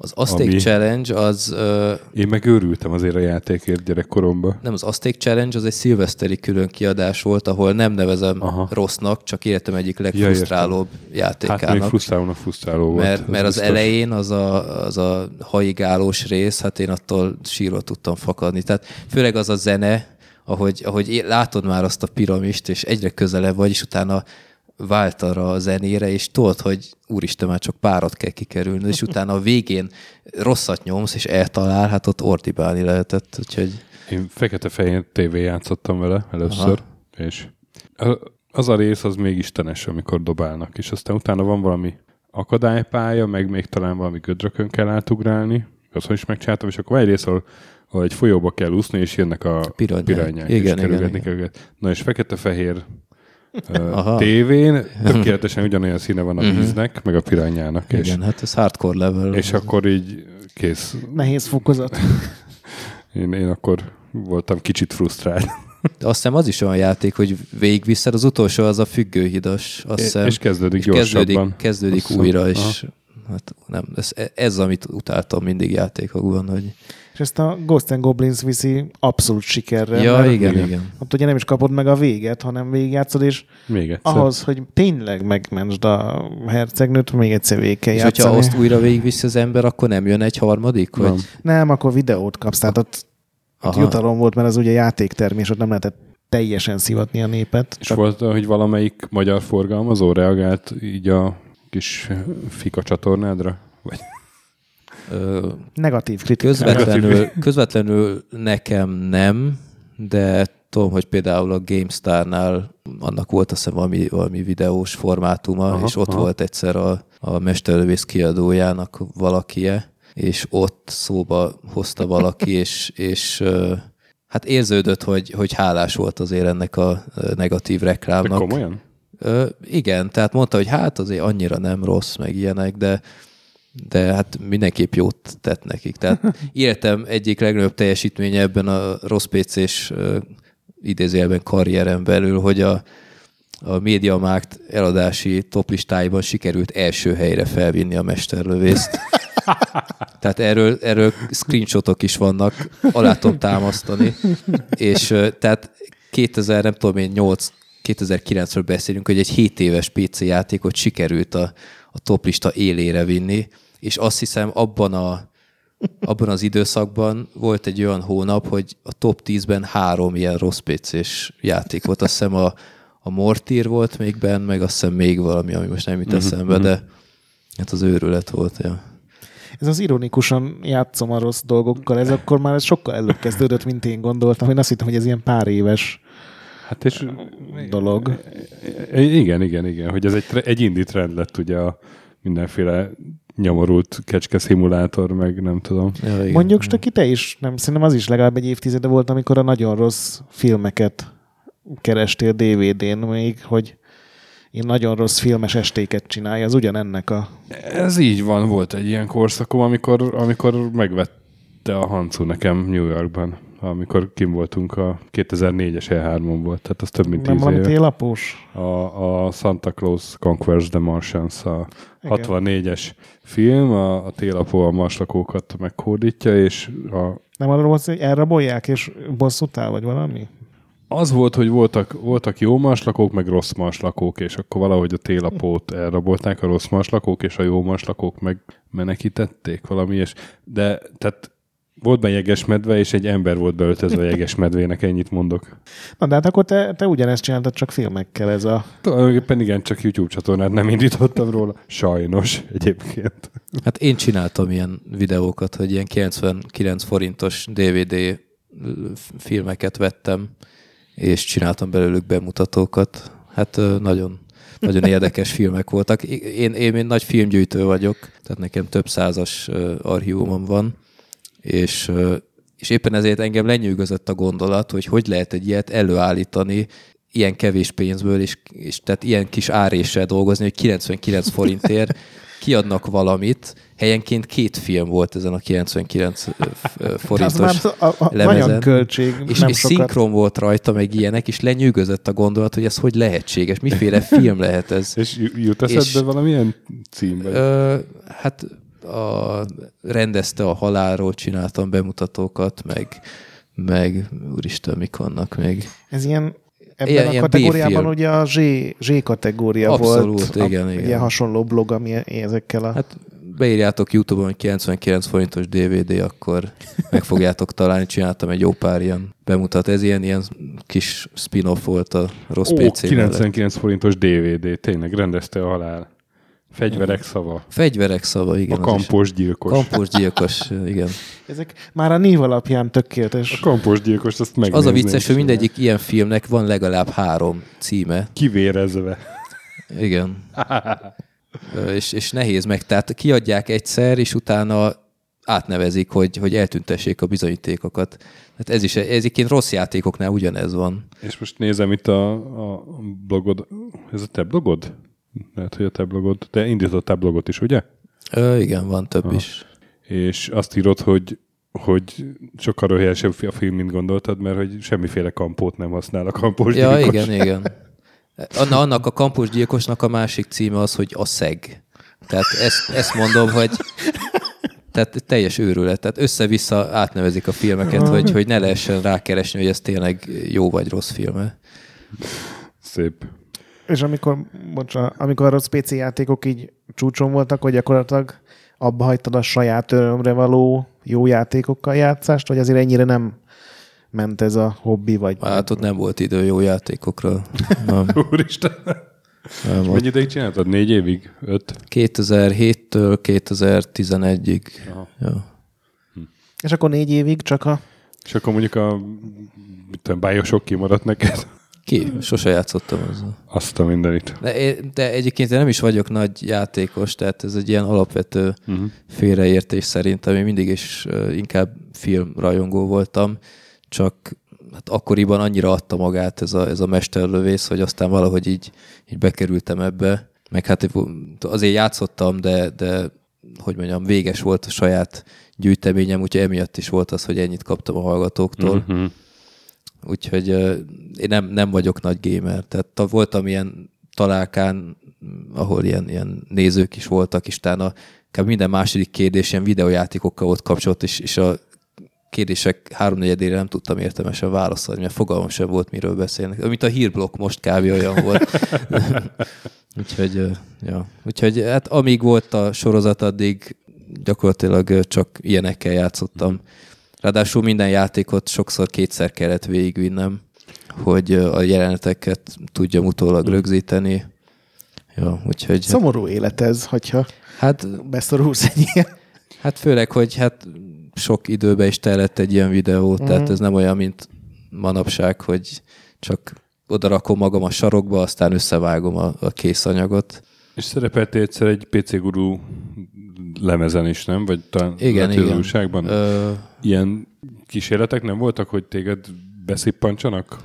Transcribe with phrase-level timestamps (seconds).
[0.00, 4.58] Az Aztec Ami- Challenge az ö, Én meg őrültem azért a játékért gyerekkoromban.
[4.62, 8.68] nem az Aztec Challenge, az egy szilveszteri külön kiadás volt, ahol nem nevezem Aha.
[8.70, 11.72] Rossznak, csak életem egyik legfrusztrálóbb Hát játékának.
[11.78, 13.04] még frusztrálónak frusztráló volt.
[13.04, 13.68] mert, mert az biztos.
[13.70, 18.62] elején az a, az a haigálós rész, hát én attól sírva tudtam fakadni.
[18.62, 23.56] Tehát főleg az a zene, ahogy, ahogy látod már azt a piramist, és egyre közelebb
[23.56, 24.24] vagy, és utána
[24.86, 29.32] vált arra a zenére, és tudod, hogy úristen, már csak párat kell kikerülni, és utána
[29.32, 29.88] a végén
[30.38, 33.70] rosszat nyomsz, és eltalál, hát ott ordibálni lehetett, úgyhogy
[34.10, 36.64] Én fekete-fehér tévé játszottam vele először,
[37.16, 37.24] Aha.
[37.26, 37.46] és
[37.96, 38.18] a-
[38.50, 41.94] az a rész az még istenes, amikor dobálnak, és aztán utána van valami
[42.30, 47.08] akadálypálya, meg még talán valami gödrökön kell átugrálni, azon is megcsináltam, és akkor van egy
[47.08, 47.44] rész, ahol,
[47.90, 50.04] ahol egy folyóba kell úszni, és jönnek a Piranyák.
[50.04, 51.22] piranyák, Igen, és igen, igen.
[51.22, 51.72] kell őket.
[51.78, 52.84] Na és fekete-fehér
[53.72, 54.18] Aha.
[54.18, 58.98] tévén tökéletesen ugyanolyan színe van a víznek, meg a piranyának, és, igen, hát ez hardcore
[58.98, 59.34] level.
[59.34, 60.96] és akkor így kész.
[61.14, 61.98] Nehéz fokozat.
[63.14, 63.78] Én, én akkor
[64.10, 65.46] voltam kicsit frusztrált.
[65.98, 69.84] De azt hiszem az is olyan játék, hogy végigviszed, az utolsó az a függőhidas.
[69.88, 71.54] Azt hiszem, és kezdődik és gyorsabban.
[71.56, 72.92] kezdődik, kezdődik újra, és Aha.
[73.30, 76.74] hát nem, ez, ez, amit utáltam mindig játékokban, hogy
[77.18, 80.02] És ezt a Ghost and Goblins viszi abszolút sikerre.
[80.02, 80.92] ja, mert igen, igen.
[80.98, 84.16] Ott ugye nem is kapod meg a véget, hanem végigjátszod, és Még egyszer.
[84.16, 88.28] ahhoz, hogy tényleg megmentsd a hercegnőt, még egyszer végig kell És játszani.
[88.28, 90.96] hogyha azt újra végigviszi az ember, akkor nem jön egy harmadik?
[90.96, 91.06] Vagy?
[91.08, 91.18] Nem.
[91.42, 93.06] Nem, akkor videót kapsz, tehát ott,
[93.62, 95.96] ott jutalom volt, mert az ugye játéktermés, ott nem lehetett
[96.28, 97.76] teljesen szivatni a népet.
[97.80, 101.36] És volt, hogy valamelyik magyar forgalmazó reagált így a
[101.70, 102.08] kis
[102.48, 103.58] fika csatornádra?
[103.82, 103.98] Vagy
[105.10, 106.52] Ö, Negatív kritika.
[106.52, 109.58] közvetlenül, közvetlenül nekem nem,
[109.96, 115.86] de tudom, hogy például a GameStar-nál annak volt azt hiszem valami, valami videós formátuma, Aha,
[115.86, 116.20] és ott aha.
[116.20, 123.74] volt egyszer a, a Mesterlövész kiadójának valakie, és ott szóba hozta valaki, és, és ö,
[124.26, 127.04] hát érződött, hogy, hogy hálás volt azért ennek a
[127.34, 128.38] negatív de reklámnak.
[128.38, 128.80] komolyan?
[129.18, 133.00] Ö, igen, tehát mondta, hogy hát azért annyira nem rossz, meg ilyenek, de
[133.88, 135.96] de hát mindenképp jót tett nekik.
[135.96, 139.92] Tehát életem egyik legnagyobb teljesítménye ebben a rossz PC-s
[140.82, 142.82] idézőjelben karrierem belül, hogy a,
[143.60, 148.98] a MediaMarkt eladási toplistáiban sikerült első helyre felvinni a mesterlövészt.
[150.20, 154.14] Tehát erről, erről screenshotok is vannak, alá tudom támasztani.
[154.76, 155.06] És
[155.38, 155.70] tehát
[156.10, 157.52] 2000, nem tudom én, 8
[157.88, 161.52] 2009-ről beszélünk, hogy egy 7 éves PC játékot sikerült a,
[161.92, 163.48] a toplista élére vinni,
[163.80, 165.28] és azt hiszem abban a
[166.00, 171.32] abban az időszakban volt egy olyan hónap, hogy a top 10-ben három ilyen rossz PC-s
[171.40, 172.02] játék volt.
[172.02, 172.52] Azt hiszem a,
[173.00, 176.58] a Mortír volt még benne, meg azt hiszem még valami, ami most nem jut eszembe,
[176.58, 176.84] de
[177.56, 178.56] hát az őrület volt.
[178.58, 178.82] Ja.
[179.58, 183.84] Ez az ironikusan játszom a rossz dolgokkal, ez akkor már ez sokkal előbb kezdődött, mint
[183.84, 184.50] én gondoltam.
[184.50, 186.00] Én azt hittem, hogy ez ilyen pár éves
[186.68, 187.06] Hát és
[187.68, 188.20] dolog.
[188.94, 191.78] igen, igen, igen, hogy ez egy, egy indie trend lett ugye a
[192.22, 192.90] mindenféle
[193.38, 195.90] nyomorult kecske szimulátor, meg nem tudom.
[196.02, 196.32] Ja, igen.
[196.32, 199.76] Mondjuk, Stöki, te is, nem, szerintem az is legalább egy évtizede volt, amikor a nagyon
[199.76, 201.12] rossz filmeket
[201.80, 203.76] kerestél DVD-n még, hogy
[204.50, 207.28] én nagyon rossz filmes estéket csinálja, az ugyanennek a...
[207.72, 213.38] Ez így van, volt egy ilyen korszakom, amikor, amikor megvette a Hancu nekem New Yorkban,
[213.60, 217.68] amikor kim voltunk a 2004-es E3-on volt, tehát az több mint Nem 10 valami éve.
[217.68, 218.48] télapós?
[218.52, 221.66] A, a Santa Claus Conquers the Martians, a
[222.02, 222.18] Igen.
[222.22, 222.90] 64-es
[223.22, 228.90] film, a, a télapó a marslakókat meghódítja, és a, Nem arról volt, hogy elrabolják, és
[229.16, 230.28] bosszút áll, vagy valami?
[230.88, 235.70] az volt, hogy voltak, voltak jó marslakók, meg rossz marslakók, és akkor valahogy a télapót
[235.72, 238.38] elrabolták a rossz marslakók, és a jó marslakók meg
[238.70, 241.30] menekítették valami, és de tehát
[241.82, 245.56] volt benne jegesmedve, és egy ember volt beöltözve a jegesmedvének, ennyit mondok.
[245.98, 248.64] Na, de hát akkor te, te ugyanezt csináltad, csak filmekkel ez a...
[248.80, 251.54] Tulajdonképpen igen, csak YouTube csatornát nem indítottam róla.
[251.66, 253.30] Sajnos egyébként.
[253.64, 258.20] Hát én csináltam ilyen videókat, hogy ilyen 99 forintos DVD
[259.18, 260.28] filmeket vettem,
[260.94, 263.12] és csináltam belőlük bemutatókat.
[263.34, 264.18] Hát nagyon,
[264.58, 266.02] nagyon érdekes filmek voltak.
[266.02, 269.48] Én, én, én nagy filmgyűjtő vagyok, tehát nekem több százas
[269.82, 270.74] archívumom van,
[271.40, 271.90] és,
[272.56, 276.66] és éppen ezért engem lenyűgözött a gondolat, hogy hogy lehet egy ilyet előállítani,
[277.12, 281.98] ilyen kevés pénzből, és, és tehát ilyen kis áréssel dolgozni, hogy 99 forintért
[282.40, 283.54] kiadnak valamit.
[283.76, 288.60] Helyenként két film volt ezen a 99 ö, f- ö, Az forintos a, a, lemezen.
[288.60, 289.76] költség, és, nem és sokat.
[289.76, 294.40] szinkron volt rajta, meg ilyenek, és lenyűgözött a gondolat, hogy ez hogy lehetséges, miféle film
[294.40, 294.92] lehet ez.
[294.96, 296.54] És ju- jut És- eszedbe valamilyen
[296.90, 297.22] cím?
[297.22, 297.32] Vagy?
[297.34, 297.76] Ö,
[298.08, 298.44] hát
[298.88, 299.44] a,
[299.82, 302.88] rendezte a halálról, csináltam bemutatókat, meg,
[303.54, 305.68] meg úristen, mik vannak még.
[305.88, 306.34] Ez ilyen,
[306.76, 307.86] ebben Ilyen- a ilyen kategóriában B-film.
[307.86, 308.38] ugye a Z,
[308.80, 310.50] Z kategória Abszolút, volt.
[310.50, 310.84] igen, a, igen.
[310.84, 312.72] Ilyen hasonló blog, ami ezekkel a...
[312.72, 312.96] Hát
[313.36, 316.52] beírjátok YouTube-on, hogy 99 forintos DVD, akkor
[316.90, 317.86] meg fogjátok találni.
[317.86, 319.68] Csináltam egy jó pár ilyen bemutat.
[319.68, 320.22] Ez ilyen, ilyen
[320.66, 322.88] kis spin-off volt a rossz Ó, PC mellett.
[322.88, 325.88] 99 forintos DVD, tényleg rendezte a halál.
[326.50, 327.44] Fegyverek szava.
[327.48, 328.58] Fegyverek szava, igen.
[328.58, 329.52] A kampos gyilkos.
[329.52, 330.88] Kampos gyilkos, igen.
[331.26, 333.32] Ezek már a név alapján tökéletes.
[333.32, 334.60] A kampos gyilkos, azt megnézném.
[334.60, 338.08] Az a vicces, hogy mindegyik ilyen filmnek van legalább három címe.
[338.12, 338.98] Kivérezve.
[339.80, 340.24] Igen.
[341.74, 342.62] És, és nehéz meg.
[342.62, 344.72] Tehát kiadják egyszer, és utána
[345.24, 347.96] átnevezik, hogy, hogy eltüntessék a bizonyítékokat.
[348.36, 350.86] Hát ez is, egyébként rossz játékoknál ugyanez van.
[351.00, 352.64] És most nézem itt a, a
[353.06, 353.46] blogod.
[353.92, 354.74] Ez a te blogod?
[355.34, 356.26] Lehet, hogy a te blogod.
[356.30, 357.62] Te indítottál blogot is, ugye?
[358.12, 359.44] Ö, igen, van több is.
[359.82, 361.18] És azt írod, hogy
[361.52, 362.06] hogy
[362.36, 366.76] sokkal röhelyesebb a film, mint gondoltad, mert hogy semmiféle kampót nem használ a kampós Ja,
[366.76, 366.94] gyilkos.
[366.94, 367.46] igen, igen.
[368.40, 371.62] Anna, annak a kampus gyilkosnak a másik címe az, hogy a szeg.
[372.06, 373.50] Tehát ezt, ezt mondom, hogy
[374.72, 375.80] tehát teljes őrület.
[375.80, 380.68] Tehát össze-vissza átnevezik a filmeket, hogy, hogy ne lehessen rákeresni, hogy ez tényleg jó vagy
[380.68, 381.38] rossz filme.
[382.62, 383.04] Szép.
[383.68, 384.18] És amikor,
[384.54, 388.14] bocsánat, amikor a PC játékok így csúcson voltak, hogy gyakorlatilag
[388.58, 393.12] abba hagytad a saját örömre való jó játékokkal játszást, vagy azért ennyire nem
[393.90, 397.22] ment ez a hobbi, vagy Hát ott nem volt idő jó játékokra.
[398.10, 398.52] Úristen.
[399.44, 400.46] nem, Mennyi ideig csináltad?
[400.46, 401.12] Négy évig?
[401.20, 401.54] Öt?
[401.74, 404.42] 2007-től 2011-ig.
[404.70, 404.88] Aha.
[405.00, 405.24] Ja.
[406.42, 407.60] és akkor négy évig csak a...
[408.04, 408.80] És akkor mondjuk a
[409.70, 411.26] mit tudom, Bioshock kimaradt neked?
[411.68, 411.92] Ki?
[412.00, 413.16] Sose játszottam ezzel.
[413.26, 414.14] Azt a mindenit.
[414.20, 418.34] De, én- de egyébként én nem is vagyok nagy játékos, tehát ez egy ilyen alapvető
[418.46, 418.70] Uh-huh.
[418.88, 420.14] félreértés szerintem.
[420.14, 423.18] Én mindig is inkább filmrajongó voltam,
[423.68, 423.94] csak
[424.52, 428.50] hát akkoriban annyira adta magát ez a, ez a mesterlövész, hogy aztán valahogy így,
[428.90, 430.10] így bekerültem ebbe.
[430.30, 430.68] Meg hát
[431.20, 432.90] azért játszottam, de, de
[433.38, 435.04] hogy mondjam, véges volt a saját
[435.36, 438.64] gyűjteményem, úgyhogy emiatt is volt az, hogy ennyit kaptam a hallgatóktól.
[438.68, 438.90] Uh-huh.
[439.86, 440.28] Úgyhogy
[441.00, 442.44] én nem, nem vagyok nagy gamer.
[442.44, 444.76] Tehát ta- voltam ilyen találkán,
[445.34, 447.72] ahol ilyen, ilyen nézők is voltak, és utána
[448.10, 448.26] kb.
[448.26, 451.38] minden második kérdés ilyen videójátékokkal volt kapcsolat, és, és a
[452.10, 456.46] kérdések háromnegyedére nem tudtam értelmesen válaszolni, mert fogalmam sem volt, miről beszélnek.
[456.46, 457.64] Mint a hírblokk most kb.
[457.64, 458.30] olyan volt.
[459.78, 460.30] Úgyhogy,
[460.62, 460.86] ja.
[461.02, 463.56] Úgyhogy hát amíg volt a sorozat, addig
[464.04, 466.40] gyakorlatilag csak ilyenekkel játszottam.
[467.00, 470.20] Ráadásul minden játékot sokszor kétszer kellett végigvinnem,
[470.82, 474.04] hogy a jeleneteket tudjam utólag rögzíteni.
[474.96, 477.06] Ja, úgyhogy Szomorú élet ez, hogyha
[477.38, 478.86] hát, beszorulsz egy ilyen.
[479.40, 480.48] hát főleg, hogy hát
[480.94, 483.06] sok időbe is telett egy ilyen videó, mm.
[483.06, 484.08] tehát ez nem olyan, mint
[484.50, 485.62] manapság, hogy
[485.98, 486.32] csak
[486.66, 490.22] oda rakom magam a sarokba, aztán összevágom a, a kész anyagot.
[490.54, 492.38] És szerepeltél egyszer egy PC Guru
[493.40, 494.24] lemezen is, nem?
[494.24, 495.36] Vagy talán Igen, igen.
[495.36, 495.86] újságban?
[495.86, 497.08] Ö, Ilyen
[497.46, 499.06] kísérletek nem voltak, hogy téged
[499.48, 500.36] beszippantsanak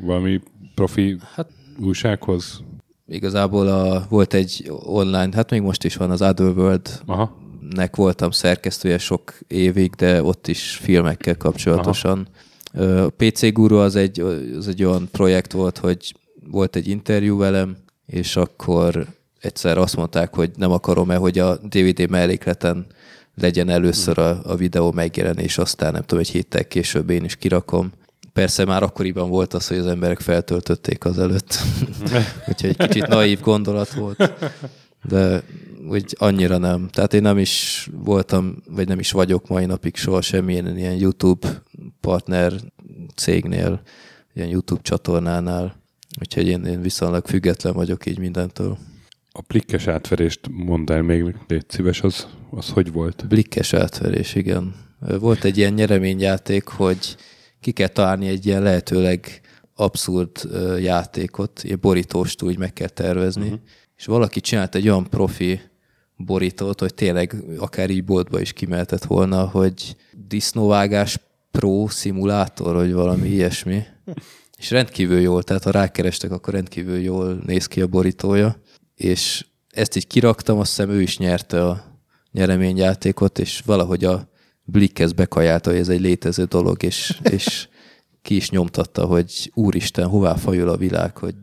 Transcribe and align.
valami 0.00 0.40
profi 0.74 1.16
Hát- 1.34 1.50
újsághoz? 1.78 2.62
igazából 3.08 3.66
a, 3.68 4.06
volt 4.08 4.34
egy 4.34 4.70
online, 4.84 5.28
hát 5.32 5.50
még 5.50 5.60
most 5.60 5.84
is 5.84 5.96
van 5.96 6.10
az 6.10 6.22
Otherworld 6.22 7.00
Aha. 7.06 7.36
nek 7.70 7.96
voltam 7.96 8.30
szerkesztője 8.30 8.98
sok 8.98 9.38
évig, 9.46 9.90
de 9.94 10.22
ott 10.22 10.48
is 10.48 10.76
filmekkel 10.82 11.36
kapcsolatosan. 11.36 12.28
Ö, 12.72 13.04
A 13.04 13.10
PC 13.10 13.52
Guru 13.52 13.76
az 13.76 13.96
egy, 13.96 14.20
az 14.56 14.68
egy 14.68 14.84
olyan 14.84 15.08
projekt 15.12 15.52
volt, 15.52 15.78
hogy 15.78 16.14
volt 16.50 16.76
egy 16.76 16.88
interjú 16.88 17.38
velem, 17.38 17.76
és 18.06 18.36
akkor 18.36 19.06
egyszer 19.40 19.78
azt 19.78 19.96
mondták, 19.96 20.34
hogy 20.34 20.50
nem 20.56 20.70
akarom-e, 20.70 21.16
hogy 21.16 21.38
a 21.38 21.56
DVD 21.56 22.10
mellékleten 22.10 22.86
legyen 23.34 23.68
először 23.68 24.18
a, 24.18 24.40
a 24.44 24.56
videó 24.56 24.92
megjelenés, 24.92 25.58
aztán 25.58 25.92
nem 25.92 26.02
tudom, 26.02 26.18
egy 26.18 26.30
héttel 26.30 26.64
később 26.66 27.10
én 27.10 27.24
is 27.24 27.36
kirakom. 27.36 27.90
Persze 28.40 28.64
már 28.64 28.82
akkoriban 28.82 29.28
volt 29.28 29.54
az, 29.54 29.68
hogy 29.68 29.76
az 29.76 29.86
emberek 29.86 30.20
feltöltötték 30.20 31.04
az 31.04 31.18
előtt. 31.18 31.58
Úgyhogy 32.48 32.70
egy 32.70 32.76
kicsit 32.76 33.06
naív 33.06 33.40
gondolat 33.40 33.92
volt. 33.92 34.32
De 35.08 35.42
úgy 35.88 36.16
annyira 36.18 36.58
nem. 36.58 36.88
Tehát 36.88 37.14
én 37.14 37.22
nem 37.22 37.38
is 37.38 37.88
voltam, 37.92 38.56
vagy 38.68 38.88
nem 38.88 38.98
is 38.98 39.10
vagyok 39.10 39.48
mai 39.48 39.66
napig 39.66 39.96
soha 39.96 40.20
semmilyen 40.20 40.78
ilyen 40.78 40.94
YouTube 40.94 41.62
partner 42.00 42.52
cégnél, 43.14 43.80
ilyen 44.34 44.48
YouTube 44.48 44.82
csatornánál. 44.82 45.82
Úgyhogy 46.20 46.46
én, 46.46 46.64
én 46.64 46.80
viszonylag 46.80 47.26
független 47.26 47.72
vagyok 47.72 48.06
így 48.06 48.18
mindentől. 48.18 48.78
A 49.32 49.42
plikkes 49.42 49.86
átverést 49.86 50.40
mondd 50.50 50.92
el 50.92 51.02
még, 51.02 51.34
légy 51.48 51.64
szíves, 51.68 52.00
az, 52.00 52.26
az 52.50 52.68
hogy 52.68 52.92
volt? 52.92 53.24
Blikkes 53.28 53.72
átverés, 53.72 54.34
igen. 54.34 54.74
Volt 55.18 55.44
egy 55.44 55.56
ilyen 55.56 55.72
nyereményjáték, 55.72 56.66
hogy 56.66 57.16
ki 57.60 57.72
kell 57.72 57.88
találni 57.88 58.28
egy 58.28 58.46
ilyen 58.46 58.62
lehetőleg 58.62 59.40
abszurd 59.74 60.48
játékot, 60.78 61.64
ilyen 61.64 61.78
borítóst 61.80 62.42
úgy 62.42 62.58
meg 62.58 62.72
kell 62.72 62.88
tervezni, 62.88 63.44
uh-huh. 63.44 63.60
és 63.96 64.04
valaki 64.04 64.40
csinált 64.40 64.74
egy 64.74 64.88
olyan 64.88 65.08
profi 65.08 65.60
borítót, 66.16 66.80
hogy 66.80 66.94
tényleg 66.94 67.34
akár 67.58 67.90
így 67.90 68.04
boltba 68.04 68.40
is 68.40 68.52
kimehetett 68.52 69.04
volna, 69.04 69.48
hogy 69.48 69.96
disznóvágás 70.28 71.18
pro 71.50 71.88
szimulátor, 71.88 72.74
vagy 72.74 72.92
valami 72.92 73.28
ilyesmi. 73.36 73.82
És 74.58 74.70
rendkívül 74.70 75.20
jól, 75.20 75.42
tehát 75.42 75.62
ha 75.62 75.70
rákerestek, 75.70 76.30
akkor 76.30 76.54
rendkívül 76.54 76.98
jól 76.98 77.42
néz 77.46 77.66
ki 77.66 77.80
a 77.80 77.86
borítója. 77.86 78.56
És 78.94 79.46
ezt 79.70 79.96
így 79.96 80.06
kiraktam, 80.06 80.58
azt 80.58 80.76
hiszem 80.76 80.90
ő 80.90 81.00
is 81.02 81.18
nyerte 81.18 81.66
a 81.66 81.98
nyereményjátékot, 82.32 83.38
és 83.38 83.62
valahogy 83.66 84.04
a 84.04 84.28
Blikkez 84.70 85.12
bekajálta, 85.12 85.70
hogy 85.70 85.78
ez 85.78 85.88
egy 85.88 86.00
létező 86.00 86.44
dolog, 86.44 86.82
és, 86.82 87.18
és 87.36 87.68
ki 88.22 88.36
is 88.36 88.50
nyomtatta, 88.50 89.04
hogy 89.04 89.50
úristen, 89.54 90.06
hová 90.06 90.34
fajul 90.34 90.68
a 90.68 90.76
világ, 90.76 91.16
hogy 91.16 91.34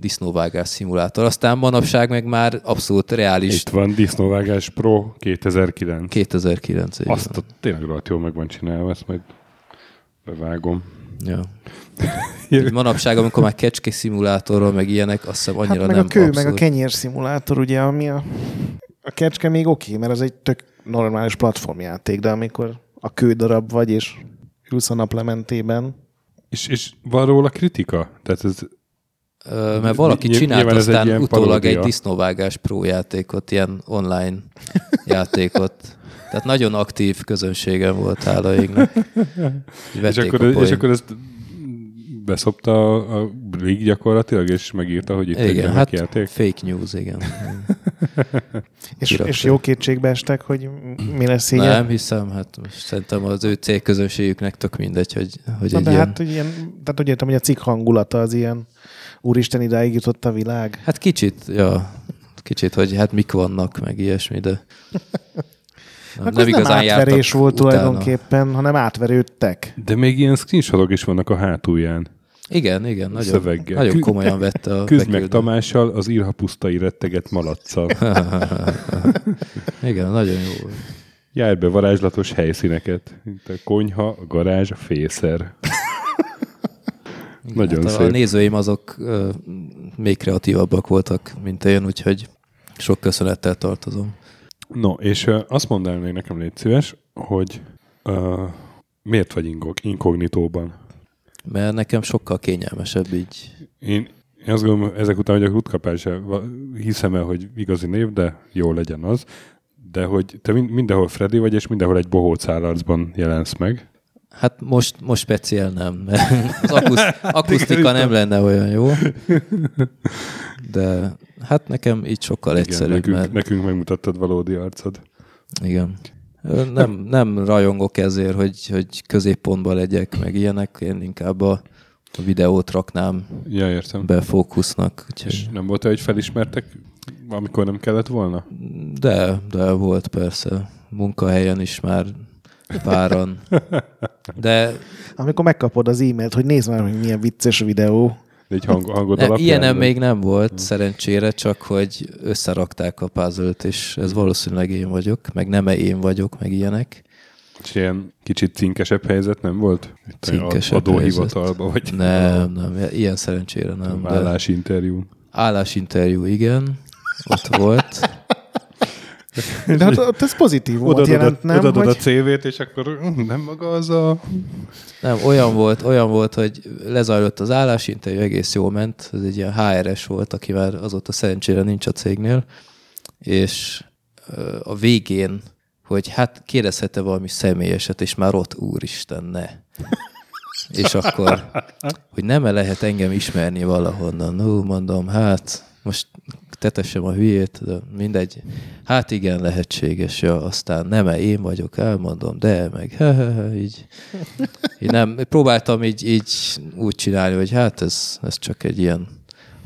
disznóvágás 0.00 0.68
szimulátor. 0.68 1.24
Aztán 1.24 1.58
manapság 1.58 2.08
meg 2.08 2.24
már 2.24 2.60
abszolút 2.62 3.10
reális. 3.10 3.60
Itt 3.60 3.68
van 3.68 3.94
Disznóvágás 3.94 4.68
Pro 4.68 5.12
2009. 5.18 6.10
2009 6.12 6.98
így 6.98 7.10
Azt 7.10 7.36
a, 7.36 7.40
tényleg 7.60 7.82
rohadt 7.82 8.08
jól 8.08 8.20
meg 8.20 8.34
van 8.34 8.48
csinálva, 8.48 8.90
ezt 8.90 9.06
majd 9.06 9.20
bevágom. 10.24 10.82
Ja. 11.24 11.40
Így 12.48 12.72
manapság, 12.72 13.18
amikor 13.18 13.42
már 13.42 13.54
kecske 13.54 13.90
szimulátorról, 13.90 14.72
meg 14.72 14.88
ilyenek, 14.88 15.28
azt 15.28 15.36
hiszem 15.36 15.58
annyira 15.58 15.78
Hát 15.78 15.86
meg 15.86 15.96
nem 15.96 16.04
a 16.04 16.08
kő, 16.08 16.20
abszolút. 16.20 16.44
meg 16.44 16.46
a 16.46 16.56
kenyér 16.56 16.92
szimulátor, 16.92 17.58
ugye, 17.58 17.80
ami 17.80 18.08
a, 18.08 18.24
a 19.02 19.10
kecske 19.10 19.48
még 19.48 19.66
oké, 19.66 19.96
mert 19.96 20.12
az 20.12 20.20
egy 20.20 20.32
tök 20.32 20.64
normális 20.84 21.34
platformjáték, 21.34 22.20
de 22.20 22.30
amikor 22.30 22.80
a 23.00 23.12
kődarab 23.12 23.70
vagy, 23.70 23.90
és 23.90 24.14
ülsz 24.72 24.90
a 24.90 24.94
naplementében, 24.94 25.94
És, 26.48 26.66
és 26.66 26.92
van 27.02 27.26
róla 27.26 27.48
kritika? 27.48 28.10
Tehát 28.22 28.44
ez 28.44 28.58
Ö, 29.44 29.78
mert 29.82 29.96
valaki 29.96 30.26
Ny- 30.28 30.34
csinált 30.36 30.70
egy 30.70 30.76
aztán 30.76 31.06
ilyen 31.06 31.22
utólag 31.22 31.48
paródia. 31.48 31.78
egy 31.78 31.84
disznóvágás 31.84 32.56
pro 32.56 32.84
játékot, 32.84 33.50
ilyen 33.50 33.82
online 33.86 34.36
játékot. 35.04 35.98
Tehát 36.30 36.44
nagyon 36.44 36.74
aktív 36.74 37.24
közönségem 37.24 37.96
volt 37.96 38.22
hála 38.22 38.54
égnek. 38.54 38.96
Így 39.96 40.02
és 40.02 40.16
akkor, 40.16 40.42
és 40.42 40.70
akkor 40.70 40.90
ezt 40.90 41.16
beszopta 42.24 42.94
a, 42.94 43.20
a 43.22 43.30
League 43.58 43.82
gyakorlatilag, 43.84 44.48
és 44.50 44.70
megírta, 44.72 45.14
hogy 45.16 45.28
itt 45.28 45.36
egy 45.36 45.50
Igen, 45.50 45.62
remek 45.62 45.76
hát 45.76 45.90
játék. 45.90 46.26
fake 46.28 46.60
news, 46.62 46.92
igen. 46.92 47.22
és, 48.98 49.10
és 49.10 49.44
jó 49.44 49.58
kétségbe 49.58 50.08
estek, 50.08 50.40
hogy 50.40 50.68
mi 51.16 51.26
lesz 51.26 51.50
így. 51.50 51.58
Nem 51.58 51.88
hiszem, 51.88 52.30
hát 52.30 52.56
most 52.62 52.78
szerintem 52.78 53.24
az 53.24 53.44
ő 53.44 53.52
célközönségüknek 53.52 54.56
tök 54.56 54.76
mindegy, 54.76 55.12
hogy, 55.12 55.34
hogy 55.58 55.72
Na 55.72 55.78
egy 55.78 55.84
de 55.84 55.90
ilyen... 55.90 56.06
hát, 56.06 56.16
hogy 56.16 56.30
ilyen, 56.30 56.46
tehát 56.84 57.00
úgy 57.00 57.08
értem, 57.08 57.28
hogy 57.28 57.36
a 57.36 57.40
cikk 57.40 57.58
hangulata 57.58 58.20
az 58.20 58.32
ilyen 58.32 58.66
úristen 59.20 59.62
idáig 59.62 59.94
jutott 59.94 60.24
a 60.24 60.32
világ. 60.32 60.80
Hát 60.84 60.98
kicsit, 60.98 61.44
ja, 61.46 61.92
kicsit, 62.42 62.74
hogy 62.74 62.96
hát 62.96 63.12
mik 63.12 63.32
vannak, 63.32 63.80
meg 63.80 63.98
ilyesmi, 63.98 64.40
de 64.40 64.50
nem, 66.16 66.24
Hát 66.24 66.34
nem, 66.34 66.48
nem 66.48 66.66
átverés 66.66 67.32
volt 67.32 67.60
utána. 67.60 67.70
tulajdonképpen, 67.70 68.54
hanem 68.54 68.76
átverődtek. 68.76 69.72
De 69.84 69.96
még 69.96 70.18
ilyen 70.18 70.36
screenshotok 70.36 70.90
is 70.90 71.04
vannak 71.04 71.30
a 71.30 71.36
hátulján. 71.36 72.06
Igen, 72.50 72.86
igen, 72.86 73.10
nagyon, 73.10 73.32
Szöveggel. 73.32 73.76
nagyon 73.76 74.00
komolyan 74.00 74.38
vette 74.38 74.80
a 74.80 74.84
Küzd 74.84 75.08
meg. 75.08 75.28
Tamással 75.28 75.88
az 75.88 76.08
írhapusztai 76.08 76.78
retteget 76.78 77.30
malacsal. 77.30 77.86
Igen, 79.82 80.10
nagyon 80.10 80.34
jó. 80.34 80.62
volt. 80.62 80.74
Jár 81.32 81.58
be 81.58 81.68
varázslatos 81.68 82.32
helyszíneket. 82.32 83.20
Mint 83.24 83.48
a 83.48 83.52
konyha, 83.64 84.08
a 84.08 84.26
garázs, 84.28 84.70
a 84.70 84.74
fészer. 84.74 85.54
Nagyon 87.54 87.82
hát 87.82 87.92
szép. 87.92 88.00
a 88.00 88.10
nézőim 88.10 88.54
azok 88.54 88.94
ö, 88.98 89.30
még 89.96 90.16
kreatívabbak 90.16 90.86
voltak, 90.86 91.32
mint 91.42 91.64
én, 91.64 91.84
úgyhogy 91.84 92.28
sok 92.76 93.00
köszönettel 93.00 93.54
tartozom. 93.54 94.14
No, 94.68 94.92
és 94.92 95.26
uh, 95.26 95.40
azt 95.48 95.68
mondd 95.68 95.88
el 95.88 95.98
még 95.98 96.12
nekem, 96.12 96.38
légy 96.38 96.56
szíves, 96.56 96.96
hogy 97.14 97.60
uh, 98.04 98.40
miért 99.02 99.32
vagy 99.32 99.46
ingog, 99.46 99.76
inkognitóban? 99.82 100.74
Mert 101.44 101.74
nekem 101.74 102.02
sokkal 102.02 102.38
kényelmesebb 102.38 103.12
így. 103.12 103.54
Én, 103.78 104.08
én 104.46 104.52
azt 104.52 104.62
gondolom, 104.64 104.92
ezek 104.96 105.18
után, 105.18 105.36
hogy 105.38 105.46
a 105.46 105.50
rutkapás, 105.50 106.06
hiszem 106.80 107.14
el, 107.14 107.22
hogy 107.22 107.48
igazi 107.56 107.86
név, 107.86 108.12
de 108.12 108.36
jó 108.52 108.72
legyen 108.72 109.04
az, 109.04 109.24
de 109.92 110.04
hogy 110.04 110.38
te 110.42 110.52
mind- 110.52 110.70
mindenhol 110.70 111.08
Freddy 111.08 111.38
vagy, 111.38 111.54
és 111.54 111.66
mindenhol 111.66 111.96
egy 111.96 112.08
bohóc 112.08 112.48
állarcban 112.48 113.12
jelensz 113.16 113.56
meg. 113.56 113.88
Hát 114.30 114.60
most, 114.60 115.00
most 115.00 115.22
speciál 115.22 115.70
nem, 115.70 115.94
mert 115.94 116.20
az 116.62 116.70
akuszt, 116.70 117.14
akusztika 117.40 117.92
nem 117.92 118.10
lenne 118.10 118.40
olyan 118.40 118.68
jó. 118.68 118.90
De 120.70 121.16
hát 121.40 121.68
nekem 121.68 122.04
így 122.04 122.22
sokkal 122.22 122.52
Igen, 122.52 122.64
egyszerűbb, 122.64 122.94
nekünk, 122.94 123.16
mert 123.16 123.32
nekünk 123.32 123.64
megmutattad 123.64 124.18
valódi 124.18 124.54
arcod. 124.54 125.00
igen. 125.62 125.94
Nem, 126.74 126.90
nem 126.90 127.44
rajongok 127.44 127.96
ezért, 127.98 128.34
hogy, 128.34 128.66
hogy 128.68 129.06
középpontban 129.06 129.74
legyek, 129.74 130.18
meg 130.20 130.34
ilyenek. 130.34 130.76
Én 130.80 131.02
inkább 131.02 131.40
a, 131.40 131.62
a 132.18 132.22
videót 132.24 132.70
raknám 132.70 133.26
Ja, 133.48 133.70
értem. 133.70 134.06
be 134.06 134.20
fókusznak. 134.20 135.06
És 135.14 135.24
Úgyhogy, 135.24 135.48
nem 135.52 135.66
volt 135.66 135.82
hogy 135.82 136.00
felismertek, 136.00 136.64
amikor 137.28 137.64
nem 137.64 137.78
kellett 137.80 138.06
volna? 138.06 138.44
de, 139.00 139.40
de 139.50 139.70
volt 139.70 140.08
persze. 140.08 140.70
Munkahelyen 140.88 141.60
is 141.60 141.80
már 141.80 142.06
páran. 142.84 143.38
De 144.40 144.72
Amikor 145.16 145.44
megkapod 145.44 145.88
az 145.88 146.00
e-mailt, 146.00 146.34
hogy 146.34 146.44
nézd 146.44 146.68
már, 146.70 146.82
hogy 146.82 147.00
milyen 147.00 147.20
vicces 147.20 147.58
videó. 147.58 148.16
Egy 148.50 148.64
hang, 148.64 148.90
hangod 148.90 149.18
ne, 149.18 149.24
alapján? 149.24 149.46
ilyenem 149.46 149.76
még 149.76 149.98
nem 149.98 150.20
volt, 150.20 150.58
szerencsére, 150.58 151.30
csak 151.30 151.62
hogy 151.62 152.08
összerakták 152.22 153.00
a 153.00 153.08
puzzle 153.08 153.50
és 153.50 153.96
ez 153.96 154.12
valószínűleg 154.12 154.70
én 154.70 154.88
vagyok, 154.88 155.32
meg 155.32 155.48
nem 155.48 155.66
én 155.66 156.00
vagyok, 156.00 156.40
meg 156.40 156.52
ilyenek. 156.52 157.02
És 157.62 157.74
ilyen 157.74 158.12
kicsit 158.22 158.54
cinkesebb 158.54 159.06
helyzet 159.06 159.42
nem 159.42 159.58
volt? 159.58 159.94
Itt 160.08 160.16
Cinkesebb 160.20 160.78
adóhivatalba, 160.78 161.70
vagy 161.70 161.92
Nem, 161.96 162.52
nem, 162.52 162.76
ilyen 162.92 163.16
szerencsére 163.16 163.74
nem. 163.74 164.02
De 164.02 164.08
vállásinterjú. 164.08 165.04
állásinterjú, 165.30 166.24
igen, 166.24 166.78
ott 167.24 167.56
volt. 167.56 168.10
De 169.66 169.84
hát 169.84 169.98
ott 169.98 170.22
ez 170.22 170.36
pozitívumot 170.36 170.92
Odaadod, 170.92 171.12
jelent, 171.12 171.38
a, 171.44 171.46
nem? 171.46 171.58
odaadod 171.58 171.84
Hogy... 171.84 171.96
a 171.96 172.00
CV-t, 172.00 172.44
és 172.44 172.58
akkor 172.58 172.98
hm, 173.02 173.20
nem 173.20 173.40
maga 173.40 173.70
az 173.70 173.90
a... 173.90 174.20
Nem, 175.00 175.18
olyan 175.24 175.54
volt, 175.54 175.82
olyan 175.82 176.08
volt, 176.08 176.34
hogy 176.34 176.62
lezajlott 176.84 177.40
az 177.40 177.50
állásinterjú, 177.50 178.20
egész 178.20 178.54
jól 178.54 178.70
ment, 178.70 179.10
ez 179.12 179.22
egy 179.22 179.36
ilyen 179.36 179.54
HRS 179.54 180.06
volt, 180.06 180.32
aki 180.32 180.52
már 180.52 180.74
azóta 180.74 181.12
szerencsére 181.12 181.62
nincs 181.62 181.86
a 181.86 181.92
cégnél, 181.92 182.44
és 183.18 183.84
a 184.62 184.74
végén, 184.74 185.42
hogy 185.84 186.08
hát 186.08 186.42
kérdezhet-e 186.46 187.00
valami 187.00 187.28
személyeset, 187.28 188.00
és 188.00 188.14
már 188.14 188.34
ott 188.34 188.54
úristen, 188.54 189.24
ne. 189.24 189.46
és 190.82 190.94
akkor, 190.94 191.50
hogy 192.10 192.24
nem 192.24 192.46
-e 192.46 192.50
lehet 192.50 192.82
engem 192.82 193.12
ismerni 193.12 193.64
valahonnan. 193.64 194.34
No, 194.34 194.62
mondom, 194.62 195.08
hát 195.08 195.64
most 195.82 196.06
tetessem 196.60 197.04
a 197.04 197.12
hülyét, 197.12 197.60
de 197.64 197.74
mindegy. 197.96 198.42
Hát 198.84 199.10
igen, 199.10 199.40
lehetséges, 199.40 200.22
ja, 200.22 200.42
aztán 200.42 200.86
nem 200.86 201.06
-e 201.06 201.18
én 201.18 201.42
vagyok, 201.42 201.78
elmondom, 201.78 202.38
de 202.38 202.68
meg 202.72 202.90
he, 202.90 203.14
he, 203.14 203.32
he, 203.32 203.54
így, 203.54 203.86
így 204.78 204.90
nem, 204.90 205.18
próbáltam 205.28 205.82
így, 205.82 206.06
így 206.06 206.32
úgy 206.76 206.94
csinálni, 206.94 207.36
hogy 207.36 207.50
hát 207.50 207.82
ez, 207.82 208.18
ez 208.22 208.38
csak 208.38 208.64
egy 208.64 208.78
ilyen, 208.78 209.06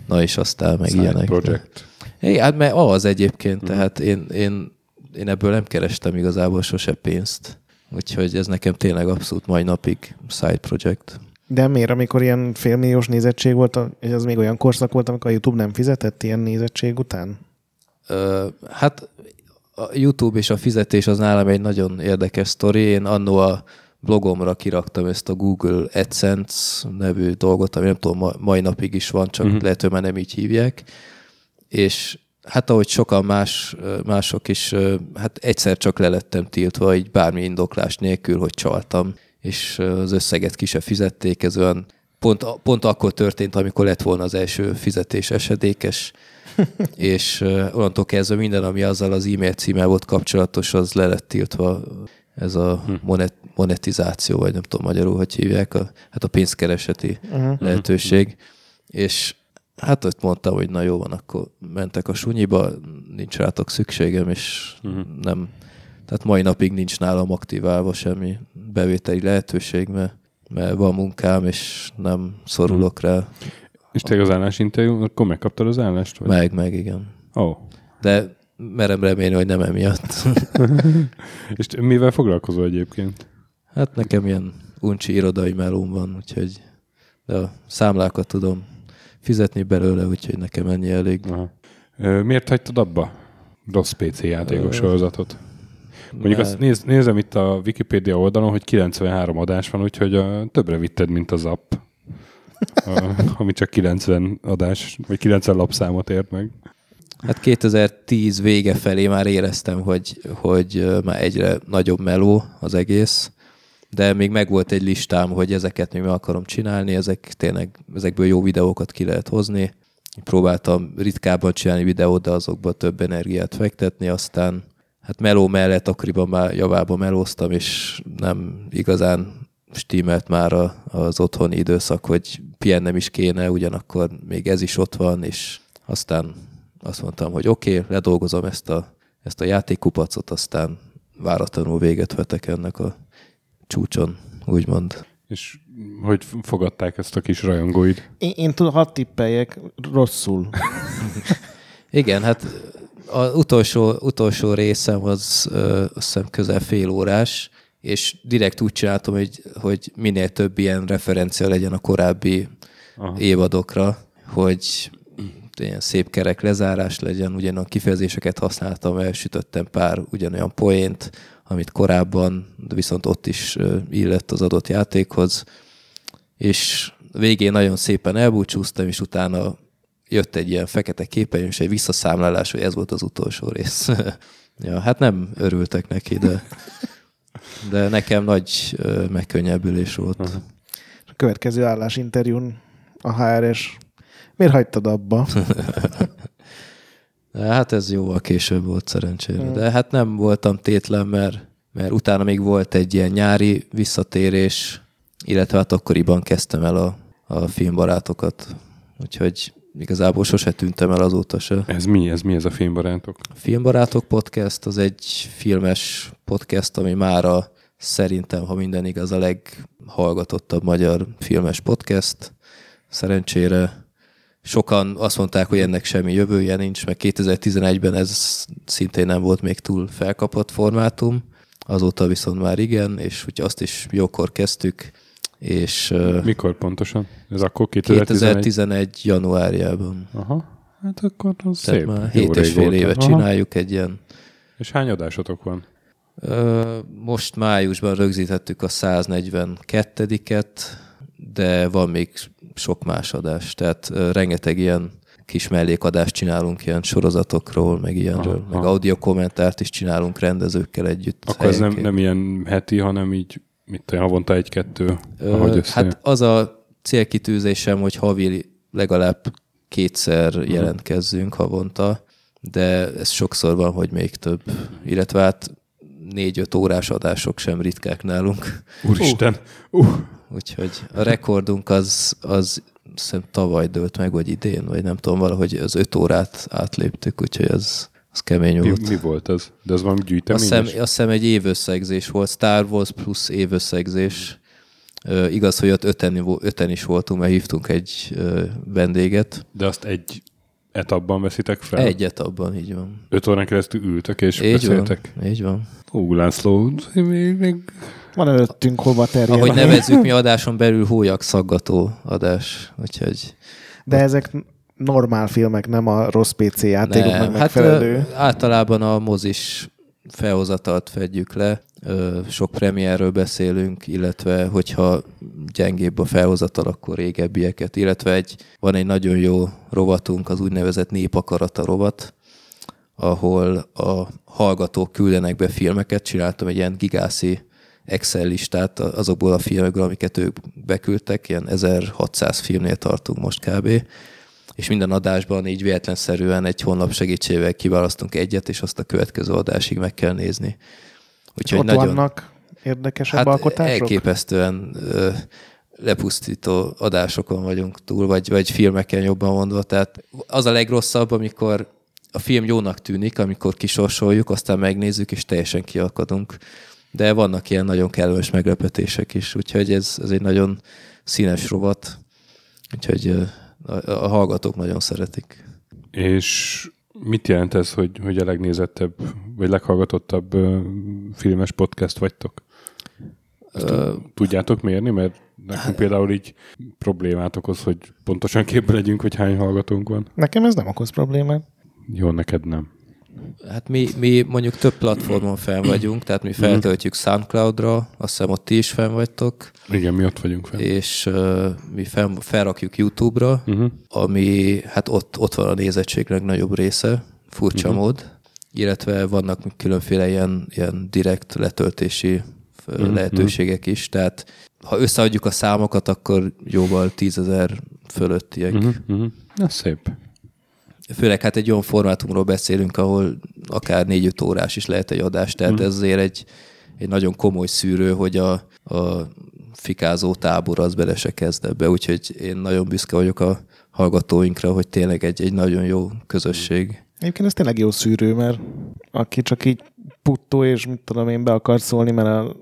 na 0.06 0.22
és 0.22 0.36
aztán 0.36 0.78
meg 0.78 0.88
Side 0.88 1.02
ilyenek. 1.02 1.24
project. 1.24 1.86
É, 2.20 2.38
hát 2.38 2.56
mert 2.56 2.74
az 2.74 3.04
egyébként, 3.04 3.62
uh-huh. 3.62 3.76
tehát 3.76 4.00
én, 4.00 4.26
én, 4.34 4.72
én 5.14 5.28
ebből 5.28 5.50
nem 5.50 5.64
kerestem 5.64 6.16
igazából 6.16 6.62
sose 6.62 6.92
pénzt. 6.92 7.58
Úgyhogy 7.90 8.36
ez 8.36 8.46
nekem 8.46 8.72
tényleg 8.72 9.08
abszolút 9.08 9.46
mai 9.46 9.62
napig 9.62 10.16
side 10.28 10.56
project. 10.56 11.20
De 11.54 11.68
miért, 11.68 11.90
amikor 11.90 12.22
ilyen 12.22 12.54
félmilliós 12.54 13.06
nézettség 13.08 13.54
volt, 13.54 13.78
és 14.00 14.10
az 14.10 14.24
még 14.24 14.38
olyan 14.38 14.56
korszak 14.56 14.92
volt, 14.92 15.08
amikor 15.08 15.30
a 15.30 15.32
YouTube 15.32 15.56
nem 15.56 15.72
fizetett 15.72 16.22
ilyen 16.22 16.38
nézettség 16.38 16.98
után? 16.98 17.38
Ö, 18.06 18.46
hát 18.70 19.08
a 19.74 19.88
YouTube 19.92 20.38
és 20.38 20.50
a 20.50 20.56
fizetés 20.56 21.06
az 21.06 21.18
nálam 21.18 21.48
egy 21.48 21.60
nagyon 21.60 22.00
érdekes 22.00 22.48
sztori. 22.48 22.80
Én 22.80 23.04
annó 23.04 23.36
a 23.36 23.64
blogomra 24.00 24.54
kiraktam 24.54 25.06
ezt 25.06 25.28
a 25.28 25.34
Google 25.34 25.86
AdSense 25.92 26.88
nevű 26.98 27.30
dolgot, 27.30 27.76
ami 27.76 27.86
nem 27.86 27.96
tudom, 27.96 28.18
ma- 28.18 28.36
mai 28.38 28.60
napig 28.60 28.94
is 28.94 29.10
van, 29.10 29.28
csak 29.28 29.46
uh-huh. 29.46 29.62
lehet, 29.62 29.80
hogy 29.80 29.90
már 29.90 30.02
nem 30.02 30.16
így 30.16 30.32
hívják. 30.32 30.82
És 31.68 32.18
hát 32.42 32.70
ahogy 32.70 32.88
sokan 32.88 33.24
más, 33.24 33.76
mások 34.04 34.48
is, 34.48 34.74
hát 35.14 35.38
egyszer 35.38 35.76
csak 35.76 35.98
lelettem 35.98 36.44
tiltva, 36.44 36.94
így 36.94 37.10
bármi 37.10 37.42
indoklás 37.44 37.96
nélkül, 37.96 38.38
hogy 38.38 38.54
csaltam, 38.54 39.14
és 39.44 39.78
az 39.78 40.12
összeget 40.12 40.54
ki 40.54 40.66
se 40.66 40.80
fizették, 40.80 41.42
ez 41.42 41.56
olyan 41.56 41.86
pont, 42.18 42.44
pont 42.62 42.84
akkor 42.84 43.12
történt, 43.12 43.56
amikor 43.56 43.84
lett 43.84 44.02
volna 44.02 44.22
az 44.22 44.34
első 44.34 44.72
fizetés 44.72 45.30
esedékes, 45.30 46.12
és 46.96 47.40
onnantól 47.72 48.04
kezdve 48.04 48.36
minden, 48.36 48.64
ami 48.64 48.82
azzal 48.82 49.12
az 49.12 49.26
e-mail 49.26 49.52
címmel 49.52 49.86
volt 49.86 50.04
kapcsolatos, 50.04 50.74
az 50.74 50.92
le 50.92 51.06
lett 51.06 51.28
tiltva 51.28 51.82
ez 52.34 52.54
a 52.54 52.84
monet, 53.02 53.34
monetizáció, 53.54 54.38
vagy 54.38 54.52
nem 54.52 54.62
tudom 54.62 54.86
magyarul, 54.86 55.16
hogy 55.16 55.34
hívják, 55.34 55.74
a, 55.74 55.90
hát 56.10 56.24
a 56.24 56.28
pénzkereseti 56.28 57.18
uh-huh. 57.30 57.60
lehetőség. 57.60 58.36
És 58.86 59.34
hát 59.76 60.04
ott 60.04 60.22
mondtam, 60.22 60.54
hogy 60.54 60.70
na 60.70 60.82
jó 60.82 60.98
van, 60.98 61.12
akkor 61.12 61.46
mentek 61.72 62.08
a 62.08 62.14
sunyiba, 62.14 62.70
nincs 63.16 63.36
rátok 63.36 63.70
szükségem, 63.70 64.28
és 64.28 64.74
uh-huh. 64.82 65.04
nem, 65.22 65.48
tehát 66.14 66.28
mai 66.28 66.42
napig 66.42 66.72
nincs 66.72 66.98
nálam 66.98 67.32
aktiválva 67.32 67.92
semmi 67.92 68.38
bevételi 68.72 69.20
lehetőség, 69.20 69.88
mert, 69.88 70.16
mert 70.50 70.74
van 70.74 70.94
munkám, 70.94 71.44
és 71.44 71.90
nem 71.96 72.36
szorulok 72.44 73.00
rá. 73.00 73.28
És 73.92 74.02
te 74.02 74.20
az 74.20 74.30
állásinterjú, 74.30 75.02
akkor 75.02 75.26
megkaptad 75.26 75.66
az 75.66 75.78
állást? 75.78 76.18
Vagy? 76.18 76.28
Meg, 76.28 76.52
meg, 76.52 76.74
igen. 76.74 77.06
Ó. 77.36 77.42
Oh. 77.42 77.56
De 78.00 78.36
merem 78.56 79.00
remélni, 79.00 79.34
hogy 79.34 79.46
nem 79.46 79.60
emiatt. 79.60 80.14
És 81.54 81.66
mivel 81.80 82.10
foglalkozol 82.10 82.64
egyébként? 82.64 83.26
Hát 83.74 83.94
nekem 83.94 84.26
ilyen 84.26 84.52
uncsi 84.80 85.14
irodai 85.14 85.52
melóm 85.52 85.90
van, 85.90 86.14
úgyhogy 86.16 86.62
de 87.26 87.36
a 87.36 87.52
számlákat 87.66 88.26
tudom 88.26 88.64
fizetni 89.20 89.62
belőle, 89.62 90.06
úgyhogy 90.06 90.38
nekem 90.38 90.66
ennyi 90.66 90.90
elég. 90.90 91.20
Aha. 91.30 91.50
Miért 92.22 92.48
hagytad 92.48 92.78
abba? 92.78 93.12
Rossz 93.72 93.92
PC 93.92 94.22
játékos 94.22 94.76
sorozatot. 94.76 95.36
Mondjuk 96.14 96.36
Mert- 96.36 96.48
azt 96.48 96.58
néz, 96.58 96.82
nézem 96.82 97.18
itt 97.18 97.34
a 97.34 97.60
Wikipedia 97.64 98.18
oldalon, 98.18 98.50
hogy 98.50 98.64
93 98.64 99.38
adás 99.38 99.70
van, 99.70 99.82
úgyhogy 99.82 100.14
a, 100.14 100.46
többre 100.52 100.76
vitted, 100.76 101.10
mint 101.10 101.30
az 101.30 101.44
app. 101.44 101.72
A, 102.74 103.14
ami 103.38 103.52
csak 103.52 103.70
90 103.70 104.38
adás, 104.42 104.98
vagy 105.08 105.18
90 105.18 105.56
lapszámot 105.56 106.10
ért 106.10 106.30
meg. 106.30 106.50
Hát 107.26 107.40
2010 107.40 108.40
vége 108.42 108.74
felé 108.74 109.08
már 109.08 109.26
éreztem, 109.26 109.80
hogy, 109.80 110.20
hogy 110.32 110.86
már 111.04 111.22
egyre 111.22 111.58
nagyobb 111.66 112.00
meló 112.00 112.44
az 112.60 112.74
egész, 112.74 113.30
de 113.90 114.12
még 114.12 114.30
megvolt 114.30 114.72
egy 114.72 114.82
listám, 114.82 115.30
hogy 115.30 115.52
ezeket 115.52 115.92
még 115.92 116.02
meg 116.02 116.10
akarom 116.10 116.44
csinálni, 116.44 116.94
ezek 116.94 117.20
tényleg, 117.20 117.78
ezekből 117.94 118.26
jó 118.26 118.42
videókat 118.42 118.92
ki 118.92 119.04
lehet 119.04 119.28
hozni. 119.28 119.74
Próbáltam 120.24 120.92
ritkábban 120.96 121.52
csinálni 121.52 121.84
videót, 121.84 122.22
de 122.22 122.30
azokba 122.30 122.72
több 122.72 123.00
energiát 123.00 123.54
fektetni, 123.54 124.08
aztán 124.08 124.64
hát 125.04 125.20
meló 125.20 125.48
mellett 125.48 125.88
akkoriban 125.88 126.28
már 126.28 126.54
javában 126.54 126.98
melóztam, 126.98 127.50
és 127.50 128.00
nem 128.16 128.66
igazán 128.70 129.32
stimmelt 129.72 130.28
már 130.28 130.52
a, 130.52 130.82
az 130.84 131.20
otthoni 131.20 131.56
időszak, 131.56 132.06
hogy 132.06 132.40
pihennem 132.58 132.96
is 132.96 133.10
kéne, 133.10 133.50
ugyanakkor 133.50 134.10
még 134.26 134.48
ez 134.48 134.62
is 134.62 134.76
ott 134.76 134.94
van, 134.94 135.24
és 135.24 135.60
aztán 135.84 136.34
azt 136.80 137.02
mondtam, 137.02 137.32
hogy 137.32 137.48
oké, 137.48 137.78
okay, 137.78 137.94
ledolgozom 137.94 138.44
ezt 138.44 138.68
a, 138.68 138.96
ezt 139.22 139.40
a 139.40 139.44
játékkupacot, 139.44 140.30
aztán 140.30 140.78
váratlanul 141.18 141.78
véget 141.78 142.14
vetek 142.14 142.46
ennek 142.46 142.78
a 142.78 142.96
csúcson, 143.66 144.16
úgymond. 144.46 145.06
És 145.28 145.58
hogy 146.02 146.24
fogadták 146.42 146.98
ezt 146.98 147.16
a 147.16 147.20
kis 147.20 147.42
rajongóid? 147.42 148.10
Én, 148.18 148.32
én 148.36 148.54
tudom, 148.54 148.72
hadd 148.72 148.92
tippeljek, 148.92 149.60
rosszul. 149.92 150.48
Igen, 151.90 152.22
hát 152.22 152.46
az 153.06 153.34
utolsó, 153.34 153.96
utolsó 154.00 154.54
részem 154.54 155.04
az 155.04 155.48
ö, 155.50 155.80
azt 155.80 155.92
hiszem 155.94 156.30
közel 156.30 156.60
fél 156.60 156.88
órás, 156.88 157.50
és 157.80 158.16
direkt 158.22 158.60
úgy 158.60 158.72
csináltam, 158.72 159.14
hogy, 159.14 159.42
hogy 159.60 159.92
minél 159.96 160.28
több 160.28 160.58
ilyen 160.58 160.86
referencia 160.86 161.48
legyen 161.48 161.72
a 161.72 161.78
korábbi 161.78 162.48
Aha. 162.96 163.18
Évadokra, 163.18 163.98
hogy 164.26 164.90
ilyen 165.60 165.80
szép 165.80 166.10
kerek 166.10 166.40
lezárás 166.40 166.98
legyen, 166.98 167.34
ugyan 167.34 167.64
kifejezéseket 167.64 168.38
használtam, 168.38 168.98
elsütöttem 168.98 169.66
pár 169.70 170.02
ugyanolyan 170.10 170.54
poént, 170.54 171.10
amit 171.44 171.70
korábban, 171.70 172.54
de 172.56 172.74
viszont 172.74 173.06
ott 173.06 173.26
is 173.26 173.56
illett 173.90 174.30
az 174.30 174.42
adott 174.42 174.68
játékhoz, 174.68 175.44
és 176.36 176.92
végén 177.12 177.52
nagyon 177.52 177.76
szépen 177.76 178.16
elbúcsúztam, 178.16 178.86
és 178.86 179.00
utána 179.00 179.56
jött 180.14 180.36
egy 180.36 180.50
ilyen 180.50 180.66
fekete 180.66 181.04
képernyő, 181.04 181.46
és 181.46 181.60
egy 181.60 181.68
visszaszámlálás, 181.68 182.50
hogy 182.50 182.60
ez 182.60 182.74
volt 182.74 182.90
az 182.90 183.02
utolsó 183.02 183.48
rész. 183.48 183.90
ja, 184.66 184.80
hát 184.80 184.98
nem 184.98 185.30
örültek 185.34 185.88
neki, 185.88 186.18
de, 186.18 186.42
de 187.70 187.88
nekem 187.88 188.24
nagy 188.24 188.74
ö, 188.76 189.04
megkönnyebbülés 189.10 189.94
volt. 189.94 190.20
Aha. 190.20 190.42
A 191.06 191.12
következő 191.16 191.64
állásinterjún 191.64 192.56
a 193.00 193.22
HRS. 193.22 193.76
Miért 194.36 194.52
hagytad 194.52 194.86
abba? 194.86 195.26
Hát 197.38 197.72
ez 197.72 197.92
jóval 197.92 198.20
később 198.20 198.64
volt 198.64 198.88
szerencsére. 198.88 199.50
De 199.50 199.70
hát 199.70 199.90
nem 199.90 200.16
voltam 200.16 200.56
tétlen, 200.56 201.06
mert, 201.06 201.38
mert 201.72 201.90
utána 201.90 202.24
még 202.24 202.40
volt 202.40 202.74
egy 202.74 202.94
ilyen 202.94 203.10
nyári 203.10 203.66
visszatérés, 203.72 204.82
illetve 205.24 205.58
hát 205.58 205.72
akkoriban 205.72 206.22
kezdtem 206.22 206.64
el 206.64 206.76
a, 206.76 206.96
a 207.26 207.48
filmbarátokat. 207.48 208.56
Úgyhogy 209.00 209.52
igazából 209.78 210.24
sose 210.24 210.52
tűntem 210.52 210.90
el 210.90 211.00
azóta 211.00 211.38
se. 211.38 211.64
Ez 211.66 211.84
mi? 211.84 212.10
Ez 212.10 212.20
mi 212.20 212.34
ez 212.34 212.44
a 212.44 212.50
filmbarátok? 212.50 213.16
A 213.30 213.34
Filmbarátok 213.34 214.04
Podcast 214.04 214.66
az 214.66 214.78
egy 214.78 215.28
filmes 215.36 216.12
podcast, 216.24 216.76
ami 216.76 216.92
mára 216.92 217.52
szerintem, 217.76 218.44
ha 218.44 218.54
minden 218.54 218.84
igaz, 218.84 219.12
a 219.12 219.18
leghallgatottabb 219.18 220.62
magyar 220.62 221.06
filmes 221.18 221.60
podcast. 221.60 222.32
Szerencsére 222.88 223.86
sokan 224.42 224.96
azt 224.98 225.18
mondták, 225.18 225.46
hogy 225.46 225.58
ennek 225.58 225.84
semmi 225.84 226.12
jövője 226.12 226.56
nincs, 226.56 226.86
meg 226.86 226.96
2011-ben 227.02 227.94
ez 227.94 228.44
szintén 228.66 229.06
nem 229.06 229.22
volt 229.22 229.42
még 229.42 229.58
túl 229.58 229.88
felkapott 229.88 230.50
formátum, 230.50 231.24
azóta 231.58 232.06
viszont 232.06 232.40
már 232.40 232.58
igen, 232.58 232.98
és 232.98 233.24
úgy 233.26 233.40
azt 233.40 233.60
is 233.60 233.86
jókor 233.90 234.32
kezdtük, 234.32 234.90
és 235.44 235.94
Mikor 236.24 236.58
pontosan? 236.58 237.06
Ez 237.30 237.42
akkor 237.42 237.68
2011? 237.68 238.34
2011 238.34 239.00
januárjában. 239.04 240.08
Aha. 240.12 240.44
Hát 240.82 241.00
akkor 241.02 241.34
az 241.44 241.60
Tehát 241.60 241.80
szép. 241.80 241.88
már 241.88 242.10
Jó 242.14 242.20
7 242.20 242.36
és 242.36 242.52
fél 242.52 242.72
éve 242.72 242.90
Aha. 242.90 243.00
csináljuk 243.00 243.54
egy 243.54 243.70
ilyen 243.70 244.00
És 244.58 244.70
hány 244.70 244.90
adásotok 244.90 245.42
van? 245.42 245.64
Most 247.04 247.36
májusban 247.36 247.94
rögzítettük 247.94 248.62
a 248.62 248.68
142-et, 248.68 250.46
de 251.32 251.68
van 251.68 251.90
még 251.90 252.10
sok 252.54 252.84
más 252.84 253.14
adás, 253.14 253.54
tehát 253.54 253.90
rengeteg 254.12 254.58
ilyen 254.58 254.90
kis 255.24 255.48
mellékadást 255.48 256.14
csinálunk 256.14 256.66
ilyen 256.66 256.82
sorozatokról, 256.82 257.80
meg 257.80 257.96
ilyenről, 257.96 258.44
Aha. 258.48 258.58
meg 258.58 258.64
audio 258.68 258.96
kommentárt 258.96 259.60
is 259.60 259.70
csinálunk 259.70 260.18
rendezőkkel 260.18 260.86
együtt. 260.86 261.24
Akkor 261.26 261.46
ez 261.46 261.58
nem, 261.58 261.72
nem 261.82 261.98
ilyen 261.98 262.44
heti, 262.46 262.78
hanem 262.78 263.12
így, 263.12 263.40
mit 263.64 263.82
tudom, 263.84 264.04
havonta 264.04 264.34
egy-kettő, 264.34 264.98
ahogy 265.20 265.56
össze. 265.56 265.72
Hát 265.74 265.98
az 266.02 266.20
a 266.20 266.64
célkitűzésem, 266.82 267.80
hogy 267.80 267.94
havi 267.94 268.52
legalább 268.70 269.24
kétszer 269.68 270.34
jelentkezzünk 270.34 271.34
havonta, 271.34 272.04
de 272.40 272.92
ez 272.92 273.08
sokszor 273.08 273.56
van, 273.56 273.72
hogy 273.72 273.90
még 273.90 274.14
több. 274.14 274.42
Illetve 274.84 275.20
hát 275.20 275.50
négy-öt 276.10 276.54
órás 276.54 276.90
adások 276.90 277.38
sem 277.38 277.60
ritkák 277.60 278.02
nálunk. 278.02 278.62
Úristen! 278.82 279.36
Uh, 279.70 279.86
úgyhogy 280.28 280.70
a 280.94 281.02
rekordunk 281.02 281.68
az, 281.68 282.16
az 282.20 282.62
szerintem 282.94 283.30
tavaly 283.32 283.66
dőlt 283.66 283.98
meg, 283.98 284.12
vagy 284.12 284.28
idén, 284.28 284.64
vagy 284.64 284.82
nem 284.82 284.96
tudom, 284.96 285.18
valahogy 285.18 285.54
az 285.54 285.74
öt 285.74 285.94
órát 285.94 286.46
átléptük, 286.50 287.20
úgyhogy 287.20 287.46
az, 287.46 287.90
az 288.14 288.20
kemény 288.20 288.58
Mi, 288.60 288.68
volt. 288.68 288.88
mi 288.88 288.96
volt 288.96 289.28
az? 289.28 289.50
De 289.62 289.72
az 289.72 289.82
valami 289.82 290.00
Azt 290.00 290.08
gyűjteményes? 290.08 290.48
hiszem, 290.48 290.64
azt 290.82 290.96
hiszem 290.96 291.08
egy 291.08 291.24
évösszegzés 291.24 292.08
volt, 292.08 292.30
Star 292.30 292.66
Wars 292.70 292.90
plusz 292.90 293.28
évösszegzés. 293.28 294.38
Ö, 295.04 295.26
igaz, 295.26 295.58
hogy 295.58 295.70
ott 295.70 295.84
öten, 295.84 296.24
öten 296.40 296.70
is 296.70 296.84
voltunk, 296.84 297.20
mert 297.20 297.32
hívtunk 297.32 297.68
egy 297.68 298.12
ö, 298.14 298.42
vendéget. 298.64 299.46
De 299.52 299.66
azt 299.66 299.84
egy 299.84 300.22
etapban 300.72 301.22
veszitek 301.22 301.62
fel? 301.62 301.80
Egyet 301.80 302.20
abban, 302.20 302.54
így 302.56 302.74
van. 302.74 303.06
Öt 303.08 303.26
órán 303.26 303.46
keresztül 303.46 303.82
ültök 303.84 304.20
és 304.20 304.40
Így 304.40 304.52
beszéltek? 304.52 305.12
van, 305.16 305.26
így 305.26 305.42
van. 305.42 305.68
Ú, 305.92 306.14
László, 306.14 306.72
még, 306.94 307.36
még 307.36 307.56
Van 308.14 308.28
előttünk 308.28 308.80
hova 308.80 309.06
terjed. 309.06 309.30
Ahogy 309.30 309.54
nevezzük 309.54 310.02
mi 310.02 310.10
adáson 310.10 310.56
belül 310.56 310.84
hólyag 310.86 311.20
szaggató 311.22 311.90
adás, 312.04 312.72
úgyhogy 312.82 313.34
De 313.84 313.96
ezek 313.96 314.30
normál 314.84 315.26
filmek, 315.26 315.68
nem 315.68 315.86
a 315.86 316.10
rossz 316.10 316.30
PC 316.30 316.62
játékoknak 316.62 317.20
nem. 317.20 317.30
Hát 317.30 317.40
megfelelő. 317.40 317.94
ö, 317.94 318.14
általában 318.14 318.82
a 318.82 318.98
mozis 318.98 319.68
felhozatalt 320.08 320.90
fedjük 320.90 321.34
le, 321.34 321.62
sok 322.28 322.50
premierről 322.50 323.10
beszélünk, 323.10 323.86
illetve 323.86 324.46
hogyha 324.46 325.02
gyengébb 325.52 325.98
a 325.98 326.04
felhozatal, 326.04 326.64
akkor 326.64 326.96
régebbieket, 326.96 327.76
illetve 327.76 328.12
egy, 328.12 328.36
van 328.60 328.74
egy 328.74 328.86
nagyon 328.86 329.16
jó 329.16 329.48
rovatunk, 329.70 330.28
az 330.28 330.40
úgynevezett 330.40 330.90
népakarata 330.90 331.64
rovat, 331.64 332.14
ahol 332.96 333.56
a 333.74 334.08
hallgatók 334.24 334.92
küldenek 334.92 335.36
be 335.36 335.48
filmeket, 335.48 336.02
csináltam 336.02 336.48
egy 336.48 336.56
ilyen 336.56 336.74
gigászi 336.78 337.40
Excel 337.84 338.26
listát 338.26 338.78
azokból 338.78 339.32
a 339.32 339.38
filmekből, 339.38 339.82
amiket 339.82 340.18
ők 340.18 340.36
beküldtek, 340.66 341.28
ilyen 341.28 341.48
1600 341.48 342.38
filmnél 342.38 342.76
tartunk 342.76 343.18
most 343.18 343.50
kb. 343.50 343.68
És 344.54 344.68
minden 344.68 344.90
adásban 344.90 345.46
így 345.46 345.62
véletlenszerűen 345.62 346.44
egy 346.44 346.60
honlap 346.60 346.92
segítségével 346.92 347.54
kiválasztunk 347.54 348.14
egyet, 348.14 348.48
és 348.48 348.60
azt 348.60 348.78
a 348.78 348.82
következő 348.82 349.32
adásig 349.32 349.78
meg 349.78 349.94
kell 349.94 350.12
nézni. 350.12 350.56
Úgyhogy 351.34 351.58
Ott 351.58 351.64
nagyon, 351.64 351.86
vannak 351.86 352.32
érdekesebb 352.62 353.16
hát 353.16 353.26
alkotások? 353.26 353.80
elképesztően 353.80 354.76
ö, 354.80 355.10
lepusztító 355.76 356.74
adásokon 356.78 357.42
vagyunk 357.42 357.84
túl, 357.84 358.06
vagy, 358.06 358.28
vagy 358.28 358.50
filmeken 358.50 359.02
jobban 359.02 359.32
mondva. 359.32 359.62
Tehát 359.62 360.04
az 360.26 360.46
a 360.46 360.52
legrosszabb, 360.52 361.10
amikor 361.10 361.72
a 362.12 362.18
film 362.18 362.44
jónak 362.44 362.78
tűnik, 362.78 363.18
amikor 363.18 363.54
kisorsoljuk, 363.54 364.30
aztán 364.30 364.58
megnézzük, 364.58 365.12
és 365.12 365.24
teljesen 365.24 365.62
kiakadunk. 365.62 366.36
De 366.90 367.12
vannak 367.12 367.50
ilyen 367.50 367.64
nagyon 367.64 367.90
kellemes 367.90 368.30
meglepetések 368.30 369.14
is, 369.14 369.34
úgyhogy 369.34 369.72
ez, 369.72 369.96
ez 370.02 370.10
egy 370.10 370.20
nagyon 370.20 370.60
színes 371.04 371.50
rovat, 371.50 371.98
úgyhogy 372.74 373.16
a, 373.66 373.90
a 373.90 374.08
hallgatók 374.08 374.56
nagyon 374.56 374.80
szeretik. 374.80 375.44
És 375.90 376.70
mit 376.92 377.28
jelent 377.28 377.54
ez, 377.54 377.72
hogy, 377.72 377.98
hogy 378.02 378.18
a 378.18 378.24
legnézettebb, 378.24 378.94
vagy 379.36 379.48
leghallgatottabb 379.48 380.36
filmes 381.14 381.52
podcast 381.52 381.98
vagytok? 381.98 382.42
Ezt 383.52 383.72
tudjátok 384.14 384.62
mérni? 384.62 384.90
Mert 384.90 385.20
nekünk 385.46 385.76
például 385.76 386.10
így 386.10 386.34
problémát 386.78 387.36
okoz, 387.36 387.62
hogy 387.62 387.78
pontosan 388.04 388.44
képbe 388.44 388.72
legyünk, 388.72 389.00
hogy 389.00 389.14
hány 389.14 389.36
hallgatónk 389.36 389.88
van. 389.88 390.06
Nekem 390.14 390.44
ez 390.44 390.54
nem 390.54 390.66
okoz 390.66 390.90
problémát. 390.90 391.46
Jó, 391.92 392.10
neked 392.10 392.46
nem. 392.46 392.68
Hát 393.48 393.68
mi, 393.68 393.88
mi 393.98 394.22
mondjuk 394.22 394.56
több 394.56 394.72
platformon 394.72 395.36
fenn 395.36 395.62
vagyunk, 395.62 396.02
tehát 396.02 396.22
mi 396.22 396.32
feltöltjük 396.32 396.94
Soundcloudra, 396.94 397.76
azt 397.76 398.16
hiszem 398.16 398.30
ott 398.30 398.44
ti 398.44 398.56
is 398.56 398.70
fenn 398.70 398.92
vagytok, 398.92 399.50
Igen, 399.68 399.94
mi 399.94 400.04
ott 400.04 400.20
vagyunk 400.20 400.46
fel. 400.46 400.60
és 400.60 401.06
uh, 401.06 401.46
mi 401.74 401.84
fel, 401.84 402.12
felrakjuk 402.20 402.76
YouTube-ra, 402.76 403.42
Uh-huh. 403.46 403.70
ami 403.88 404.60
hát 404.64 404.88
ott, 404.88 405.18
ott 405.18 405.34
van 405.34 405.48
a 405.48 405.54
nézettség 405.54 406.08
legnagyobb 406.08 406.56
része, 406.56 407.04
furcsa 407.28 407.68
uh-huh. 407.68 407.82
mód, 407.82 408.10
illetve 408.52 409.06
vannak 409.06 409.40
különféle 409.56 410.08
ilyen, 410.08 410.46
ilyen 410.50 410.88
direkt 410.90 411.34
letöltési 411.34 412.22
uh-huh. 412.66 412.94
lehetőségek 412.94 413.66
is, 413.66 413.88
tehát 413.88 414.26
ha 414.64 414.78
összeadjuk 414.78 415.24
a 415.24 415.30
számokat, 415.30 415.88
akkor 415.88 416.32
jóval 416.44 416.90
tízezer 416.94 417.60
fölöttiek. 417.88 418.54
Uh-huh. 418.54 419.06
Na 419.34 419.48
szép. 419.48 419.90
Főleg 420.92 421.22
hát 421.22 421.36
egy 421.36 421.50
olyan 421.50 421.62
formátumról 421.62 422.22
beszélünk, 422.22 422.76
ahol 422.76 423.18
akár 423.46 423.86
négy-öt 423.86 424.20
órás 424.20 424.56
is 424.56 424.66
lehet 424.66 424.90
egy 424.90 424.98
adás, 424.98 425.32
tehát 425.32 425.60
ez 425.60 425.74
azért 425.74 426.00
egy, 426.00 426.24
egy 426.78 426.88
nagyon 426.88 427.16
komoly 427.16 427.46
szűrő, 427.46 427.92
hogy 427.92 428.16
a, 428.16 428.32
a 428.64 429.08
fikázó 429.52 430.14
tábor 430.14 430.58
az 430.58 430.74
bele 430.74 430.96
se 430.96 431.10
kezd 431.10 431.44
ebbe, 431.44 431.70
úgyhogy 431.70 432.14
én 432.20 432.36
nagyon 432.36 432.68
büszke 432.68 432.96
vagyok 432.96 433.20
a 433.20 433.40
hallgatóinkra, 433.70 434.52
hogy 434.52 434.68
tényleg 434.68 435.04
egy, 435.04 435.22
egy 435.22 435.32
nagyon 435.32 435.64
jó 435.64 435.90
közösség. 436.06 436.82
Egyébként 436.98 437.28
ez 437.28 437.34
tényleg 437.34 437.58
jó 437.58 437.70
szűrő, 437.70 438.14
mert 438.14 438.38
aki 438.90 439.22
csak 439.22 439.44
így 439.44 439.62
puttó 440.02 440.44
és 440.44 440.66
mit 440.66 440.80
tudom 440.84 441.08
én 441.08 441.24
be 441.24 441.32
akar 441.32 441.60
szólni, 441.60 441.90
mert 441.90 442.08
a 442.08 442.36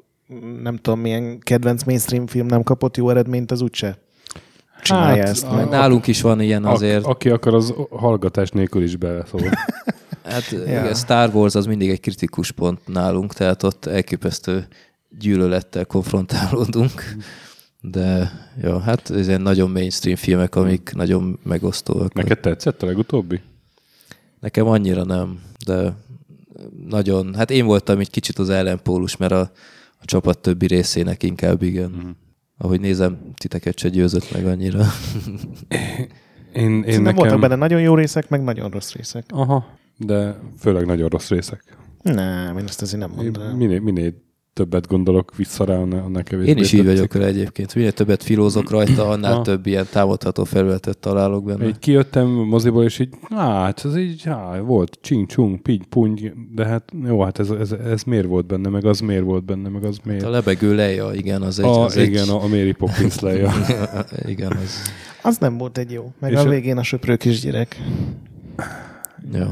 nem 0.63 0.77
tudom 0.77 1.01
milyen 1.01 1.39
kedvenc 1.39 1.85
mainstream 1.85 2.27
film 2.27 2.47
nem 2.47 2.63
kapott 2.63 2.97
jó 2.97 3.11
eredményt, 3.11 3.51
az 3.51 3.61
úgyse 3.61 3.99
csinálja 4.83 5.23
Hát, 5.23 5.29
ezt 5.31 5.45
a- 5.45 5.55
meg. 5.55 5.69
Nálunk 5.69 6.07
is 6.07 6.21
van 6.21 6.41
ilyen 6.41 6.65
azért. 6.65 7.05
A, 7.05 7.09
aki 7.09 7.29
akar, 7.31 7.55
az 7.55 7.75
hallgatás 7.91 8.51
nélkül 8.51 8.83
is 8.83 8.97
beleszól. 8.97 9.41
Hát 10.25 10.53
igen, 10.53 10.95
Star 10.95 11.35
Wars 11.35 11.55
az 11.55 11.67
mindig 11.67 11.91
egy 11.91 12.01
kritikus 12.01 12.51
pont 12.51 12.87
nálunk, 12.87 13.33
tehát 13.33 13.63
ott 13.63 13.85
elképesztő 13.87 14.67
gyűlölettel 15.19 15.85
konfrontálódunk. 15.85 17.15
De 17.81 18.33
jó, 18.63 18.79
hát 18.79 19.11
ez 19.11 19.29
ilyen 19.29 19.41
nagyon 19.41 19.71
mainstream 19.71 20.17
filmek, 20.17 20.55
amik 20.55 20.91
nagyon 20.95 21.39
megosztóak. 21.43 22.13
Neked 22.13 22.41
tetszett 22.41 22.83
a 22.83 22.87
legutóbbi? 22.87 23.41
Nekem 24.41 24.67
annyira 24.67 25.05
nem, 25.05 25.41
de 25.67 25.93
nagyon, 26.89 27.35
hát 27.35 27.51
én 27.51 27.67
voltam 27.67 27.99
egy 27.99 28.11
kicsit 28.11 28.39
az 28.39 28.51
ellenpólus, 28.51 29.17
mert 29.17 29.33
a, 29.33 29.41
a 29.99 30.05
csapat 30.05 30.39
többi 30.39 30.67
részének 30.67 31.23
inkább 31.23 31.63
igen. 31.63 31.91
Mm. 32.05 32.11
Ahogy 32.59 32.81
nézem, 32.81 33.33
titeket 33.35 33.79
se 33.79 33.89
győzött 33.89 34.33
meg 34.33 34.47
annyira. 34.47 34.85
Én, 36.53 36.71
én 36.71 36.83
Szerintem 36.83 37.03
nekem... 37.03 37.17
voltak 37.17 37.41
benne 37.41 37.55
nagyon 37.55 37.81
jó 37.81 37.95
részek, 37.95 38.29
meg 38.29 38.43
nagyon 38.43 38.71
rossz 38.71 38.93
részek. 38.93 39.25
Aha, 39.29 39.67
de 39.97 40.39
főleg 40.59 40.87
nagyon 40.87 41.09
rossz 41.09 41.29
részek. 41.29 41.77
Nem, 42.03 42.59
én 42.59 42.65
ezt 42.65 42.83
azért 42.83 43.01
nem 43.01 43.11
mondanám. 43.11 43.57
Minél, 43.57 43.81
minél 43.81 44.15
többet 44.55 44.87
gondolok 44.87 45.37
vissza 45.37 45.65
rá, 45.65 45.75
annál, 45.75 46.23
kevésbé 46.23 46.51
Én 46.51 46.57
is 46.57 46.73
így 46.73 46.81
tetszik. 46.81 46.95
vagyok 46.95 47.13
vele 47.13 47.27
egyébként. 47.27 47.75
Minél 47.75 47.93
többet 47.93 48.23
filózok 48.23 48.71
rajta, 48.71 49.09
annál 49.09 49.33
Aha. 49.33 49.43
több 49.43 49.67
ilyen 49.67 49.87
támadható 49.91 50.45
felületet 50.45 50.99
találok 50.99 51.45
benne. 51.45 51.67
Így 51.67 51.79
kijöttem 51.79 52.27
moziból, 52.27 52.85
és 52.85 52.99
így, 52.99 53.09
hát 53.31 53.85
ez 53.85 53.97
így, 53.97 54.29
á, 54.29 54.59
volt 54.59 54.99
csing 55.01 55.27
csung, 55.27 55.61
piny 55.61 55.89
puny, 55.89 56.33
de 56.55 56.67
hát 56.67 56.93
jó, 57.05 57.23
hát 57.23 57.39
ez, 57.39 57.51
ez, 57.51 57.73
ez 57.73 58.03
miért 58.03 58.27
volt 58.27 58.47
benne, 58.47 58.69
meg 58.69 58.85
az 58.85 59.01
miért 59.01 59.25
volt 59.25 59.45
benne, 59.45 59.69
meg 59.69 59.85
az 59.85 59.99
miért. 60.05 60.23
A 60.25 60.31
lebegő 60.31 60.75
leja, 60.75 61.11
igen, 61.13 61.43
az 61.43 61.59
egy... 61.59 61.65
a, 61.65 61.85
az 61.85 61.97
igen, 61.97 62.23
egy, 62.23 62.29
a, 62.29 62.43
a 62.43 62.47
Mary 62.47 62.73
Poppins 62.73 63.21
leja. 63.21 63.53
igen, 64.27 64.53
az... 64.53 64.83
Az 65.23 65.37
nem 65.39 65.59
volt 65.59 65.79
egy 65.79 65.91
jó. 65.91 66.13
Meg 66.19 66.33
És 66.33 66.39
a 66.39 66.49
végén 66.49 66.79
a 66.79 66.83
söprő 66.83 67.17
kisgyerek. 67.17 67.81
Jó. 69.33 69.47